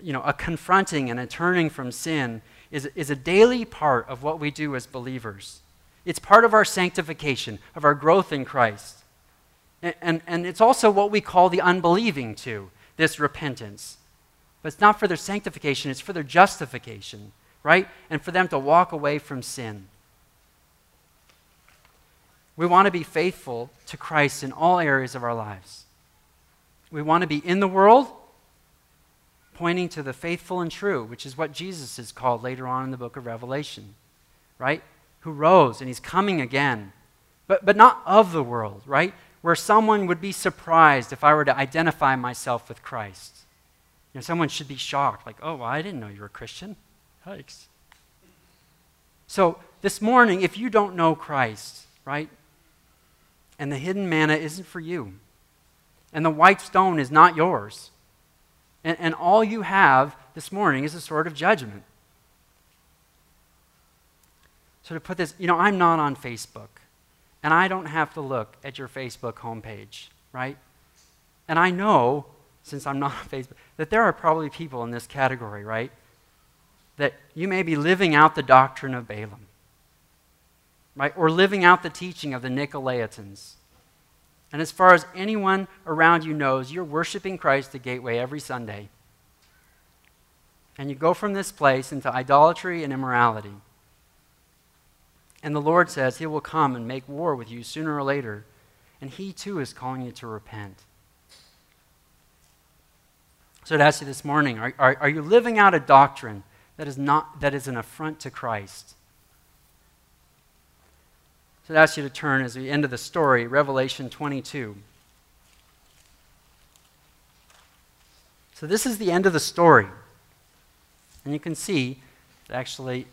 you 0.01 0.14
know, 0.14 0.22
a 0.22 0.34
confronting 0.34 1.09
and 1.09 1.20
a 1.20 1.26
turning 1.26 1.70
from 1.70 1.91
sin 1.91 2.41
is, 2.72 2.89
is 2.95 3.09
a 3.09 3.16
daily 3.16 3.66
part 3.66 4.07
of 4.07 4.22
what 4.22 4.39
we 4.39 4.51
do 4.51 4.76
as 4.76 4.86
believers. 4.86 5.61
It's 6.05 6.20
part 6.20 6.43
of 6.43 6.53
our 6.53 6.66
sanctification, 6.66 7.59
of 7.76 7.86
our 7.86 7.93
growth 7.93 8.34
in 8.34 8.43
Christ. 8.45 8.99
And, 9.82 9.95
and, 10.01 10.22
and 10.28 10.45
it's 10.45 10.61
also 10.61 10.91
what 10.91 11.11
we 11.11 11.22
call 11.22 11.49
the 11.49 11.61
unbelieving, 11.61 12.36
too, 12.36 12.70
this 12.97 13.20
repentance. 13.20 13.97
But 14.61 14.74
it's 14.74 14.82
not 14.82 14.99
for 14.99 15.07
their 15.07 15.18
sanctification, 15.18 15.91
it's 15.91 16.01
for 16.01 16.14
their 16.14 16.24
justification, 16.24 17.32
right? 17.64 17.88
And 18.09 18.22
for 18.22 18.32
them 18.32 18.47
to 18.49 18.59
walk 18.59 18.91
away 18.91 19.18
from 19.18 19.41
sin. 19.41 19.88
We 22.55 22.66
want 22.66 22.86
to 22.86 22.91
be 22.91 23.03
faithful 23.03 23.72
to 23.88 23.97
Christ 23.97 24.43
in 24.43 24.51
all 24.51 24.80
areas 24.80 25.16
of 25.16 25.24
our 25.24 25.34
lives. 25.34 25.86
We 26.91 27.01
want 27.01 27.24
to 27.24 27.28
be 27.28 27.38
in 27.38 27.59
the 27.59 27.68
world, 27.68 28.07
pointing 29.55 29.89
to 29.89 30.03
the 30.03 30.14
faithful 30.14 30.61
and 30.61 30.72
true, 30.72 31.03
which 31.03 31.26
is 31.26 31.38
what 31.38 31.51
Jesus 31.51 31.97
is 31.97 32.11
called 32.11 32.43
later 32.43 32.68
on 32.68 32.84
in 32.84 32.91
the 32.91 32.97
book 32.97 33.18
of 33.18 33.26
Revelation, 33.26 33.95
right? 34.59 34.84
Who 35.22 35.32
rose 35.32 35.82
and 35.82 35.88
he's 35.88 35.99
coming 35.99 36.41
again, 36.41 36.93
but, 37.47 37.66
but 37.66 37.76
not 37.76 38.03
of 38.05 38.32
the 38.32 38.43
world, 38.43 38.84
right? 38.86 39.14
Where 39.41 39.55
someone 39.55 40.05
would 40.05 40.22
be 40.22 40.32
surprised 40.32 41.11
if 41.11 41.24
I 41.24 41.34
were 41.34 41.45
to 41.45 41.57
identify 41.57 42.16
myself 42.16 42.70
with 42.70 42.84
Christ. 42.84 43.38
You 44.14 44.20
know, 44.20 44.22
someone 44.22 44.49
should 44.49 44.68
be 44.68 44.76
shocked, 44.76 45.26
like, 45.26 45.38
oh, 45.41 45.55
well, 45.55 45.68
I 45.68 45.82
didn't 45.82 45.99
know 45.99 46.07
you 46.07 46.20
were 46.20 46.28
a 46.28 46.30
Christian. 46.30 46.76
Yikes. 47.26 47.65
So 49.28 49.57
this 49.82 50.01
morning, 50.01 50.41
if 50.41 50.57
you 50.57 50.69
don't 50.69 50.95
know 50.95 51.15
Christ, 51.15 51.86
right, 52.05 52.30
and 53.57 53.71
the 53.71 53.78
hidden 53.78 54.09
manna 54.09 54.34
isn't 54.34 54.67
for 54.67 54.80
you, 54.80 55.13
and 56.11 56.26
the 56.26 56.30
white 56.30 56.61
stone 56.61 56.99
is 56.99 57.09
not 57.09 57.36
yours, 57.36 57.91
and, 58.84 58.97
and 58.99 59.15
all 59.15 59.43
you 59.43 59.61
have 59.61 60.15
this 60.36 60.51
morning 60.51 60.84
is 60.84 60.93
a 60.95 61.01
sword 61.01 61.28
of 61.28 61.34
judgment. 61.34 61.84
So 64.84 64.93
to 64.93 64.99
put 64.99 65.17
this, 65.17 65.34
you 65.39 65.47
know, 65.47 65.57
I'm 65.57 65.78
not 65.78 65.99
on 65.99 66.15
Facebook, 66.15 66.67
and 67.41 67.53
I 67.53 67.67
don't 67.67 67.86
have 67.86 68.13
to 68.15 68.21
look 68.21 68.57
at 68.63 68.78
your 68.78 68.88
Facebook 68.88 69.36
homepage, 69.36 70.07
right? 70.34 70.57
And 71.47 71.57
I 71.57 71.69
know, 71.71 72.26
since 72.63 72.86
I'm 72.86 72.99
not 72.99 73.13
on 73.13 73.26
Facebook, 73.30 73.55
that 73.78 73.89
there 73.89 74.03
are 74.03 74.13
probably 74.13 74.49
people 74.49 74.84
in 74.84 74.91
this 74.91 75.07
category, 75.07 75.63
right? 75.63 75.91
That 76.98 77.14
you 77.34 77.48
may 77.48 77.64
be 77.64 77.76
living 77.76 78.14
out 78.16 78.36
the 78.36 78.44
doctrine 78.44 78.94
of 78.94 79.08
Balaam 79.08 79.48
right? 80.96 81.14
Or 81.18 81.30
living 81.30 81.64
out 81.64 81.84
the 81.84 81.89
teaching 81.89 82.34
of 82.34 82.41
the 82.41 82.50
Nicolaitans. 82.50 83.54
And 84.52 84.62
as 84.62 84.72
far 84.72 84.94
as 84.94 85.06
anyone 85.16 85.68
around 85.88 86.24
you 86.24 86.34
knows, 86.34 86.72
you're 86.72 86.84
worshiping 86.84 87.38
Christ 87.38 87.74
at 87.74 87.82
Gateway 87.82 88.18
every 88.18 88.39
Sunday. 88.39 88.89
And 90.78 90.89
you 90.89 90.96
go 90.96 91.14
from 91.14 91.34
this 91.34 91.52
place 91.52 91.91
into 91.91 92.14
idolatry 92.14 92.84
and 92.84 92.94
immorality. 92.94 93.54
And 95.41 95.56
the 95.56 95.62
Lord 95.62 95.89
says 95.89 96.18
He 96.18 96.26
will 96.26 96.41
come 96.41 96.76
and 96.76 96.88
make 96.88 97.08
war 97.08 97.36
with 97.36 97.50
you 97.50 97.64
sooner 97.64 97.98
or 97.98 98.04
later. 98.04 98.46
And 99.02 99.10
He 99.10 99.34
too 99.34 99.60
is 99.60 99.74
calling 99.74 100.04
you 100.04 100.12
to 100.14 100.28
repent. 100.28 100.84
So 103.66 103.76
I'd 103.76 103.82
ask 103.82 104.02
you 104.02 104.08
this 104.08 104.26
morning 104.26 104.60
are, 104.60 104.74
are, 104.78 104.98
are 105.00 105.10
you 105.10 105.22
living 105.22 105.58
out 105.58 105.74
a 105.74 105.80
doctrine 105.80 106.44
that 106.78 106.88
is, 106.88 106.97
not, 106.97 107.39
that 107.41 107.53
is 107.53 107.67
an 107.67 107.78
affront 107.78 108.19
to 108.21 108.32
Christ? 108.32 108.95
So 111.67 111.74
I'd 111.74 111.78
ask 111.78 111.95
you 111.95 112.03
to 112.03 112.09
turn 112.09 112.43
as 112.43 112.57
we 112.57 112.69
end 112.69 112.84
of 112.84 112.91
the 112.91 112.97
story, 112.97 113.47
Revelation 113.47 114.09
22. 114.09 114.76
So 118.55 118.67
this 118.67 118.86
is 118.86 118.97
the 118.97 119.11
end 119.11 119.26
of 119.26 119.34
the 119.34 119.39
story. 119.39 119.88
And 121.26 121.34
you 121.34 121.39
can 121.39 121.55
see 121.55 121.99
that 122.47 122.55
actually, 122.55 123.07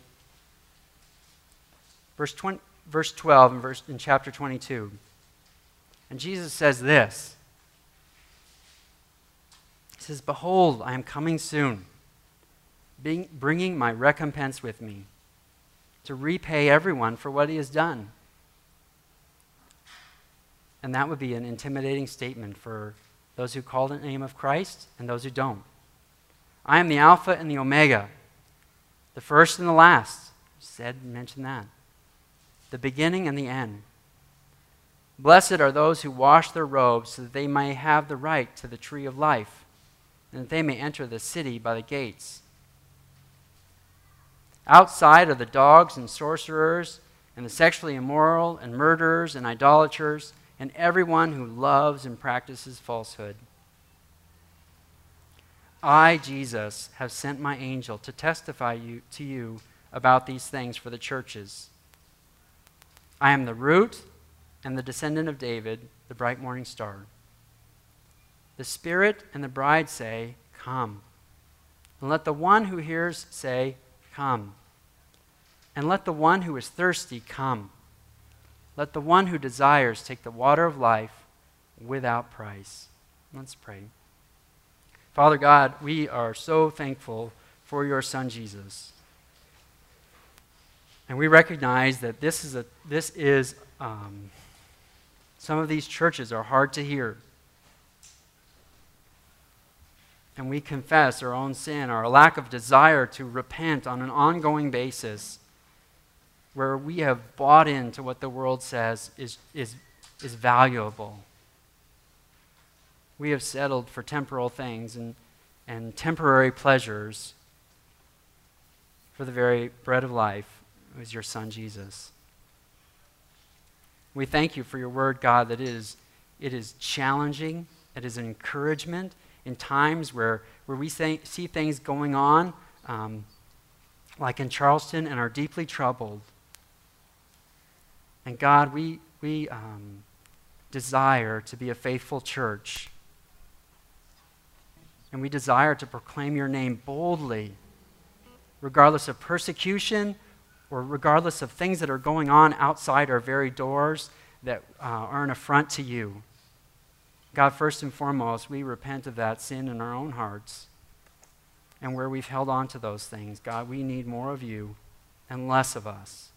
verse, 2.17 2.33
20, 2.33 2.59
verse 2.87 3.11
12 3.11 3.53
and 3.53 3.61
verse, 3.61 3.83
in 3.87 3.97
chapter 3.97 4.31
22. 4.31 4.91
And 6.09 6.19
Jesus 6.19 6.51
says 6.51 6.81
this 6.81 7.35
He 9.97 10.03
says, 10.03 10.19
Behold, 10.19 10.81
I 10.83 10.93
am 10.93 11.03
coming 11.03 11.37
soon, 11.37 11.85
bringing 13.03 13.77
my 13.77 13.91
recompense 13.91 14.61
with 14.61 14.81
me 14.81 15.05
to 16.03 16.15
repay 16.15 16.69
everyone 16.69 17.15
for 17.15 17.29
what 17.29 17.49
he 17.49 17.57
has 17.57 17.69
done. 17.69 18.11
And 20.83 20.95
that 20.95 21.09
would 21.09 21.19
be 21.19 21.33
an 21.33 21.45
intimidating 21.45 22.07
statement 22.07 22.57
for 22.57 22.95
those 23.35 23.53
who 23.53 23.61
call 23.61 23.87
the 23.87 23.97
name 23.97 24.21
of 24.21 24.37
Christ 24.37 24.87
and 24.97 25.07
those 25.07 25.23
who 25.23 25.29
don't. 25.29 25.63
I 26.65 26.79
am 26.79 26.87
the 26.87 26.97
Alpha 26.97 27.31
and 27.31 27.49
the 27.49 27.57
Omega, 27.57 28.09
the 29.13 29.21
first 29.21 29.59
and 29.59 29.67
the 29.67 29.73
last. 29.73 30.31
Said, 30.59 31.03
mentioned 31.03 31.43
that. 31.43 31.65
The 32.69 32.77
beginning 32.77 33.27
and 33.27 33.35
the 33.35 33.47
end. 33.47 33.81
Blessed 35.17 35.59
are 35.59 35.71
those 35.71 36.01
who 36.03 36.11
wash 36.11 36.51
their 36.51 36.65
robes 36.65 37.11
so 37.11 37.23
that 37.23 37.33
they 37.33 37.47
may 37.47 37.73
have 37.73 38.07
the 38.07 38.15
right 38.15 38.55
to 38.57 38.67
the 38.67 38.77
tree 38.77 39.05
of 39.05 39.17
life, 39.17 39.65
and 40.31 40.41
that 40.41 40.49
they 40.49 40.61
may 40.61 40.77
enter 40.77 41.05
the 41.05 41.19
city 41.19 41.57
by 41.57 41.73
the 41.73 41.81
gates. 41.81 42.40
Outside 44.67 45.29
are 45.29 45.35
the 45.35 45.45
dogs 45.45 45.97
and 45.97 46.09
sorcerers, 46.09 46.99
and 47.35 47.45
the 47.45 47.49
sexually 47.49 47.95
immoral, 47.95 48.57
and 48.57 48.75
murderers, 48.75 49.35
and 49.35 49.45
idolaters 49.45 50.33
and 50.61 50.71
everyone 50.75 51.33
who 51.33 51.43
loves 51.43 52.05
and 52.05 52.19
practices 52.19 52.77
falsehood. 52.77 53.35
I, 55.81 56.17
Jesus, 56.17 56.91
have 56.97 57.11
sent 57.11 57.39
my 57.39 57.57
angel 57.57 57.97
to 57.97 58.11
testify 58.11 58.73
you, 58.73 59.01
to 59.13 59.23
you 59.23 59.61
about 59.91 60.27
these 60.27 60.45
things 60.45 60.77
for 60.77 60.91
the 60.91 60.99
churches. 60.99 61.71
I 63.19 63.31
am 63.31 63.45
the 63.45 63.55
root 63.55 64.03
and 64.63 64.77
the 64.77 64.83
descendant 64.83 65.27
of 65.27 65.39
David, 65.39 65.89
the 66.09 66.13
bright 66.13 66.39
morning 66.39 66.65
star. 66.65 67.07
The 68.57 68.63
Spirit 68.63 69.23
and 69.33 69.43
the 69.43 69.47
bride 69.47 69.89
say, 69.89 70.35
Come. 70.59 71.01
And 71.99 72.07
let 72.07 72.23
the 72.23 72.33
one 72.33 72.65
who 72.65 72.77
hears 72.77 73.25
say, 73.31 73.77
Come. 74.15 74.55
And 75.75 75.87
let 75.87 76.05
the 76.05 76.13
one 76.13 76.43
who 76.43 76.57
is 76.57 76.67
thirsty 76.67 77.21
come. 77.27 77.69
Let 78.75 78.93
the 78.93 79.01
one 79.01 79.27
who 79.27 79.37
desires 79.37 80.03
take 80.03 80.23
the 80.23 80.31
water 80.31 80.65
of 80.65 80.77
life 80.77 81.23
without 81.83 82.31
price. 82.31 82.87
Let's 83.33 83.55
pray. 83.55 83.83
Father 85.13 85.37
God, 85.37 85.73
we 85.81 86.07
are 86.07 86.33
so 86.33 86.69
thankful 86.69 87.31
for 87.63 87.85
your 87.85 88.01
Son 88.01 88.29
Jesus. 88.29 88.91
And 91.09 91.17
we 91.17 91.27
recognize 91.27 91.99
that 91.99 92.21
this 92.21 92.45
is, 92.45 92.55
a, 92.55 92.65
this 92.87 93.09
is 93.11 93.55
um, 93.79 94.31
some 95.37 95.57
of 95.57 95.67
these 95.67 95.87
churches 95.87 96.31
are 96.31 96.43
hard 96.43 96.71
to 96.73 96.83
hear. 96.83 97.17
And 100.41 100.49
we 100.49 100.59
confess 100.59 101.21
our 101.21 101.35
own 101.35 101.53
sin, 101.53 101.91
our 101.91 102.09
lack 102.09 102.35
of 102.35 102.49
desire 102.49 103.05
to 103.05 103.25
repent 103.25 103.85
on 103.85 104.01
an 104.01 104.09
ongoing 104.09 104.71
basis 104.71 105.37
where 106.55 106.75
we 106.75 106.97
have 107.01 107.35
bought 107.35 107.67
into 107.67 108.01
what 108.01 108.21
the 108.21 108.27
world 108.27 108.63
says 108.63 109.11
is, 109.19 109.37
is, 109.53 109.75
is 110.23 110.33
valuable. 110.33 111.19
We 113.19 113.29
have 113.29 113.43
settled 113.43 113.87
for 113.87 114.01
temporal 114.01 114.49
things 114.49 114.95
and, 114.95 115.13
and 115.67 115.95
temporary 115.95 116.51
pleasures 116.51 117.35
for 119.13 119.25
the 119.25 119.31
very 119.31 119.69
bread 119.83 120.03
of 120.03 120.09
life, 120.09 120.59
who 120.95 121.03
is 121.03 121.13
your 121.13 121.21
Son, 121.21 121.51
Jesus. 121.51 122.09
We 124.15 124.25
thank 124.25 124.57
you 124.57 124.63
for 124.63 124.79
your 124.79 124.89
word, 124.89 125.21
God, 125.21 125.49
that 125.49 125.61
it 125.61 125.69
is, 125.69 125.97
it 126.39 126.51
is 126.51 126.73
challenging, 126.79 127.67
it 127.95 128.03
is 128.03 128.17
an 128.17 128.25
encouragement 128.25 129.13
in 129.45 129.55
times 129.55 130.13
where, 130.13 130.43
where 130.65 130.77
we 130.77 130.89
say, 130.89 131.19
see 131.23 131.47
things 131.47 131.79
going 131.79 132.15
on, 132.15 132.53
um, 132.87 133.25
like 134.19 134.39
in 134.39 134.49
Charleston, 134.49 135.07
and 135.07 135.19
are 135.19 135.29
deeply 135.29 135.65
troubled. 135.65 136.21
And 138.25 138.37
God, 138.37 138.73
we, 138.73 138.99
we 139.21 139.49
um, 139.49 140.03
desire 140.69 141.41
to 141.41 141.57
be 141.57 141.69
a 141.69 141.75
faithful 141.75 142.21
church. 142.21 142.89
And 145.11 145.21
we 145.21 145.29
desire 145.29 145.75
to 145.75 145.85
proclaim 145.85 146.35
your 146.35 146.47
name 146.47 146.81
boldly, 146.85 147.53
regardless 148.61 149.07
of 149.07 149.19
persecution 149.19 150.15
or 150.69 150.83
regardless 150.83 151.41
of 151.41 151.51
things 151.51 151.79
that 151.81 151.89
are 151.89 151.97
going 151.97 152.29
on 152.29 152.53
outside 152.53 153.09
our 153.09 153.19
very 153.19 153.49
doors 153.49 154.09
that 154.43 154.63
uh, 154.79 154.83
are 154.85 155.23
an 155.23 155.29
affront 155.29 155.69
to 155.71 155.81
you. 155.81 156.23
God, 157.33 157.49
first 157.49 157.81
and 157.81 157.93
foremost, 157.93 158.49
we 158.49 158.63
repent 158.63 159.07
of 159.07 159.15
that 159.15 159.41
sin 159.41 159.67
in 159.67 159.79
our 159.81 159.93
own 159.93 160.11
hearts. 160.11 160.67
And 161.81 161.95
where 161.95 162.09
we've 162.09 162.27
held 162.27 162.49
on 162.49 162.67
to 162.69 162.79
those 162.79 163.07
things, 163.07 163.39
God, 163.39 163.67
we 163.67 163.83
need 163.83 164.05
more 164.05 164.31
of 164.31 164.43
you 164.43 164.75
and 165.29 165.47
less 165.47 165.75
of 165.75 165.87
us 165.87 166.31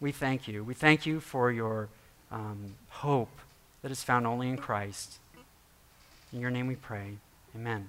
we 0.00 0.12
thank 0.12 0.46
you. 0.46 0.62
We 0.62 0.74
thank 0.74 1.06
you 1.06 1.20
for 1.20 1.50
your 1.50 1.88
um, 2.30 2.74
hope 2.88 3.30
that 3.82 3.90
is 3.90 4.04
found 4.04 4.26
only 4.26 4.48
in 4.48 4.56
Christ. 4.56 5.18
In 6.32 6.40
your 6.40 6.50
name 6.50 6.66
we 6.66 6.76
pray. 6.76 7.18
Amen. 7.54 7.88